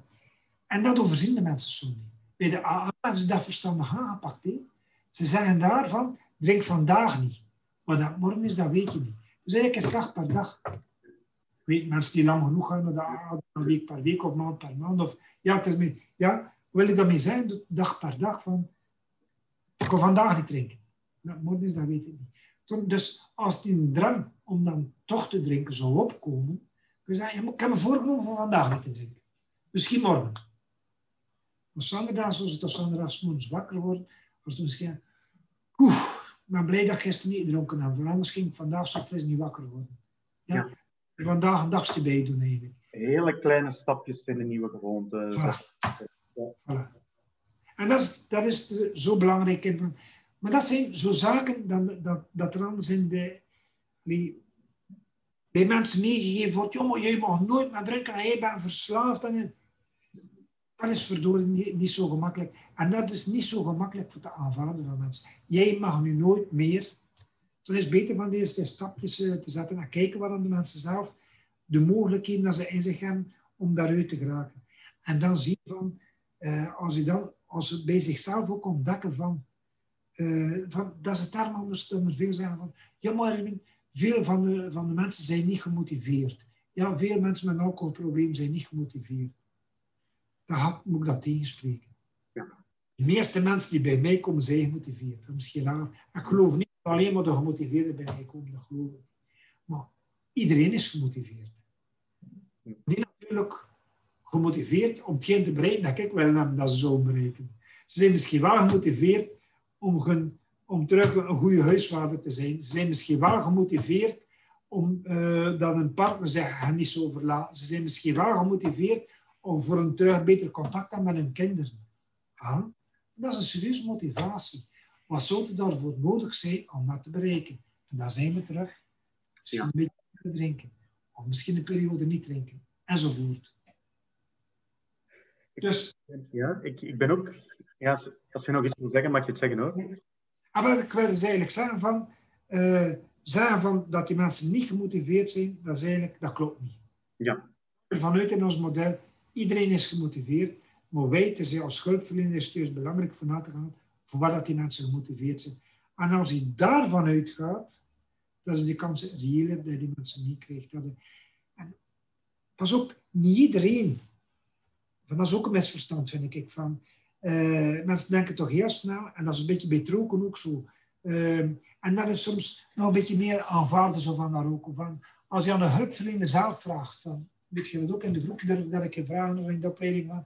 [0.67, 2.07] En dat overzien de mensen zo niet.
[2.37, 4.43] Bij de AA ze dat verstandig aangepakt.
[4.43, 4.67] He.
[5.11, 7.43] Ze zeggen daarvan, drink vandaag niet.
[7.85, 9.15] Maar dat morgen is, dat weet je niet.
[9.43, 10.61] Dus eigenlijk is dag per dag.
[11.65, 14.77] weet mensen die lang genoeg gaan naar de AA, week per week of maand per
[14.77, 15.01] maand.
[15.01, 17.53] Of, ja, het is mee, ja, wil ik daarmee zijn?
[17.69, 18.69] Dag per dag van,
[19.77, 20.79] ik kan vandaag niet drinken.
[21.21, 22.15] Dat morgen is, dat weet ik
[22.67, 22.89] niet.
[22.89, 26.69] Dus als die drang om dan toch te drinken zou opkomen,
[27.05, 29.23] kun je zeggen, ik heb me voorgenomen van vandaag niet te drinken.
[29.71, 30.33] Misschien morgen.
[31.73, 34.11] Maar zondag, zoals het zondag morgens wakker wordt,
[34.43, 35.01] als het misschien,
[35.77, 36.03] oeh,
[36.45, 39.25] ben blij dat ik gisteren niet gedronken heb, want anders ging ik vandaag zo fris
[39.25, 39.99] niet wakker worden.
[40.45, 40.55] Ja?
[40.55, 41.25] ja.
[41.25, 42.75] Vandaag een dagje bij doen eigenlijk.
[42.91, 45.37] Hele kleine stapjes in de nieuwe gewoonte.
[45.37, 45.77] Voilà.
[47.77, 49.65] En dat is, dat is zo belangrijk.
[49.65, 49.97] In,
[50.39, 53.41] maar dat zijn zo zaken dat, dat, dat er anders in de,
[55.51, 59.25] bij mensen meegegeven wordt, jongen, jij mag nooit meer drinken en jij bent verslaafd.
[59.25, 59.55] En
[60.77, 62.57] dat is verdorie niet, zo gemakkelijk.
[62.75, 65.31] En dat is niet zo gemakkelijk voor te aanvaarden van mensen.
[65.47, 66.93] Jij mag nu nooit meer.
[67.63, 70.81] Dan is het beter van deze stapjes eh, te zetten en kijken wat de mensen
[70.81, 71.15] zelf
[71.65, 74.63] de mogelijkheden dat ze in zich hebben om daaruit te geraken.
[75.03, 76.01] En dan zie je van,
[76.39, 79.45] uh, als je dan als ze bij zichzelf ook ontdekken van
[80.15, 83.43] uh, van, dat is het daarom anders dan er veel zijn van, ja maar
[83.89, 86.47] veel van de, van de mensen zijn niet gemotiveerd.
[86.73, 89.33] Ja, veel mensen met een alcoholprobleem zijn niet gemotiveerd.
[90.45, 91.97] Dan moet ik dat tegenspreken.
[92.33, 92.65] Ja.
[92.95, 95.21] De meeste mensen die bij mij komen, zijn gemotiveerd.
[95.21, 96.09] Dat is misschien raar.
[96.13, 99.05] Ik geloof niet dat alleen maar de gemotiveerden bij mij komen, dat geloof ik.
[99.65, 99.89] Maar
[100.33, 101.53] iedereen is gemotiveerd.
[102.63, 103.69] Niet natuurlijk
[104.23, 107.57] gemotiveerd om hetgeen te bereiken dat ik wil hebben dat ze zo bereiken.
[107.87, 109.31] Ze zijn misschien wel gemotiveerd
[109.79, 110.39] om hun
[110.69, 112.63] om terug een goede huisvader te zijn.
[112.63, 114.23] Ze zijn misschien wel gemotiveerd
[114.69, 117.57] om uh, dat een partner zegt, ga niet zo verlaten.
[117.57, 121.33] Ze zijn misschien wel gemotiveerd om voor een terug beter contact te hebben met hun
[121.33, 121.87] kinderen.
[123.15, 124.69] Dat is een serieuze motivatie.
[125.07, 127.65] Wat zou er daarvoor nodig zijn om dat te bereiken?
[127.91, 128.81] En dan zijn we terug.
[129.41, 130.73] Misschien een beetje drinken.
[131.13, 132.67] Of misschien een periode niet drinken.
[132.85, 133.57] Enzovoort.
[135.55, 135.95] Dus,
[136.31, 137.35] ja, ik, ik ben ook...
[137.79, 139.99] Ja, als je nog iets wil zeggen, mag je het zeggen hoor.
[140.59, 142.09] Ah, maar ik wilde dus eigenlijk zeggen van...
[142.49, 146.77] Uh, zeggen van dat die mensen niet gemotiveerd zijn, dat, is eigenlijk, dat klopt niet.
[147.17, 147.49] Ja.
[147.89, 148.99] Vanuit in ons model,
[149.33, 150.59] iedereen is gemotiveerd,
[150.89, 153.75] maar wij, is als hulpverlener, is het belangrijk voor na te gaan
[154.05, 155.55] voor wat dat die mensen gemotiveerd zijn.
[155.97, 157.83] En als je daarvan uitgaat,
[158.43, 160.73] dan is die kans reëler dat die mensen niet krijgt.
[160.73, 160.83] Dat
[161.55, 161.75] en
[162.55, 164.01] pas op, niet iedereen.
[165.07, 166.51] Dat is ook een misverstand, vind ik.
[166.51, 166.81] Van,
[167.21, 170.65] uh, mensen denken toch heel snel, en dat is een beetje bij roken ook zo.
[171.03, 171.39] Uh,
[171.81, 174.75] en dat is soms nog een beetje meer aanvaarden zo van dat roken.
[174.75, 178.21] Van, als je aan de hulpverlener zelf vraagt, van, weet je wat ook in de
[178.21, 180.25] groep dat ik je vragen of in de opleiding van,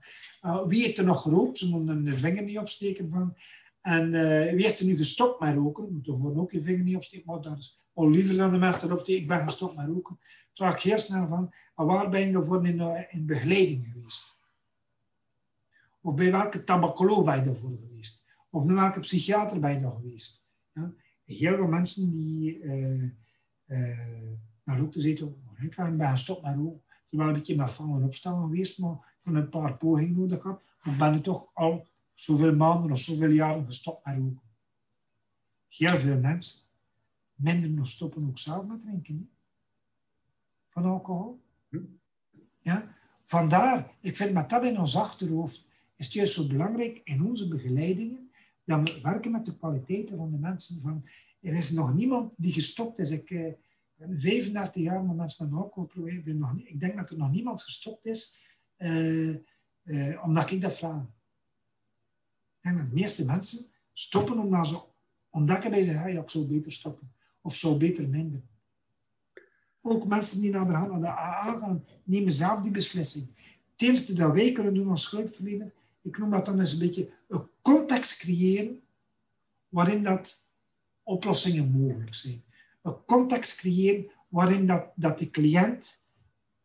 [0.51, 1.57] uh, wie heeft er nog gerookt?
[1.57, 3.35] Ze moeten een vinger niet opsteken van.
[3.81, 5.93] En uh, wie is er nu gestopt met roken?
[5.93, 8.57] Moet er voor ook je vinger niet opsteken, maar dat is al liever dan de
[8.57, 9.07] mensen erop.
[9.07, 10.19] Ik ben gestopt met roken.
[10.53, 14.32] Vraag ik heel snel van, waar ben je ervoor uh, in begeleiding geweest?
[16.03, 18.25] Of bij welke tabacoloog ben je daarvoor geweest?
[18.49, 20.49] Of naar welke psychiater ben je nog geweest?
[20.73, 20.93] Ja?
[21.25, 23.03] Heel veel mensen die uh,
[23.67, 24.29] uh,
[24.63, 26.81] naar roken zitten, ik ben gestopt met roken.
[27.09, 30.61] Terwijl een beetje met vallen opstaan geweest, maar van een paar pogingen nodig had.
[30.83, 34.41] Maar ben ik toch al zoveel maanden of zoveel jaren gestopt met roken.
[35.67, 36.69] Heel veel mensen
[37.35, 39.29] minder nog stoppen ook zelf met drinken.
[40.69, 41.41] Van alcohol.
[41.69, 41.77] Hm.
[42.61, 42.87] Ja?
[43.23, 47.47] Vandaar, ik vind met dat in ons achterhoofd, is het juist zo belangrijk in onze
[47.47, 48.31] begeleidingen,
[48.65, 50.81] dat we werken met de kwaliteiten van de mensen.
[50.81, 51.05] Van,
[51.41, 53.11] er is nog niemand die gestopt is.
[53.11, 53.53] Ik eh,
[53.95, 56.61] ben 35 jaar met mensen met alcoholproblemen.
[56.63, 58.47] Ik denk dat er nog niemand gestopt is,
[58.77, 59.35] uh,
[59.83, 61.05] uh, omdat ik dat vraag.
[62.61, 64.79] En de meeste mensen stoppen omdat ze
[65.29, 67.11] ontdekken bij zich, ja, ik zou beter stoppen.
[67.41, 68.41] Of zou beter minder.
[69.81, 73.27] Ook mensen die naar de, naar de AA gaan, nemen zelf die beslissing.
[73.71, 75.73] Het eerste dat wij kunnen doen als schuldverlener,
[76.03, 78.81] ik noem dat dan eens een beetje een context creëren
[79.69, 80.45] waarin dat
[81.03, 82.43] oplossingen mogelijk zijn.
[82.81, 85.97] Een context creëren waarin dat, dat de cliënt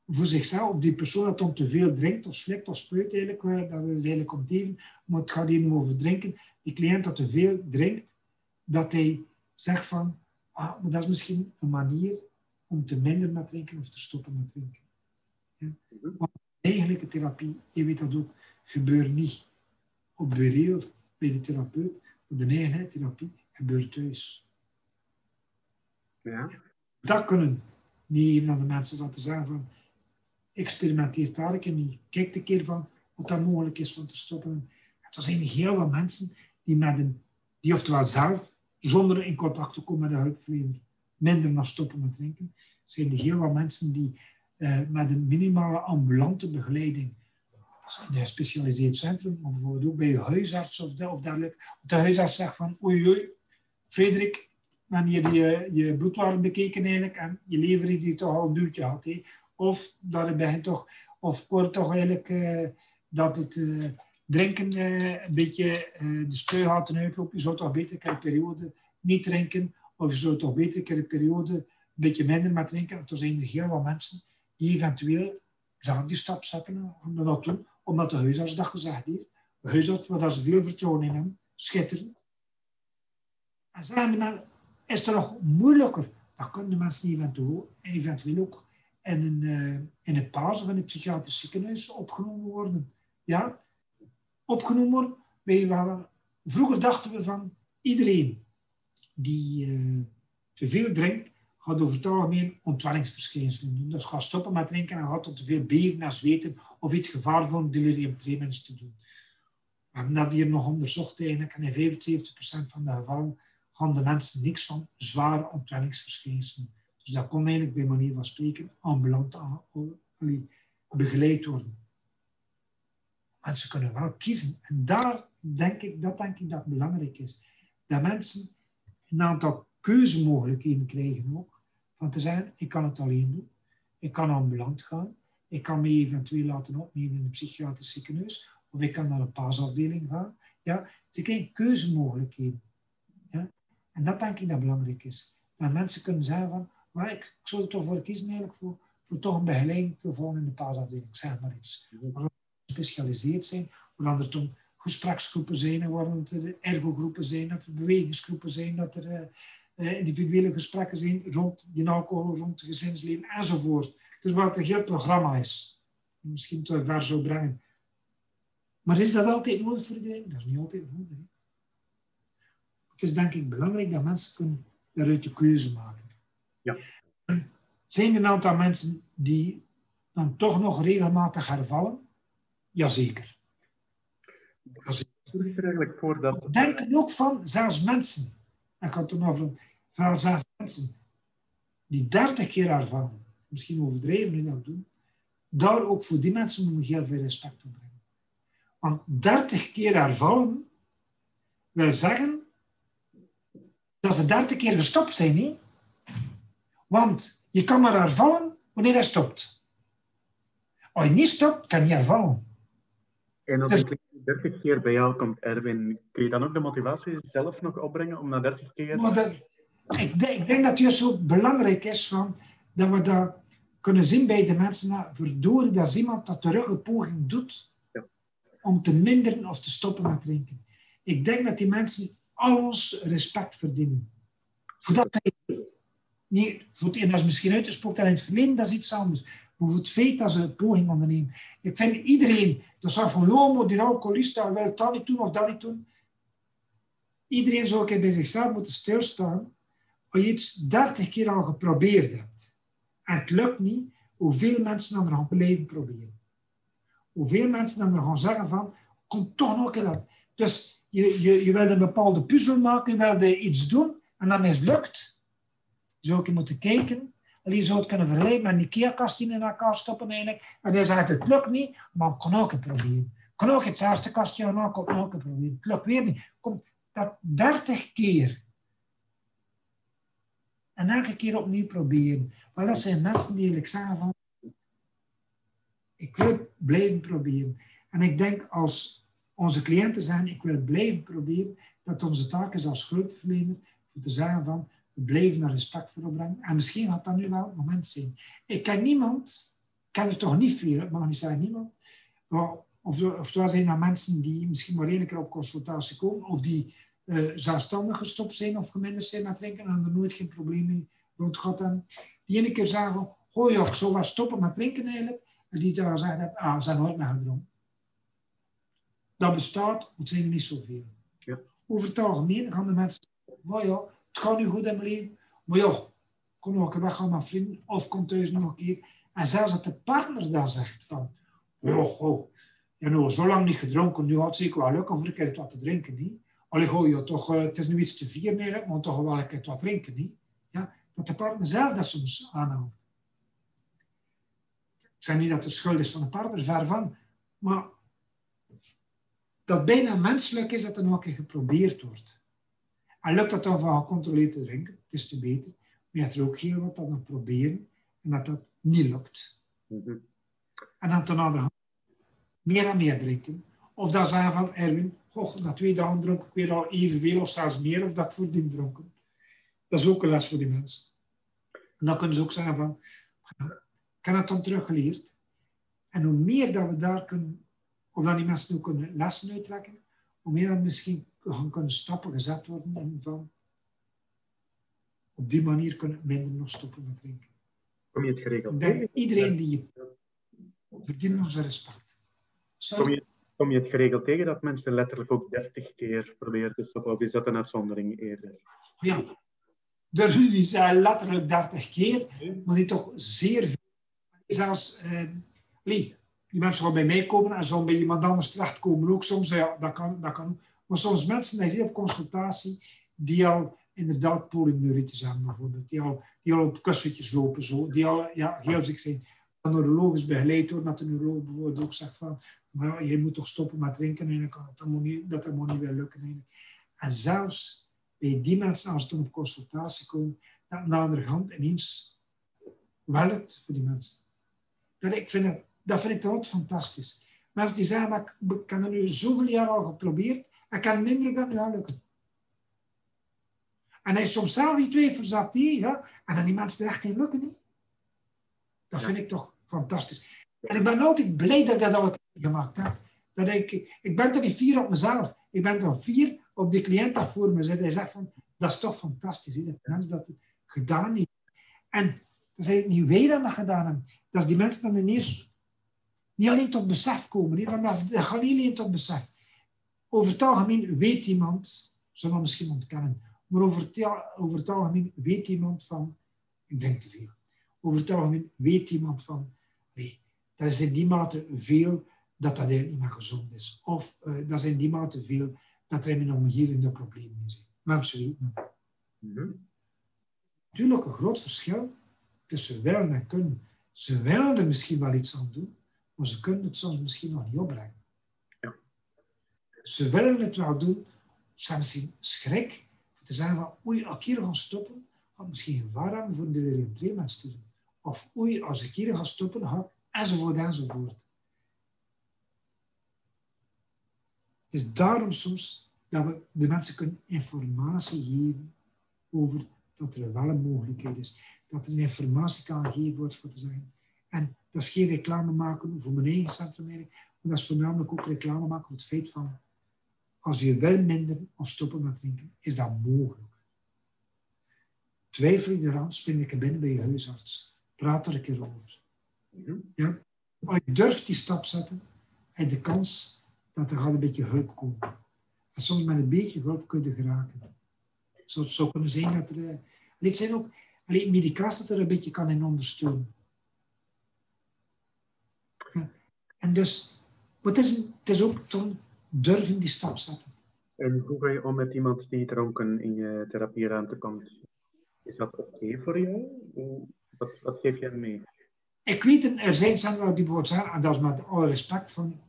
[0.06, 3.82] voor zichzelf, die persoon dat dan te veel drinkt of slikt of spuit eigenlijk, dat
[3.82, 7.58] is eigenlijk om even, maar het gaat hier over drinken, die cliënt dat te veel
[7.70, 8.12] drinkt,
[8.64, 9.20] dat hij
[9.54, 10.18] zegt van,
[10.52, 12.14] ah, maar dat is misschien een manier
[12.66, 14.80] om te minder met drinken of te stoppen met drinken.
[15.56, 15.68] Ja?
[16.18, 16.28] Maar
[16.60, 18.30] eigenlijke therapie, je weet dat ook,
[18.68, 19.44] gebeurt niet
[20.14, 20.84] op bureau
[21.18, 21.92] bij de therapeut,
[22.26, 24.48] de eigenheid therapie gebeurt thuis.
[26.22, 26.50] Ja.
[27.00, 27.62] Dat kunnen
[28.06, 29.66] niet aan de mensen laten zeggen van,
[30.52, 32.00] experimenteer daar een keer mee.
[32.10, 34.68] Kijk een keer van wat dat mogelijk is om te stoppen.
[35.00, 37.20] Er zijn heel veel mensen die, met een,
[37.60, 40.80] die oftewel zelf, zonder in contact te komen met de hulpverlener,
[41.16, 42.52] minder naar stoppen met drinken.
[42.56, 44.20] Er zijn heel veel mensen die
[44.56, 47.12] uh, met een minimale ambulante begeleiding,
[47.94, 52.76] gespecialiseerd centrum, bijvoorbeeld ook bij je huisarts of, de, of dergelijke, de huisarts zegt van
[52.82, 53.28] oei oei,
[53.88, 54.50] Frederik,
[54.86, 59.04] wanneer je je bloedwaarde bekeken eigenlijk en je lever die toch al een duwtje had.
[59.04, 59.22] Hé.
[59.56, 60.88] Of dat het begint toch,
[61.20, 62.68] of wordt toch eigenlijk uh,
[63.08, 63.84] dat het uh,
[64.26, 65.92] drinken een beetje
[66.28, 67.32] de spuigaten uitloopt.
[67.32, 69.74] Je zou toch beter een periode niet drinken.
[69.96, 73.02] Of je zou toch beter een periode een beetje minder met drinken.
[73.06, 74.20] Er zijn er heel wat mensen
[74.56, 75.40] die eventueel
[75.78, 77.66] zelf die stap zetten om dat naartoe.
[77.88, 79.28] Omdat de huisarts dat gezegd heeft.
[79.60, 82.18] De huisarts, waar ze veel vertrouwen in hebben, schitterend.
[83.70, 84.44] En de mensen,
[84.86, 86.08] is het nog moeilijker?
[86.34, 88.66] Dan kunnen de mensen eventueel, eventueel ook
[89.02, 92.92] in een, uh, in een paas of in een psychiatrisch ziekenhuis opgenomen worden.
[93.24, 93.64] Ja,
[94.44, 95.16] opgenomen worden.
[95.42, 96.06] Wij
[96.44, 98.44] vroeger dachten we van iedereen
[99.14, 100.04] die uh,
[100.54, 103.88] te veel drinkt, gaat over het algemeen ontwellingsverschijnselen doen.
[103.88, 107.08] Dus gaat stoppen met drinken en gaat tot te veel beven en zweten of iets
[107.08, 108.94] gevaarvol delirium tremens te doen.
[109.90, 113.38] We hebben dat hier nog onderzocht eigenlijk en in 75% van de gevallen
[113.72, 116.72] gaan de mensen niks van zware ontwellingsverschijnselen
[117.08, 119.38] dus dat kon eigenlijk bij manier van spreken ambulant
[120.88, 121.78] begeleid worden.
[123.40, 124.58] Mensen kunnen wel kiezen.
[124.62, 127.42] En daar denk ik, dat denk ik dat belangrijk is.
[127.86, 128.48] Dat mensen
[129.08, 131.60] een aantal keuzemogelijkheden krijgen ook.
[131.96, 133.50] Van te zeggen, ik kan het alleen doen.
[133.98, 135.16] Ik kan ambulant gaan.
[135.48, 138.48] Ik kan me eventueel laten opnemen in een psychiatrisch ziekenhuis.
[138.70, 140.36] Of ik kan naar een paasafdeling gaan.
[140.62, 142.62] Ja, ze krijgen keuzemogelijkheden.
[143.28, 143.50] Ja.
[143.92, 145.38] En dat denk ik dat belangrijk is.
[145.56, 148.78] Dat mensen kunnen zeggen van, maar ik, ik zou er toch voor kiezen eigenlijk voor,
[149.02, 151.88] voor toch een begeleiding te volgen in de paasafdeling, zeg maar iets.
[152.12, 152.30] Waar
[152.66, 158.76] gespecialiseerd zijn, waar er toen gespreksgroepen zijn, waar er ergogroepen zijn, dat er bewegingsgroepen zijn,
[158.76, 159.30] dat er
[159.76, 163.96] uh, individuele gesprekken zijn rond die alcohol, rond het gezinsleven enzovoort.
[164.22, 165.78] Dus wat een heel programma is.
[166.20, 167.62] Misschien te ver zou brengen.
[168.82, 170.28] Maar is dat altijd nodig voor iedereen?
[170.28, 171.18] Dat is niet altijd nodig.
[172.88, 176.10] Het is denk ik belangrijk dat mensen kunnen daaruit de keuze maken.
[176.62, 176.76] Ja.
[177.86, 179.66] Zijn er een aantal mensen die
[180.12, 182.08] dan toch nog regelmatig hervallen?
[182.70, 183.38] Jazeker.
[185.30, 186.52] Hoe is er eigenlijk voor dat...
[186.52, 188.32] Denk er ook van, zelfs mensen,
[188.80, 189.50] ik had het over,
[189.92, 190.96] van zelfs mensen
[191.86, 194.86] die 30 keer hervallen, misschien overdreven nu dat doen,
[195.48, 198.02] daar ook voor die mensen moet je heel veel respect op brengen.
[198.78, 200.68] Want 30 keer hervallen
[201.72, 202.40] wil zeggen
[204.00, 205.34] dat ze 30 keer gestopt zijn.
[205.34, 205.62] Niet?
[206.86, 209.62] Want je kan maar hervallen wanneer hij stopt.
[210.92, 212.46] Als je niet stopt, kan je hervallen.
[213.44, 217.18] En als dus, 30 keer bij jou komt, Erwin, kun je dan ook de motivatie
[217.28, 218.96] zelf nog opbrengen om na 30 keer...
[218.96, 219.32] Maar dat,
[219.98, 222.34] ik, denk, ik denk dat het juist zo belangrijk is van,
[222.78, 223.36] dat we dat
[223.80, 224.88] kunnen zien bij de mensen.
[224.88, 228.04] Nou, verdorie, dat is iemand dat terug een poging doet ja.
[228.62, 230.64] om te minderen of te stoppen met drinken.
[231.02, 234.10] Ik denk dat die mensen al ons respect verdienen.
[234.80, 235.20] Voor dat
[236.26, 239.22] niet, voor het, dat is misschien uitgesproken in het verleden, dat is iets anders.
[239.56, 241.34] Maar voor het feit dat ze een poging ondernemen.
[241.60, 245.48] Ik vind iedereen, dat zou van Lomo, die alcoholist, wil dat niet doen of dat
[245.48, 245.86] niet doen.
[247.28, 249.52] Iedereen zou bij zichzelf moeten stilstaan.
[250.08, 252.27] Als je iets dertig keer al geprobeerd hebt
[253.08, 256.20] en het lukt niet, hoeveel mensen dan er gaan blijven proberen.
[257.12, 258.74] Hoeveel mensen dan er gaan zeggen van,
[259.06, 260.06] kom toch nog keer dat.
[260.34, 264.40] Dus je, je, je wilde een bepaalde puzzel maken, je wilde iets doen en dat
[264.40, 265.18] mislukt.
[266.00, 267.12] Zou je moeten kijken.
[267.42, 270.58] En je zou het kunnen vergelijken met een IKEA-kast in elkaar stoppen eigenlijk.
[270.62, 273.12] En hij zegt, het lukt niet, maar ik kan ook het proberen.
[273.16, 275.56] Ik kan ook hetzelfde kastje aan, ik kan ook het proberen.
[275.60, 276.32] Het lukt weer niet.
[276.40, 276.62] Kom,
[276.92, 278.46] dat 30 keer.
[280.74, 282.32] En elke keer opnieuw proberen.
[282.58, 284.14] Maar dat zijn mensen die eigenlijk zeggen van,
[285.96, 287.58] ik wil blijven proberen.
[287.90, 292.66] En ik denk als onze cliënten zeggen, ik wil blijven proberen, dat onze taak is
[292.66, 293.56] als hulpverlener
[293.92, 296.38] om te zeggen van, we blijven daar respect voor opbrengen.
[296.40, 298.14] En misschien gaat dat nu wel het moment zijn.
[298.46, 299.56] Ik ken niemand,
[299.86, 301.72] ik ken er toch niet veel, ik mag niet zeggen niemand,
[302.82, 306.40] of, of er zijn er mensen die misschien maar één keer op consultatie komen, of
[306.40, 306.74] die
[307.04, 310.88] uh, zelfstandig gestopt zijn of geminderd zijn met drinken en er nooit geen probleem mee
[311.16, 311.86] rond hebben.
[312.28, 315.22] Die ene keer zeggen van, oh ja, ik zou wel stoppen met drinken eigenlijk.
[315.50, 317.48] En die dan zeggen, ah, ze zijn nooit meer gedronken
[319.18, 320.84] dat bestaat, het zijn er niet zoveel.
[321.18, 321.38] Ja.
[321.66, 325.18] Over het algemeen gaan de mensen zeggen, ja, het gaat nu goed in mijn leven,
[325.44, 325.80] maar ja,
[326.38, 328.86] kom nog een weg gaan met vrienden, of kom thuis nog een keer.
[329.12, 331.10] En zelfs dat de partner dan zegt van,
[331.60, 332.32] oh, oh,
[332.78, 335.34] je hebt zo lang niet gedronken, nu had het zeker wel lukken voor een keer
[335.34, 336.20] wat te drinken, niet?
[336.48, 339.26] Allee, goh, ja, toch, uh, het is nu iets te vieren, maar toch wel een
[339.26, 340.16] keer wat drinken, niet?
[340.98, 342.74] Dat de partner zelf dat soms aanhoudt.
[344.82, 346.96] Ik zeg niet dat het schuld is van de partner, ver van.
[347.38, 347.64] Maar
[349.44, 352.20] dat bijna menselijk is dat er nog een keer geprobeerd wordt.
[353.00, 355.52] En lukt dat dan van gecontroleerd te drinken, het is te beter.
[355.58, 357.68] Maar je hebt er ook heel wat aan het proberen
[358.02, 359.40] en dat dat niet lukt.
[359.66, 359.96] Mhm.
[360.78, 361.50] En dan ten andere
[362.42, 363.44] meer en meer drinken.
[363.74, 367.28] Of dan zeggen van Erwin, goh, na twee dagen dronk ik weer al evenveel of
[367.28, 368.92] zelfs meer, of dat ik voordien dronken.
[369.68, 370.92] Dat is ook een les voor die mensen.
[371.52, 372.78] En dan kunnen ze ook zeggen van,
[373.98, 375.16] ik heb het dan teruggeleerd.
[375.88, 377.46] En hoe meer dat we daar kunnen
[377.90, 379.78] of dat die mensen ook kunnen lessen uittrekken,
[380.20, 383.30] hoe meer dan misschien gaan kunnen stappen gezet worden en van
[385.14, 387.28] op die manier kunnen minder nog stoppen met drinken.
[387.90, 389.86] Kom je het geregeld denk, Iedereen die je
[390.70, 391.96] verdient onze respect.
[392.76, 393.04] Kom je,
[393.36, 396.92] kom je het geregeld tegen dat mensen letterlijk ook 30 keer proberen te stoppen?
[396.92, 398.40] Of is dat een uitzondering eerder?
[398.80, 399.18] Ja,
[399.88, 402.06] de ruzie zijn letterlijk 30 keer,
[402.44, 403.56] maar die toch zeer veel.
[404.26, 405.02] Zelfs, eh,
[405.62, 405.96] die
[406.28, 409.28] mensen gaan bij mij komen en zullen bij iemand anders terechtkomen ook soms.
[409.28, 410.40] Ja, dat kan, dat kan.
[410.66, 412.62] Maar soms mensen die op consultatie
[412.94, 415.68] die al inderdaad polyneuritis hebben bijvoorbeeld.
[415.68, 417.68] Die al, die al op kussentjes lopen, zo.
[417.68, 419.04] die al ja, heel ziek zijn.
[419.40, 422.20] Dan neurologisch begeleid worden, dat de neuroloog bijvoorbeeld ook zegt van
[422.50, 425.52] maar ja, je moet toch stoppen met drinken en kan dat, moet niet, dat moet
[425.52, 426.26] niet weer lukken.
[426.76, 427.67] En zelfs
[427.98, 430.18] bij die mensen, als ze dan op consultatie komen,
[430.48, 431.98] dat aan de andere hand ineens
[432.84, 434.06] wel lukt voor die mensen.
[434.78, 437.06] Dat, ik vind het dat vind ik toch fantastisch.
[437.32, 440.82] Mensen die zeggen, maar ik heb het nu zoveel jaar al geprobeerd, en ik kan
[440.82, 441.82] minder dan nu lukken.
[443.82, 446.84] En hij soms zelf die twijfels had die, ja, en dan die mensen er echt
[446.84, 447.20] in lukken.
[447.20, 447.36] Niet.
[448.68, 450.26] Dat vind ik toch fantastisch.
[450.40, 452.76] En ik ben altijd blij dat ik dat al gemaakt heb.
[453.14, 455.17] Dat ik, ik ben toch niet fier op mezelf.
[455.30, 457.58] Ik ben toch fier op die cliënt dat voor me zit.
[457.58, 459.44] Hij zegt van, dat is toch fantastisch.
[459.44, 460.06] Dat mensen dat
[460.46, 461.08] gedaan heeft.
[461.70, 463.86] En dat is eigenlijk niet wij dat dat gedaan hebben.
[464.10, 465.28] Dat is die mensen dan ineens
[466.14, 467.38] niet alleen tot besef komen.
[467.38, 467.44] Hè?
[467.44, 469.10] Want dat gaat niet tot besef.
[469.88, 475.64] Over het algemeen weet iemand, zullen we misschien ontkennen, maar over het, algemeen weet iemand
[475.64, 475.96] van,
[476.46, 477.08] ik drink te veel.
[477.60, 479.32] Over het algemeen weet iemand van,
[479.72, 480.00] nee,
[480.36, 481.86] dat is in die mate veel
[482.18, 483.60] dat dat eigenlijk niet meer gezond is.
[483.64, 487.44] Of uh, dat in die mate veel dat er in mijn omgeving de problemen zijn.
[487.62, 488.40] Maar absoluut niet.
[488.98, 489.46] Mm
[490.50, 491.72] Natuurlijk een groot verschil
[492.26, 493.42] tussen willen en kunnen.
[493.72, 495.56] Ze willen er misschien wel iets aan doen,
[495.94, 497.74] maar ze kunnen het soms misschien nog niet opbrengen.
[498.40, 498.54] Ja.
[499.62, 500.86] Ze willen het wel doen,
[501.34, 502.64] ze hebben misschien schrik
[502.98, 504.86] om te zeggen van oei, als ik hier ga stoppen,
[505.16, 506.72] ga ik misschien gevaar hebben voor de
[507.22, 507.42] doen.
[507.80, 510.90] Of oei, als ik hier ga stoppen, ga ik enzovoort enzovoort.
[510.90, 510.98] Het
[514.50, 518.54] is daarom soms dat we de mensen kunnen informatie geven
[519.10, 519.44] over
[519.76, 521.40] dat er wel een mogelijkheid is.
[521.48, 523.72] Dat er informatie kan gegeven wordt voor te zeggen.
[524.08, 528.06] En dat is geen reclame maken voor mijn eigen centrumwerk, maar dat is voornamelijk ook
[528.06, 529.38] reclame maken voor het feit van
[530.18, 533.32] als je wil minder of stoppen met drinken, is dat mogelijk.
[535.10, 537.58] Twijfel je eraan, spring ik er binnen bij je huisarts.
[537.76, 538.80] Praat er een keer over.
[539.74, 539.98] Ja?
[540.44, 541.82] Als je durft die stap zetten,
[542.32, 543.17] heb je de kans
[543.58, 544.78] dat er gaat een beetje hulp komen.
[545.52, 547.54] En soms met een beetje hulp kunnen geraken.
[548.24, 549.48] Zo zou kunnen zijn dat er...
[549.48, 549.56] Eh,
[549.98, 550.46] ik zeg ook,
[550.86, 553.14] alleen medicatie dat er een beetje kan in ondersteunen.
[556.38, 556.98] En dus,
[557.42, 558.66] het is, het is ook toch
[559.08, 560.32] durven die stap zetten.
[560.76, 564.30] En hoe ga je om met iemand die dronken in je therapieruimte komt?
[565.02, 566.24] Is dat oké voor jou?
[567.18, 568.22] Wat, wat geef je mee?
[568.82, 572.20] Ik weet, er zijn centra die bijvoorbeeld zeggen, en dat is met alle respect van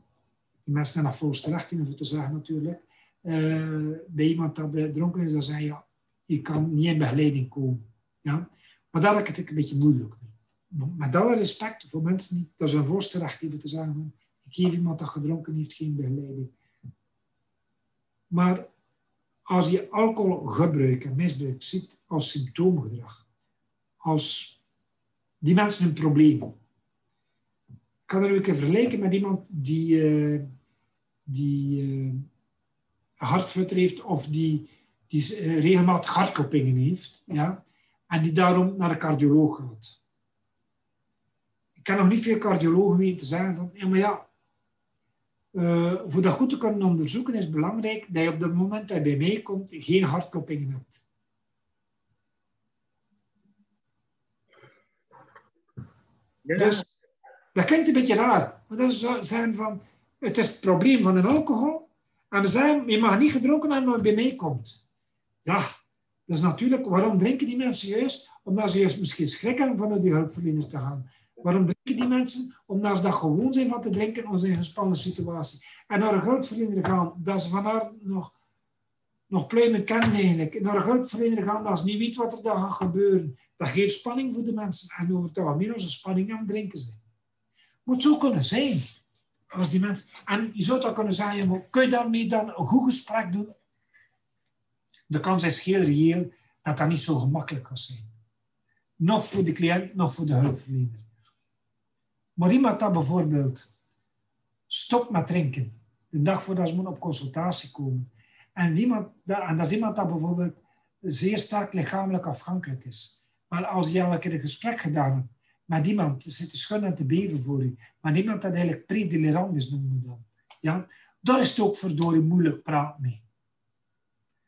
[0.69, 2.81] mensen naar volgens terecht in, om te zeggen natuurlijk.
[3.21, 5.75] Uh, bij iemand dat uh, dronken is, dan zeg je,
[6.25, 7.85] je kan niet in begeleiding komen.
[8.21, 8.49] Ja?
[8.89, 10.89] Maar daar heb ik het een beetje moeilijk mee.
[10.97, 14.13] Met alle respect voor mensen die dat is een voorsterecht te zeggen,
[14.45, 16.49] ik geef iemand dat gedronken heeft geen begeleiding.
[18.27, 18.67] Maar
[19.41, 23.27] als je alcoholgebruik en misbruik ziet als symptoomgedrag,
[23.97, 24.57] als
[25.37, 26.53] die mensen hun probleem.
[28.05, 30.41] Kan er ook vergelijken met iemand die, uh,
[31.31, 32.13] die uh,
[33.15, 34.69] hartflutter heeft of die,
[35.07, 37.23] die uh, regelmatig hartkloppingen heeft.
[37.25, 37.65] Ja,
[38.07, 40.03] en die daarom naar de cardioloog gaat.
[41.73, 44.27] Ik kan nog niet veel cardiologen weten te zeggen van, ja, maar ja,
[45.51, 48.87] uh, voor dat goed te kunnen onderzoeken is het belangrijk dat je op het moment
[48.87, 51.07] dat je bij mij komt geen hartkloppingen hebt.
[56.57, 56.93] Dus
[57.53, 58.63] dat klinkt een beetje raar.
[58.67, 59.81] Maar dat is zijn van,
[60.19, 61.89] het is het probleem van de alcohol.
[62.29, 64.87] En we zeggen, je mag niet gedronken hebben als je bij mij komt.
[65.41, 65.57] Ja,
[66.25, 68.29] dat is natuurlijk, waarom drinken die mensen juist?
[68.43, 71.09] Omdat ze juist misschien schrik hebben van naar die hulpverleners te gaan.
[71.33, 72.57] Waarom drinken die mensen?
[72.65, 75.65] Omdat ze dat gewoon zijn van te drinken als in een gespannen situatie.
[75.87, 78.33] En naar een hulpverlener gaan, dat ze van haar nog,
[79.25, 80.61] nog pluimen kennen eigenlijk.
[80.61, 83.37] Naar een hulpverlener gaan, dat ze niet weet wat er dan gaat gebeuren.
[83.57, 84.95] Dat geeft spanning voor de mensen.
[84.97, 87.01] En over het algemeen onze spanning aan het drinken zijn.
[87.83, 88.81] Moet zo kunnen zijn.
[89.49, 92.93] Als die mensen, en je zou dat kunnen zeggen, kun je daarmee dan een goed
[92.93, 93.53] gesprek doen?
[95.05, 96.31] De kans is heel reëel
[96.61, 98.11] dat dat niet zo gemakkelijk kan zijn.
[98.95, 100.99] Nog voor de cliënt, nog voor de hulpverlener.
[102.33, 103.71] Maar iemand dat bijvoorbeeld
[104.67, 105.73] stopt met drinken,
[106.09, 108.11] de dag voordat ze moet op consultatie komen,
[108.53, 110.57] en, iemand, en dat is iemand dat bijvoorbeeld
[111.01, 113.23] zeer sterk lichamelijk afhankelijk is.
[113.47, 115.38] Maar als je een keer een gesprek gedaan hebt
[115.69, 119.55] met iemand, zit te schudden en te beven voor je, maar iemand dat eigenlijk predelirant
[119.55, 120.23] is, noemen we dan.
[120.59, 120.87] Ja?
[121.19, 123.21] Daar is het ook verdorie moeilijk praten mee.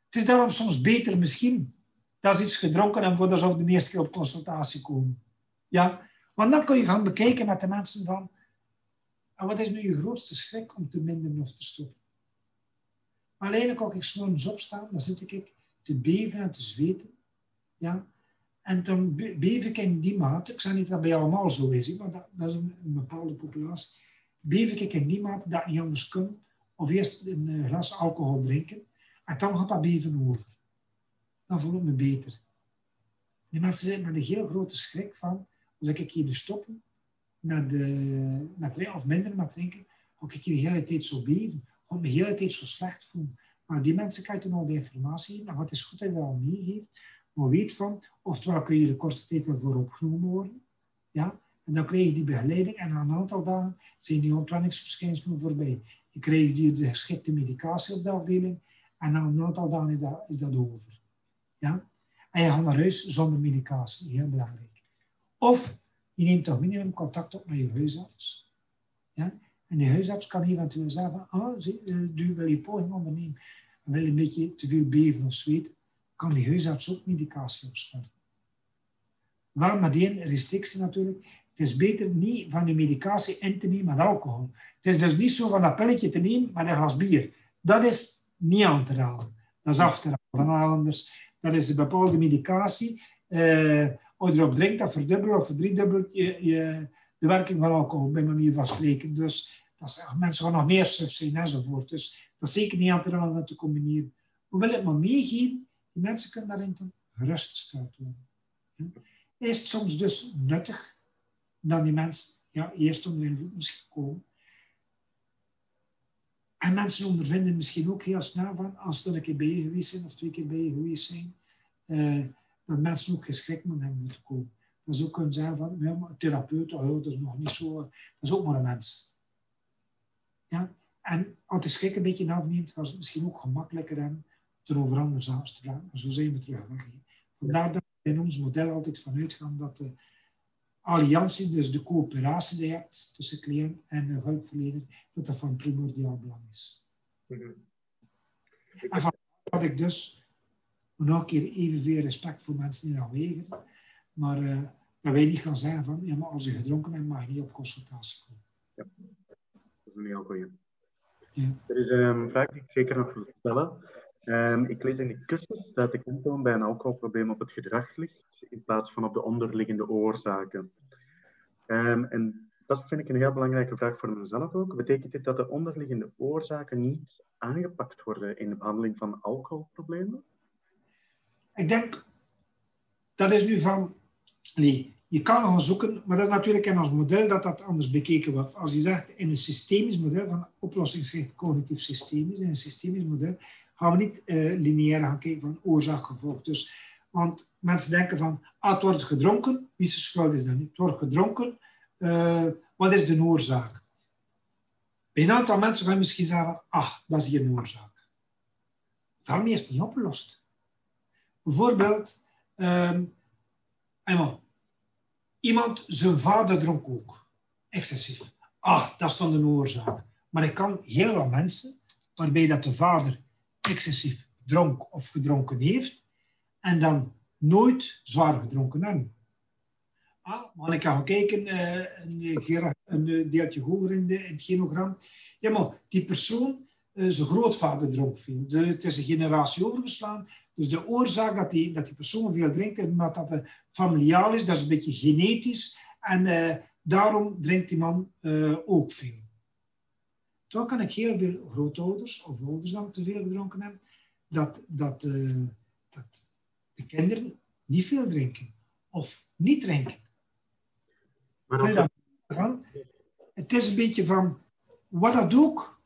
[0.05, 1.73] Het is daarom soms beter misschien
[2.19, 5.23] dat ze iets gedronken hebben voordat ze de eerste keer op consultatie komen.
[5.67, 6.09] Ja?
[6.33, 8.31] Want dan kun je gaan bekijken met de mensen van,
[9.35, 12.01] en wat is nu je grootste schrik om te minderen of te stoppen?
[13.37, 17.09] Alleen als ik s'morgens opstaan, dan zit ik te beven en te zweten.
[17.77, 18.05] Ja?
[18.61, 21.97] En dan beef ik in die mate, ik zeg niet dat bij allemaal zo is,
[21.97, 24.01] maar dat, dat is een, bepaalde populatie,
[24.39, 26.43] beef ik in die mate dat niet anders kan,
[26.75, 28.81] of eerst een eh, glas alcohol drinken,
[29.25, 30.43] en dan gaat dat beven over.
[31.45, 32.41] Dan voel ik me beter.
[33.49, 35.47] Die mensen zitten met een heel grote schrik van,
[35.79, 36.83] als ik hier dus stoppen
[37.39, 39.85] met, de, met of minder met drinken,
[40.19, 42.65] ga ik hier de hele tijd zo beven, ga ik me de hele tijd zo
[42.65, 43.35] slecht voelen.
[43.65, 45.45] Maar die mensen krijgen al de informatie.
[45.45, 46.91] En wat is goed dat je dat al meegeeft.
[47.33, 50.61] Maar weet van, oftewel kun je de korte tijd voor opgenomen worden.
[51.11, 51.39] Ja?
[51.63, 52.75] En dan krijg je die begeleiding.
[52.75, 55.81] En na een aantal dagen zijn die ontwenningsverschijnselen voorbij.
[56.09, 58.59] Je krijgt die de geschikte medicatie op de afdeling.
[58.97, 61.01] En na een aantal dagen is dat, is dat over.
[61.57, 61.89] Ja?
[62.31, 64.09] En je gaat naar huis zonder medicatie.
[64.09, 64.83] Heel belangrijk.
[65.37, 65.79] Of
[66.13, 68.53] je neemt toch minimum contact op met je huisarts.
[69.13, 69.39] Ja?
[69.67, 71.59] En die huisarts kan eventueel zeggen, ah,
[72.15, 73.41] du wil je poging ondernemen
[73.83, 75.80] en wil een beetje te veel beven of zweet,
[76.21, 78.11] kan die huisarts ook medicatie opschrijven.
[79.51, 81.25] Wel met één restrictie natuurlijk.
[81.49, 84.49] Het is beter niet van die medicatie in te nemen met alcohol.
[84.81, 87.33] Het is dus niet zo van dat pilletje te nemen met een glas bier.
[87.61, 89.35] Dat is niet aan te raden.
[89.61, 90.53] Dat is af te raden.
[90.53, 93.01] Anders, dat is een bepaalde medicatie.
[93.27, 93.87] Uh,
[94.17, 96.87] als je erop drinkt, dat verdubbelt of verdriedubbelt je, je,
[97.17, 99.13] de werking van alcohol, bij manier van spreken.
[99.13, 101.89] Dus dat is, mensen gaan nog meer suf zijn enzovoort.
[101.89, 104.13] Dus dat is zeker niet aan te raden om te combineren.
[104.47, 108.27] We willen het maar meegeven, die mensen kunnen daarin dan gerustgesteld worden.
[109.37, 110.95] Is het soms dus nuttig
[111.59, 114.25] dat die mensen ja, eerst onder invloed misschien komen.
[116.57, 119.89] En mensen ondervinden misschien ook heel snel van, als ze een keer bij je geweest
[119.89, 121.33] zijn of twee keer bij je geweest zijn,
[121.85, 122.25] uh,
[122.65, 124.51] dat mensen ook geschikt met hem moeten komen.
[124.83, 127.75] Dat ze ook kunnen zeggen van, ja, maar therapeut, oh, dat is nog niet zo,
[127.81, 129.15] dat is ook maar een mens.
[130.47, 130.75] Ja?
[131.01, 134.25] En als de schrik een beetje afneemt, ze het misschien ook gemakkelijker hebben
[134.69, 135.89] om over andere zaken te praten.
[135.91, 136.65] Maar zo zijn we terug.
[137.39, 139.93] Vandaar dat we in ons model altijd vanuit gaan dat de
[140.81, 146.19] alliantie, dus de coöperatie die je hebt tussen cliënt en hulpverlener, dat dat van primordiaal
[146.19, 146.85] belang is.
[147.25, 147.55] Mm
[148.89, 149.13] En van
[149.43, 150.23] dat ik dus
[150.95, 153.47] nog een keer evenveel respect voor mensen die afwegen,
[154.13, 154.61] maar uh,
[155.01, 157.41] dat wij niet gaan zeggen van, ja, maar als je gedronken bent, mag je niet
[157.41, 158.43] op consultatie komen.
[158.75, 158.83] Ja,
[159.27, 159.37] dat
[159.83, 160.45] is een heel goeie.
[161.33, 161.49] Ja.
[161.67, 163.77] Er is een vraag die ik zeker nog wil stellen.
[164.23, 167.95] Um, ik lees in de cursus dat de klemtoon bij een alcoholprobleem op het gedrag
[167.95, 170.71] ligt, in plaats van op de onderliggende oorzaken.
[171.67, 174.75] Um, en dat vind ik een heel belangrijke vraag voor mezelf ook.
[174.75, 180.23] Betekent dit dat de onderliggende oorzaken niet aangepakt worden in de behandeling van alcoholproblemen?
[181.55, 182.05] Ik denk,
[183.15, 183.95] dat is nu van,
[184.55, 187.91] nee, je kan gaan zoeken, maar dat is natuurlijk in ons model dat dat anders
[187.91, 188.55] bekeken wordt.
[188.55, 193.37] Als je zegt in een systemisch model, van oplossingsgericht cognitief systemisch, in een systemisch model,
[193.81, 196.41] gaan we niet uh, lineair gaan kijken van oorzaak-gevolg.
[196.41, 196.71] Dus,
[197.09, 200.67] want mensen denken van, ah, het wordt gedronken, wie zijn schuld is dat niet?
[200.67, 201.59] Het wordt gedronken,
[201.97, 203.81] uh, wat is de oorzaak?
[205.13, 208.07] Bij een aantal mensen gaan misschien zeggen, ah, dat is hier een oorzaak.
[209.23, 210.43] Daarmee is het niet opgelost.
[211.43, 212.23] Bijvoorbeeld,
[212.55, 213.13] um,
[215.39, 217.27] iemand, zijn vader dronk ook,
[217.69, 218.33] excessief.
[218.59, 220.03] Ah, dat is dan de oorzaak.
[220.29, 221.71] Maar ik kan heel wat mensen,
[222.15, 223.21] waarbij dat de vader
[223.61, 226.05] excessief dronk of gedronken heeft
[226.59, 229.15] en dan nooit zwaar gedronken hebben.
[230.21, 231.75] Ah, maar ik gaan kijken, uh,
[232.05, 234.97] een, een, deeltje hoger in, in, het genogram.
[235.39, 238.45] Ja, maar die persoon, zijn grootvader dronk veel.
[238.47, 240.27] Het is een generatie overgeslaan.
[240.53, 244.45] Dus de oorzaak dat die, dat die persoon veel drinkt, omdat dat uh, familiaal is,
[244.45, 245.77] dat is een beetje genetisch.
[245.99, 248.11] En daarom drinkt die man
[248.65, 249.21] ook veel.
[250.51, 253.81] Toch kan ik heel veel grootouders of ouders dan te veel gedronken hebben,
[254.27, 255.47] dat, dat, uh,
[255.89, 256.31] dat
[256.73, 258.53] de kinderen niet veel drinken
[258.89, 259.97] of niet drinken.
[261.45, 261.73] Maar
[262.27, 262.65] dat...
[263.33, 264.41] het is een beetje van
[264.87, 265.81] wat dat ook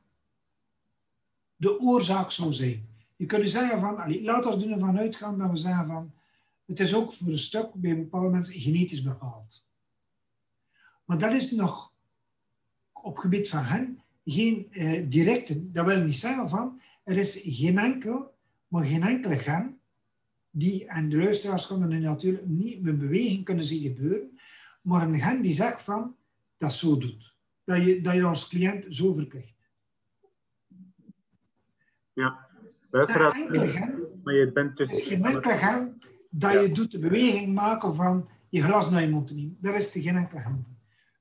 [1.55, 2.87] de oorzaak zou zijn.
[3.15, 6.13] Je kunt zeggen van, allez, laat ons ervan uitgaan dat we zeggen van,
[6.65, 9.65] het is ook voor een stuk bij bepaalde mensen genetisch bepaald.
[11.03, 11.93] Maar dat is nog
[12.91, 17.77] op gebied van hen geen uh, directe, dat wil niet zeggen van, er is geen
[17.77, 18.33] enkel,
[18.67, 19.79] maar geen enkele gen
[20.49, 24.39] die, en de luisteraars konden er natuurlijk niet met beweging kunnen zien gebeuren,
[24.81, 26.15] maar een gen die zegt van,
[26.57, 27.33] dat zo doet.
[27.63, 29.53] Dat je, dat je als cliënt zo verplicht.
[32.13, 32.47] Ja,
[34.23, 34.89] maar je bent dus...
[34.89, 35.99] is geen enkele gen
[36.29, 39.57] dat je doet de beweging maken van je glas naar je mond te nemen.
[39.61, 40.65] Daar is er geen enkele gen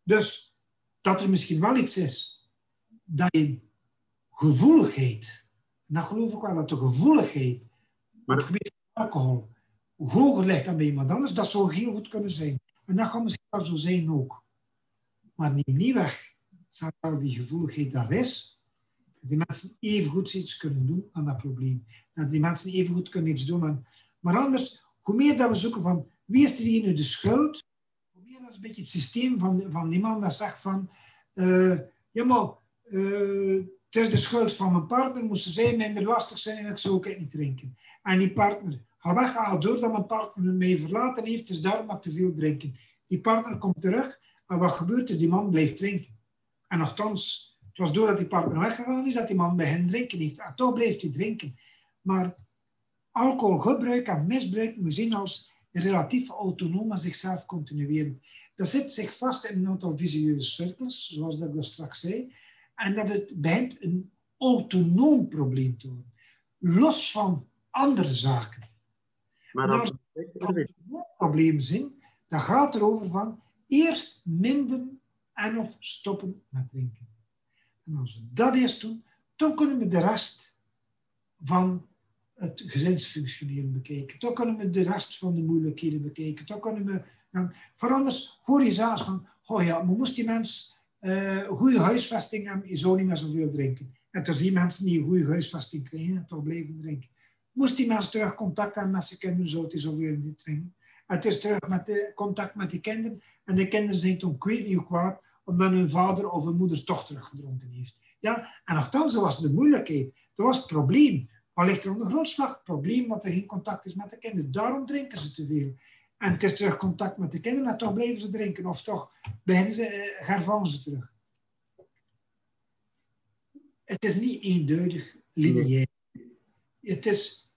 [0.03, 0.57] Dus
[1.01, 2.44] dat er misschien wel iets is
[3.05, 3.59] dat je
[4.31, 5.49] gevoeligheid,
[5.87, 7.63] en dat geloof ik wel, dat de gevoeligheid
[8.25, 8.37] maar...
[8.37, 9.53] op het gebied van alcohol
[9.97, 12.61] hoger ligt dan bij iemand anders, dat zou heel goed kunnen zijn.
[12.87, 14.45] En dat kan misschien wel zo zijn ook.
[15.35, 16.33] Maar neem niet weg
[17.01, 18.61] dat die gevoeligheid daar is,
[19.21, 21.87] dat die mensen even goed iets kunnen doen aan dat probleem.
[22.13, 23.87] Dat die mensen even goed kunnen iets doen aan...
[24.19, 27.65] Maar anders, hoe meer dat we zoeken van wie is er hier nu de schuld,
[28.13, 30.89] hoe meer dat is een beetje het systeem van, van die man dat zegt van
[31.35, 31.79] uh,
[32.11, 32.53] ja maar
[32.95, 36.71] uh, het is de schuld van mijn partner, moest ze zijn minder lastig zijn en
[36.71, 37.77] ik zou ook niet drinken.
[38.03, 42.12] En die partner gaat weg, doordat mijn partner me verlaten heeft, dus daarom maar te
[42.12, 42.77] veel drinken.
[43.07, 45.19] Die partner komt terug en wat gebeurt er?
[45.19, 46.19] Die man blijft drinken.
[46.69, 50.19] En nogthans, het was doordat die partner weggegaan is, dat die man bij hen drinken
[50.19, 50.39] heeft.
[50.39, 51.55] En toch blijft hij drinken.
[52.01, 52.35] Maar
[53.11, 58.23] alcoholgebruik en misbruik moet zien als relatief autonoom zichzelf continueren.
[58.55, 62.33] Dat zit zich vast in een aantal visueuze cirkels, zoals ik dat straks zei.
[62.75, 66.13] En dat het begint een autonoom probleem te worden.
[66.59, 68.69] Los van andere zaken.
[69.53, 75.01] Maar als we een probleem zien, dan gaat het erover van eerst minderen
[75.33, 77.09] en of stoppen met drinken.
[77.87, 79.05] En als we dat eerst doen,
[79.37, 80.57] dan kunnen we de rest
[81.43, 81.87] van
[82.35, 84.19] het gezinsfunctioneren bekijken.
[84.19, 86.47] Dan kunnen we de rest van de moeilijkheden bekijken.
[86.47, 87.03] Dan kunnen we...
[87.31, 90.74] Dan, voor anders hoor je zelfs van, oh ja, maar moest die mens
[91.05, 93.95] uh, goede huisvesting hebben, je zou niet meer zoveel drinken.
[94.11, 97.09] En toen zie je mensen die een goede huisvesting krijgen en toch blijven drinken.
[97.53, 100.75] Moest die mens terug contact hebben met zijn kinderen, zou hij zoveel niet drinken.
[101.07, 103.23] En het is terug met de, contact met die kinderen.
[103.45, 107.69] En de kinderen zijn toen kwijt kwaad, omdat hun vader of hun moeder toch teruggedronken
[107.69, 107.97] heeft.
[108.21, 108.61] Ja?
[108.65, 110.15] En nogthans, was de moeilijkheid.
[110.35, 111.31] Dat was het probleem.
[111.53, 112.49] Wat ligt er onder grondslag?
[112.49, 114.53] Het probleem dat er geen contact is met de kinderen.
[114.53, 115.75] Daarom drinken ze te veel.
[116.16, 118.66] En het is terug contact met de kinderen en toch blijven ze drinken.
[118.66, 119.12] Of toch
[119.43, 121.12] beginnen ze, eh, hervallen ze terug.
[123.85, 125.86] Het is niet eenduidig lineair.
[126.81, 127.51] Het is,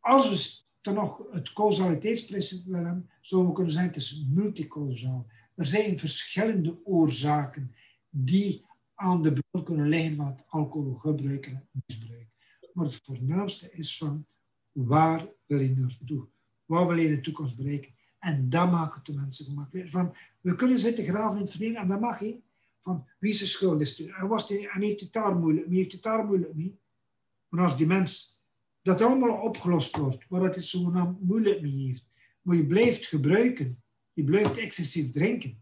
[0.00, 5.26] als we nog het causaliteitsprincipe willen hebben, zouden we kunnen zeggen, het is multicausaal.
[5.54, 7.74] Er zijn verschillende oorzaken
[8.10, 8.64] die
[8.94, 12.28] aan de bron kunnen liggen van het alcoholgebruik en misbruik.
[12.72, 14.26] Maar het voornaamste is van
[14.72, 16.28] waar wil je naartoe?
[16.66, 17.94] Wat wil je in de toekomst bereiken?
[18.18, 19.90] En dat maakt de mensen gemakkelijk.
[19.90, 22.38] Van, we kunnen zitten graven in het verleden en dat mag je.
[22.82, 24.08] Van wie zijn schuld is het?
[24.08, 26.78] En, was die, en heeft het daar moeilijk Wie heeft het daar moeilijk mee?
[27.48, 28.40] Maar als die mens
[28.82, 32.04] dat allemaal opgelost wordt, waar het zogenaamd moeilijk mee heeft,
[32.42, 33.82] maar je blijft gebruiken,
[34.12, 35.60] je blijft excessief drinken.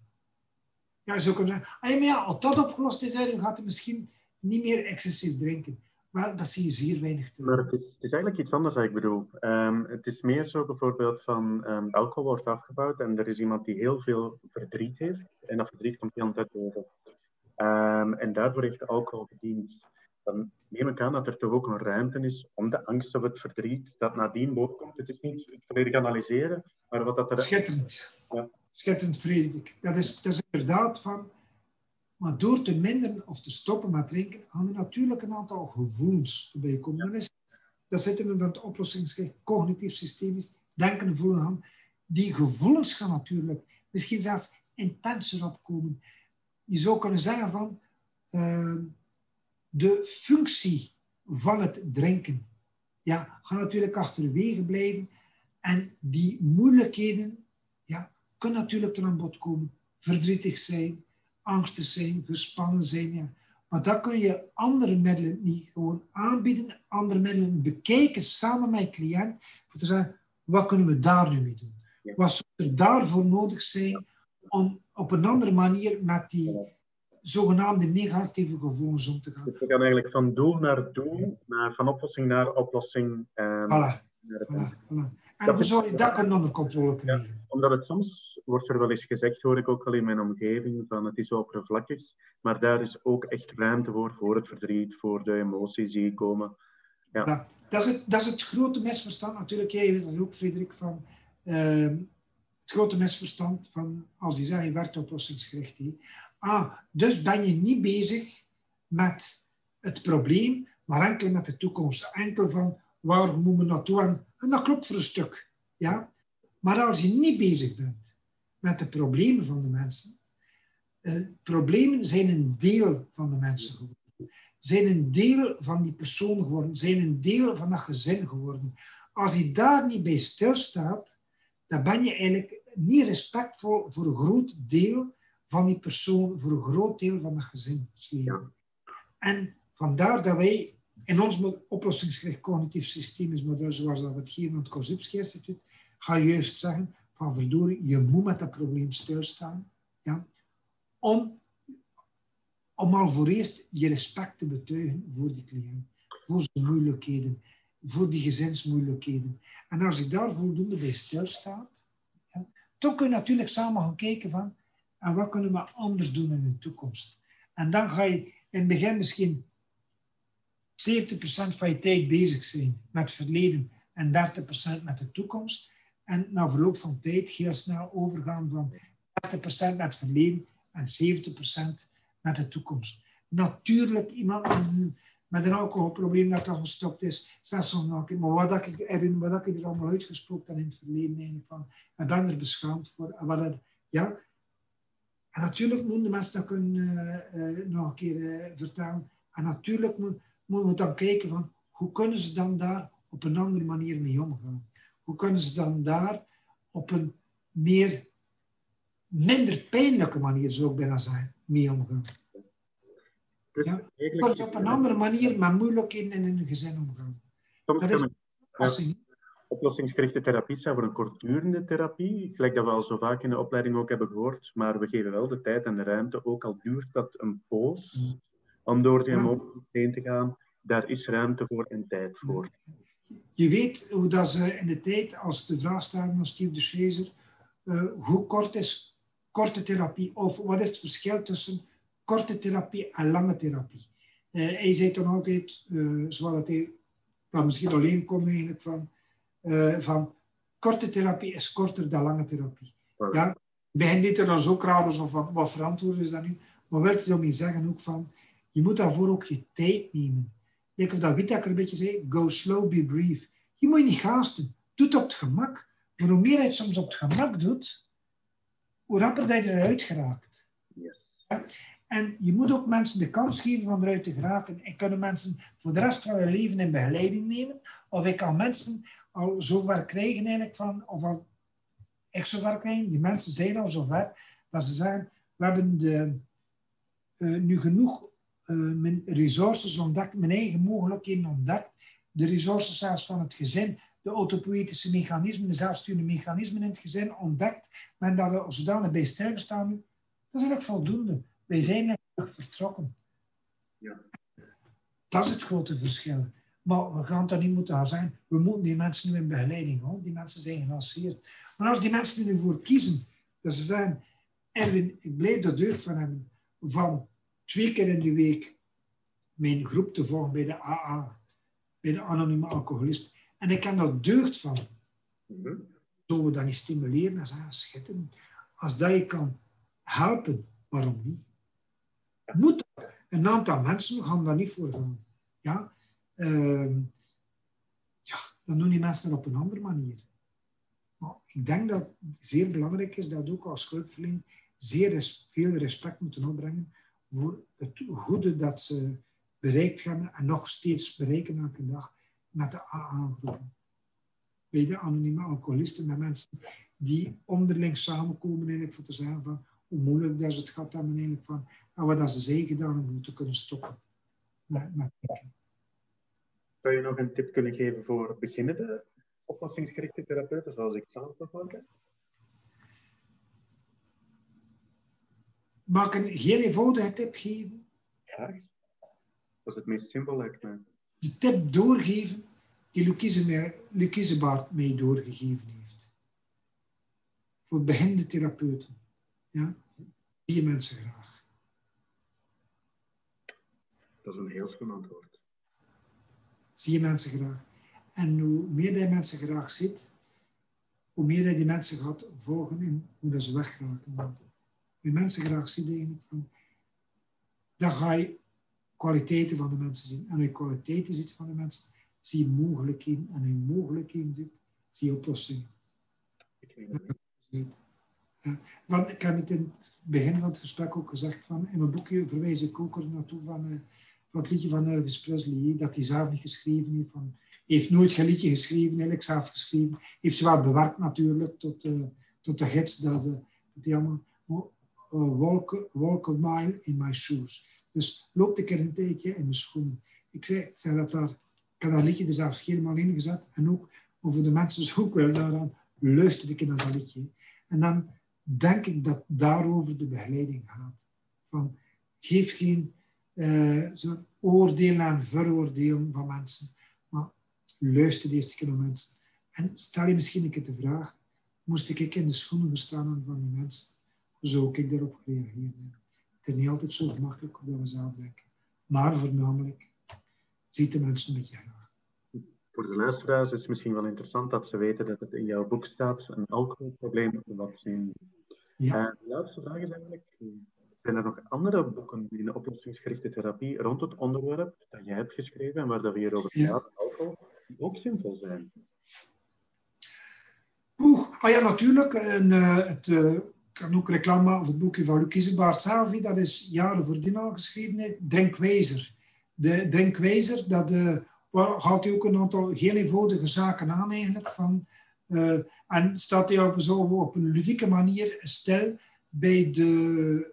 [1.02, 4.08] Ja, zo kunnen zeggen, ah, als dat opgelost is, dan gaat hij misschien
[4.38, 5.78] niet meer excessief drinken.
[6.14, 8.84] Maar dat zie je zeer weinig Maar het is, het is eigenlijk iets anders wat
[8.84, 9.28] ik bedoel.
[9.40, 13.64] Um, het is meer zo bijvoorbeeld van um, alcohol wordt afgebouwd en er is iemand
[13.64, 15.24] die heel veel verdriet heeft.
[15.46, 16.84] En dat verdriet komt heel tijd over.
[17.56, 19.78] Um, en daarvoor heeft alcohol gediend.
[20.22, 23.22] Dan neem ik aan dat er toch ook een ruimte is om de angst of
[23.22, 24.96] het verdriet dat nadien bovenkomt.
[24.96, 27.40] Het is niet het volledig analyseren, maar wat dat er...
[27.40, 28.18] Schitterend.
[28.30, 28.48] Ja.
[28.70, 29.74] Schitterend, Frederik.
[29.80, 31.30] Dat is, dat is inderdaad van
[32.24, 36.50] maar door te minderen of te stoppen met drinken, gaan er natuurlijk een aantal gevoelens
[36.54, 37.28] erbij komen.
[37.88, 41.64] Dan zitten we met de oplossingsgericht, cognitief systemisch, denken, voelen aan.
[42.06, 46.02] Die gevoelens gaan natuurlijk misschien zelfs intenser opkomen.
[46.64, 47.80] Je zou kunnen zeggen van
[48.30, 48.76] uh,
[49.68, 50.92] de functie
[51.24, 52.46] van het drinken
[53.02, 55.08] ja, gaat natuurlijk achterwege blijven.
[55.60, 57.44] En die moeilijkheden
[57.82, 59.72] ja, kunnen natuurlijk er aan bod komen.
[60.00, 61.03] Verdrietig zijn,
[61.44, 63.12] angstig zijn, gespannen zijn.
[63.12, 63.28] Ja.
[63.68, 68.90] Maar dat kun je andere middelen niet gewoon aanbieden, andere middelen bekijken samen met je
[68.90, 69.36] cliënt,
[69.68, 71.74] voor te zeggen, wat kunnen we daar nu mee doen?
[72.16, 74.06] Wat zou er daarvoor nodig zijn
[74.48, 76.56] om op een andere manier met die
[77.20, 79.44] zogenaamde negatieve gevoelens om te gaan?
[79.44, 83.26] Dus we gaan eigenlijk van doel naar doel, naar, van oplossing naar oplossing.
[83.34, 84.12] Um, voilà.
[84.24, 85.10] Voilà, voilà.
[85.36, 87.43] En dat we zullen dat kunnen onder controle krijgen.
[87.54, 90.84] Omdat het soms wordt er wel eens gezegd, hoor ik ook al in mijn omgeving,
[90.88, 92.02] van het is oppervlakkig,
[92.40, 96.56] maar daar is ook echt ruimte voor, voor het verdriet, voor de emoties die komen.
[97.12, 97.46] Ja.
[97.68, 99.70] dat, is het, dat is het grote misverstand natuurlijk.
[99.70, 101.04] Jij weet dat ook, Frederik, van
[101.44, 101.86] uh,
[102.60, 105.80] het grote misverstand van als je zegt je werkt oplossingsgericht.
[106.38, 108.42] Ah, dus ben je niet bezig
[108.86, 109.48] met
[109.80, 112.10] het probleem, maar enkel met de toekomst.
[112.12, 115.50] Enkel van waar moeten we naartoe en, en dat klopt voor een stuk.
[115.76, 116.12] Ja?
[116.64, 118.16] Maar als je niet bezig bent
[118.58, 120.18] met de problemen van de mensen.
[121.00, 123.96] Uh, problemen zijn een deel van de mensen geworden.
[124.58, 126.76] Zijn een deel van die persoon geworden.
[126.76, 128.74] Zijn een deel van dat gezin geworden.
[129.12, 131.18] Als je daar niet bij stilstaat,
[131.66, 136.72] dan ben je eigenlijk niet respectvol voor een groot deel van die persoon, voor een
[136.72, 138.54] groot deel van dat gezinsleven.
[139.18, 140.74] En vandaar dat wij
[141.04, 145.62] in ons oplossingsgericht cognitief systemisch model, zoals dat we het hier aan het Instituut,
[146.04, 149.70] gaan juist zeggen, van verdorie, je moet met dat probleem stilstaan.
[150.02, 150.26] Ja?
[150.98, 151.40] Om,
[152.74, 157.42] om al voor eerst je respect te betuigen voor die cliënt, voor zijn moeilijkheden,
[157.82, 159.40] voor die gezinsmoeilijkheden.
[159.68, 161.86] En als je daar voldoende bij stilstaat,
[162.32, 162.46] ja,
[162.78, 164.56] dan kun je natuurlijk samen gaan kijken van,
[164.98, 167.20] en wat kunnen we anders doen in de toekomst.
[167.54, 169.44] En dan ga je in het begin misschien
[170.72, 174.12] 70% van je tijd bezig zijn met het verleden en
[174.80, 175.72] 30% met de toekomst.
[176.04, 181.90] En na verloop van tijd heel snel overgaan van 30% met het verleden en 70%
[182.20, 183.02] met de toekomst.
[183.28, 184.46] Natuurlijk, iemand
[185.28, 189.64] met een alcoholprobleem dat al gestopt is, soms nog, maar wat ik, Erin, ik er
[189.64, 191.66] allemaal uitgesproken heb in het verleden, eigenlijk van,
[191.96, 193.10] en ben er beschaamd voor.
[193.10, 194.18] En ja.
[195.30, 199.10] En natuurlijk moeten de mensen dat kunnen uh, nog een keer uh, vertellen.
[199.32, 203.36] En natuurlijk moet, moeten we dan kijken van, hoe kunnen ze dan daar op een
[203.36, 204.66] andere manier mee omgaan?
[205.04, 206.24] Hoe kunnen ze dan daar
[206.70, 207.20] op een
[207.50, 208.06] meer,
[209.06, 212.02] minder pijnlijke manier, zou ik bijna zeggen, mee omgaan?
[213.52, 213.88] Dus ja?
[213.96, 217.20] Kunnen ze op een andere manier met moeilijkheden in hun gezin omgaan?
[217.64, 218.08] Soms dat is
[218.50, 219.02] oplossing.
[219.48, 223.38] Oplossingsgerichte therapie zijn voor een kortdurende therapie, gelijk dat we al zo vaak in de
[223.38, 226.56] opleiding ook hebben gehoord, maar we geven wel de tijd en de ruimte, ook al
[226.58, 228.20] duurt dat een poos, mm.
[228.62, 232.50] om door die emoties heen te gaan, daar is ruimte voor en tijd voor.
[233.34, 236.60] Je weet hoe dat ze in de tijd, als de vraag staat aan Steve de
[236.60, 237.10] Chaser,
[237.64, 238.98] uh, hoe kort is
[239.30, 240.10] korte therapie?
[240.14, 241.60] Of wat is het verschil tussen
[242.04, 243.86] korte therapie en lange therapie?
[244.30, 246.70] Uh, hij zei dan altijd, uh, zoals hij
[247.30, 248.88] maar misschien alleen komt eigenlijk van,
[249.82, 250.14] van
[250.58, 252.72] korte therapie is korter dan lange therapie.
[253.12, 253.36] Ja?
[253.70, 256.36] Begin dit er dan zo raar of wat, wat verantwoord is dat nu?
[256.68, 258.08] Maar wil je daarmee zeggen ook van,
[258.52, 260.32] je moet daarvoor ook je tijd nemen.
[260.74, 263.32] Ik of dat Wittaker een beetje zei, go slow, be brief.
[263.58, 264.54] Je moet je niet haasten.
[264.74, 265.66] Doe het op het gemak.
[265.96, 267.86] Maar hoe meer je het soms op het gemak doet,
[268.84, 270.48] hoe rapper dat je eruit geraakt.
[270.74, 271.04] Yes.
[271.86, 274.64] En je moet ook mensen de kans geven van eruit te geraken.
[274.64, 277.60] Ik kan mensen voor de rest van hun leven in begeleiding nemen.
[277.88, 281.26] Of ik kan mensen al zover krijgen eigenlijk van, of al
[282.10, 284.12] ik zover krijgen, die mensen zijn al zover,
[284.50, 286.18] dat ze zeggen, we hebben de,
[287.18, 288.04] uh, nu genoeg
[288.52, 291.70] mijn resources ontdekt, mijn eigen mogelijkheden ontdekt,
[292.10, 297.16] de resources zelfs van het gezin, de autopoëtische mechanismen, de zelfsturende mechanismen in het gezin
[297.16, 297.68] ontdekt,
[297.98, 301.22] men dat er zodanig bij stilgestaan, dat is eigenlijk voldoende.
[301.46, 302.96] Wij zijn vertrokken.
[303.78, 304.00] Ja.
[305.08, 306.26] Dat is het grote verschil.
[306.62, 308.18] Maar we gaan dat niet moeten gaan zijn.
[308.26, 310.02] We moeten die mensen nu in begeleiding houden.
[310.02, 311.28] Die mensen zijn gelanceerd.
[311.56, 313.06] Maar als die mensen er nu voor kiezen,
[313.40, 314.02] dat ze zeggen,
[314.52, 316.30] Erwin, ik blijf er deugd van hebben,
[316.60, 317.08] van
[317.44, 318.56] twee keer in de week
[319.32, 321.20] mijn groep te volgen bij de AA,
[321.80, 323.16] bij de anonieme alcoholist.
[323.38, 324.58] En ik kan daar deugd van.
[325.26, 325.72] Mm
[326.06, 327.16] Zullen we dat niet stimuleren?
[327.16, 328.16] Dat is ah, schitterend.
[328.54, 329.38] Als dat je kan
[329.82, 331.20] helpen, waarom niet?
[332.32, 332.86] Moet dat?
[333.08, 335.04] Een aantal mensen gaan daar niet voor gaan.
[335.40, 335.72] Ja?
[336.16, 336.76] Uh,
[338.02, 340.04] ja, dan doen die mensen dat op een andere manier.
[340.96, 344.22] Maar ik denk dat het zeer belangrijk is dat ook als hulpverlening
[344.56, 346.73] zeer veel respect moeten opbrengen
[347.14, 348.96] voor het goede dat ze
[349.38, 351.94] bereikt hebben en nog steeds bereiken elke dag
[352.30, 353.54] met de AA-groepen.
[354.48, 356.38] Bij de anonieme alcoholisten, met mensen
[356.76, 361.24] die onderling samenkomen eigenlijk voor te zeggen van hoe moeilijk dat het gaat hebben eigenlijk
[361.24, 363.78] van en wat dat ze zijn gedaan om te kunnen stoppen
[364.46, 364.72] met
[366.60, 368.84] Zou je nog een tip kunnen geven voor beginnende
[369.24, 371.93] oplossingsgerichte therapeuten, zoals ik zelf bijvoorbeeld?
[375.64, 377.66] Mag ik een heel eenvoudige tip geven?
[378.04, 378.34] Graag.
[379.42, 380.58] Dat is het meest simpel, lijkt mij.
[380.98, 382.24] De tip doorgeven
[382.72, 382.96] die
[383.70, 385.86] Lucie Baart mij doorgegeven heeft.
[387.48, 388.76] Voor beginnende therapeuten.
[389.30, 389.54] Ja?
[390.24, 391.24] Zie je mensen graag.
[394.02, 395.20] Dat is een heel schoon antwoord.
[396.54, 397.44] Zie je mensen graag.
[397.92, 399.88] En hoe meer je mensen graag ziet,
[400.92, 404.23] hoe meer je die mensen gaat volgen en hoe dat ze wegraken
[404.84, 406.28] je mensen graag ziet eigenlijk, van,
[407.56, 408.18] dan ga je
[408.76, 410.06] kwaliteiten van de mensen zien.
[410.08, 413.08] En als je kwaliteiten ziet van de mensen, zie je mogelijkheden.
[413.08, 414.32] En als je mogelijkheden ziet,
[414.70, 415.46] zie je oplossingen.
[418.66, 421.70] want ik heb het in het begin van het gesprek ook gezegd, van, in mijn
[421.70, 423.58] boekje verwijs ik ook er naartoe van, uh,
[424.10, 426.90] van het liedje van Elvis Presley, dat hij zelf niet geschreven heeft.
[426.90, 427.16] Van,
[427.46, 429.78] heeft nooit een liedje geschreven, eigenlijk zelf geschreven.
[430.00, 431.84] Heeft ze wel bewerkt natuurlijk tot, uh,
[432.20, 433.12] tot de gids dat, uh,
[433.54, 434.02] dat allemaal
[434.98, 437.46] walk, walk a mile in my shoes.
[437.72, 439.80] Dus loop ik er een beetje in mijn schoenen.
[440.10, 443.30] Ik zei, zei dat daar, ik heb dat liedje er zelfs helemaal in gezet.
[443.32, 443.68] En ook
[444.00, 447.00] over de mensen ook wel daaraan luister ik naar dat liedje.
[447.48, 447.90] En dan
[448.22, 450.86] denk ik dat daarover de begeleiding gaat.
[451.30, 451.56] Van,
[452.00, 452.74] geef geen
[453.14, 456.48] uh, zo'n oordelen en veroordelen van mensen,
[456.88, 457.10] maar
[457.58, 458.96] luister de eerste keer naar mensen.
[459.30, 460.96] En stel je misschien een de vraag,
[461.42, 463.66] moest ik in de schoenen staan van die mensen?
[464.28, 465.54] Zo ik daarop gereageerd
[466.20, 468.24] Het is niet altijd zo gemakkelijk dat we zelf denken.
[468.66, 469.70] Maar voornamelijk,
[470.50, 471.72] ziet de mensen een beetje graag.
[472.52, 475.46] Voor de luisteraars is het misschien wel interessant dat ze weten dat het in jouw
[475.46, 477.92] boek staat, een alcoholprobleem wat zijn.
[478.56, 478.78] Ja.
[478.78, 480.16] Uh, de laatste vraag is eigenlijk,
[480.82, 485.12] zijn er nog andere boeken in de oplossingsgerichte therapie rond het onderwerp dat jij hebt
[485.12, 488.52] geschreven en waar dat we hier over praten, alcohol, die ook zinvol zijn?
[490.78, 491.94] Oeh, ah ja, natuurlijk.
[491.94, 493.18] En, uh, het, uh,
[493.54, 495.64] kan ook reclame maken voor het boekje van Lucie Baart
[496.02, 497.96] Dat is jaren voordien al geschreven.
[498.00, 498.92] Drinkwijzer.
[499.34, 500.96] De Drinkwijzer, dat uh,
[501.32, 504.30] gaat hij ook een aantal heel eenvoudige zaken aan eigenlijk.
[504.30, 504.66] Van,
[505.66, 508.76] en staat hij op, zo, op een ludieke manier stil
[509.10, 510.32] bij de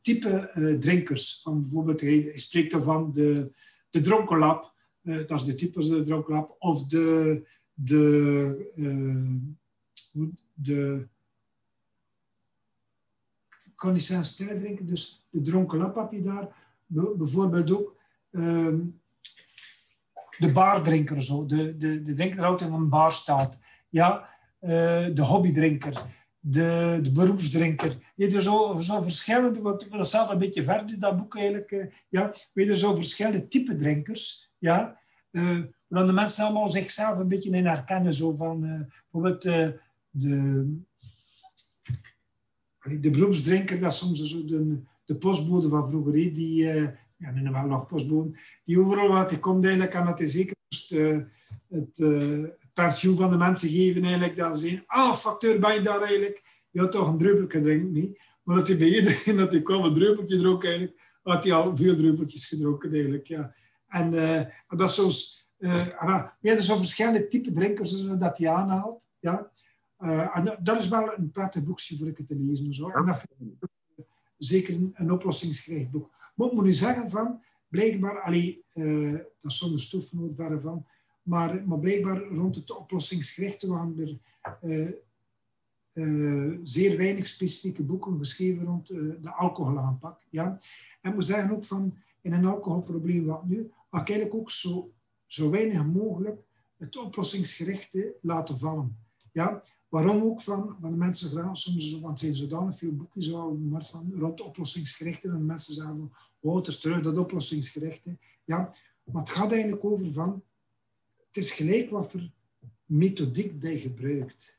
[0.00, 0.50] type
[0.80, 1.40] drinkers.
[1.42, 3.52] Van bijvoorbeeld, hij, spreekt ervan de,
[3.90, 4.74] de dronkenlap.
[5.02, 6.56] dat is de type de dronkenlap.
[6.58, 7.42] Of de
[7.74, 8.70] de,
[10.52, 11.08] de
[13.84, 16.48] kan niet zelfs sterk drinken, dus de dronken lap heb je daar.
[16.86, 17.96] Bijvoorbeeld ook
[18.30, 19.00] um,
[20.38, 21.46] de baardrinker, zo.
[21.46, 23.58] De, de, de drinker altijd in een bar staat.
[23.88, 24.28] Ja,
[24.60, 24.70] uh,
[25.14, 26.02] de hobbydrinker,
[26.40, 27.96] de, de beroepsdrinker.
[28.16, 31.70] Je er zo, zo verschillende, want dat staat een beetje verder, dat boek eigenlijk.
[31.70, 34.52] Uh, ja, weet er zo verschillende type drinkers.
[34.58, 35.00] Ja,
[35.30, 38.14] uh, dan de mensen allemaal zichzelf een beetje in herkennen.
[38.14, 38.60] Zo van,
[39.10, 39.42] bijvoorbeeld
[40.10, 40.78] de,
[43.00, 47.50] de beroepsdrinker, dat is soms zo de, de postbode van vroeger, die, uh, ja, nu
[47.50, 50.90] wel nog postbode, die overal wat hij komt eigenlijk aan dat hij zeker moest
[51.68, 54.36] het, het pensioen van de mensen geven eigenlijk.
[54.36, 56.42] Dat ze ah, facteur ben je daar eigenlijk?
[56.70, 58.22] Je had toch een druppeltje drinken, niet?
[58.42, 61.76] Maar dat hij bij iedereen dat hij kwam een druppeltje dronk eigenlijk, had hij al
[61.76, 63.54] veel druppeltjes gedronken eigenlijk, ja.
[63.88, 64.10] En
[64.68, 69.02] dat is soms uh, ja, er verschillende type drinkers dat hij aanhaalt.
[69.18, 69.52] Ja.
[70.04, 72.74] Uh, en dat is wel een prettig boekje voor ik te lezen.
[72.74, 72.90] Zo.
[72.90, 73.68] En dat vind ik
[74.38, 76.10] zeker een, een oplossingsgericht boek.
[76.34, 80.86] Maar ik moet nu zeggen van, blijkbaar, allee, uh, dat is zonder stoefnoot verre van,
[81.22, 84.18] maar, maar blijkbaar rond het oplossingsgerichte waren er
[85.92, 90.20] uh, zeer weinig specifieke boeken geschreven rond de alcoholaanpak.
[90.30, 90.58] Ja.
[91.00, 94.50] En ik moet zeggen ook van, in een alcoholprobleem wat nu, had ik eigenlijk ook
[94.50, 94.88] zo
[95.34, 96.40] zo weinig mogelijk
[96.76, 98.96] het oplossingsgerichte laten vallen.
[99.32, 99.62] Ja?
[99.94, 103.84] Waarom ook van, want mensen graag soms zo, want zijn zodanig veel boeken zo, maar
[103.84, 108.18] van rond oplossingsgerichte en mensen zeggen van, oh, is terug dat oplossingsgerichte.
[108.44, 110.42] Ja, maar het gaat eigenlijk over van,
[111.26, 112.30] het is gelijk wat voor
[112.84, 114.58] methodiek je gebruikt.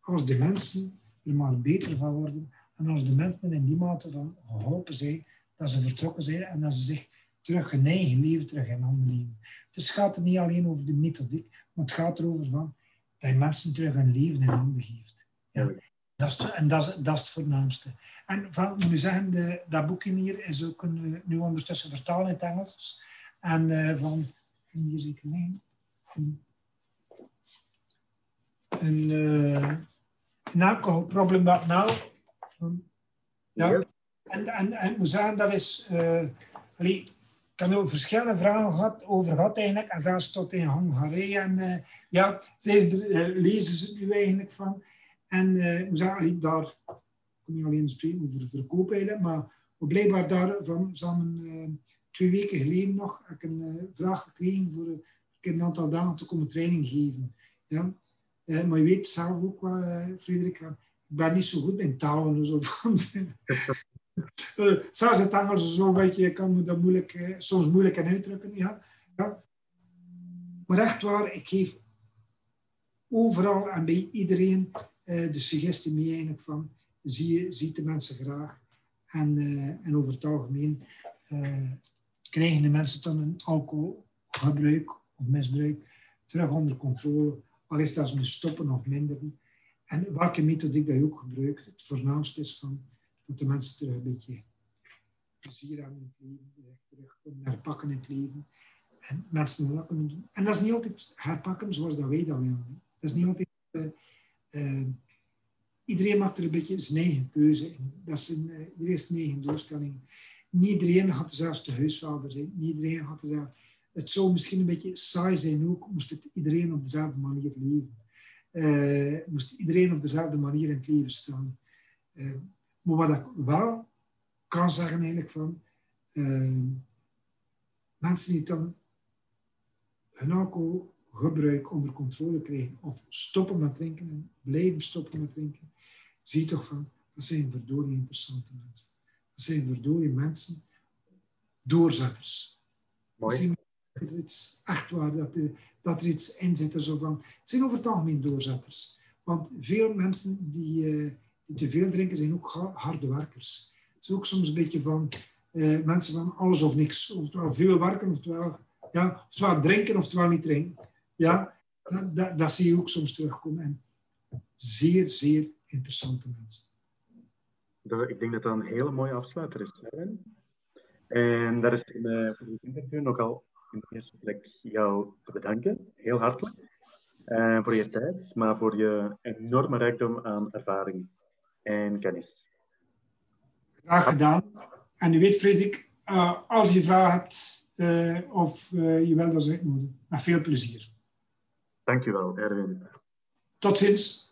[0.00, 4.10] Als de mensen er maar beter van worden en als de mensen in die mate
[4.10, 5.26] van geholpen zijn,
[5.56, 7.06] dat ze vertrokken zijn en dat ze zich
[7.40, 9.38] terug een eigen leven, terug in handen nemen.
[9.70, 12.74] Dus het gaat er niet alleen over de methodiek, maar het gaat erover van
[13.18, 15.26] dat je mensen terug een leven in handen geeft.
[15.50, 15.70] Ja.
[16.16, 17.88] Dat is, en dat is, dat is het voornaamste.
[18.26, 21.90] En van, moet je zeggen, de, dat boekje hier is ook een, eh, nu ondertussen
[21.90, 23.02] vertaald in het Engels.
[23.40, 24.26] En uh, van,
[24.68, 25.62] hier zie ik een,
[26.14, 26.42] een,
[28.68, 29.74] een, uh,
[30.52, 31.92] een alcoholprobleem nou.
[33.52, 33.82] Ja.
[34.22, 35.88] En, en, en moet zeggen, dat is...
[35.92, 36.24] Uh,
[37.58, 39.88] ik heb er verschillende vragen gehad, over gehad eigenlijk.
[39.88, 41.38] En zelfs tot in Hongarije.
[41.38, 41.76] En uh,
[42.08, 44.82] ja, zij uh, lezen ze het nu eigenlijk van.
[45.26, 46.94] En uh, we zagen daar, ik
[47.44, 52.94] kon niet alleen spreken over verkoop eigenlijk, maar blijkbaar daar van samen twee weken geleden
[52.94, 55.06] nog ik een vraag gekregen voor
[55.40, 57.34] een aantal dagen te komen training geven.
[57.66, 57.94] Ja?
[58.44, 62.34] maar je weet zelf ook wel, Frederik, ik ben niet zo goed in talen.
[62.34, 62.50] Dus
[64.34, 68.06] van, Zelfs het Engels zo een beetje, kan me dat moeilijk, eh, soms moeilijk in
[68.06, 68.54] uitdrukken.
[68.54, 68.82] Ja.
[70.66, 71.78] Maar echt waar, ik geef
[73.08, 74.70] overal en bij iedereen
[75.04, 76.70] uh, de suggestie mee van,
[77.02, 78.60] zie je, ziet de mensen graag.
[79.06, 79.38] En,
[79.82, 80.82] en over het algemeen
[82.30, 85.78] krijgen de mensen dan een alcoholgebruik of misbruik
[86.26, 87.40] terug onder controle.
[87.66, 89.38] Al is dat ze stoppen of minderen.
[89.84, 92.78] En welke methodiek dat je ook gebruikt, het voornaamste is van
[93.28, 94.42] dat de mensen terug een beetje
[95.38, 98.46] plezier in het leven, terug herpakken in het leven.
[99.00, 100.28] En mensen dat kunnen doen.
[100.32, 102.82] En dat is niet altijd herpakken zoals dat wij dat willen.
[103.00, 103.48] Dat is niet altijd...
[103.70, 103.86] Uh,
[104.50, 104.86] uh,
[105.84, 107.92] iedereen maakt er een beetje zijn eigen keuze in.
[108.04, 109.94] Dat is een, zijn eigen doelstelling.
[110.50, 112.52] Niet iedereen gaat dezelfde huisvader zijn.
[112.54, 113.52] Niet iedereen gaat dezelfde...
[113.92, 119.24] Het zou misschien een beetje saai zijn ook, moest het iedereen op dezelfde manier leven.
[119.30, 121.58] moest iedereen op dezelfde manier in het leven staan.
[122.88, 123.88] Maar wat ik wel
[124.46, 125.62] kan zeggen eigenlijk van
[126.12, 126.62] uh,
[127.98, 128.74] mensen die dan
[130.10, 135.72] hun alcoholgebruik onder controle krijgen of stoppen met drinken en blijven stoppen met drinken,
[136.22, 138.88] zie je toch van, dat zijn verdorie interessante mensen.
[139.30, 140.62] Dat zijn verdorie mensen,
[141.62, 142.60] doorzetters.
[143.14, 143.52] Mooi.
[143.92, 145.30] Het is echt waar dat,
[145.82, 146.82] dat er iets in zit.
[146.82, 147.16] Zo van.
[147.16, 149.00] Het zijn over het algemeen doorzetters.
[149.22, 151.18] Want veel mensen die, die
[151.54, 153.74] te veel drinken zijn ook harde werkers.
[153.94, 155.08] Het is ook soms een beetje van
[155.52, 157.10] uh, mensen van alles of niks.
[157.10, 158.58] Oftewel veel werken, oftewel,
[158.90, 160.88] ja, oftewel drinken, oftewel niet drinken.
[161.14, 163.64] Ja, dat, dat, zie je ook soms terugkomen.
[163.64, 163.82] En
[164.56, 166.66] zeer, zeer interessante mensen.
[168.08, 169.82] Ik denk dat dat een hele mooie afsluiter is.
[171.08, 175.32] En daar is in, uh, voor dit interview nogal in de eerste plek jou te
[175.32, 175.92] bedanken.
[175.94, 176.56] Heel hartelijk.
[177.26, 181.08] Uh, voor je tijd, maar voor je enorme rijkdom aan ervaring
[181.68, 182.46] en kennis.
[183.84, 184.42] Graag gedaan.
[184.96, 189.98] En u weet, Frederik, uh, als je vragen hebt uh, of je wilt ons uitnodigen,
[190.08, 190.88] met veel plezier.
[191.84, 192.82] Dankjewel, Erwin.
[193.58, 194.27] Tot ziens.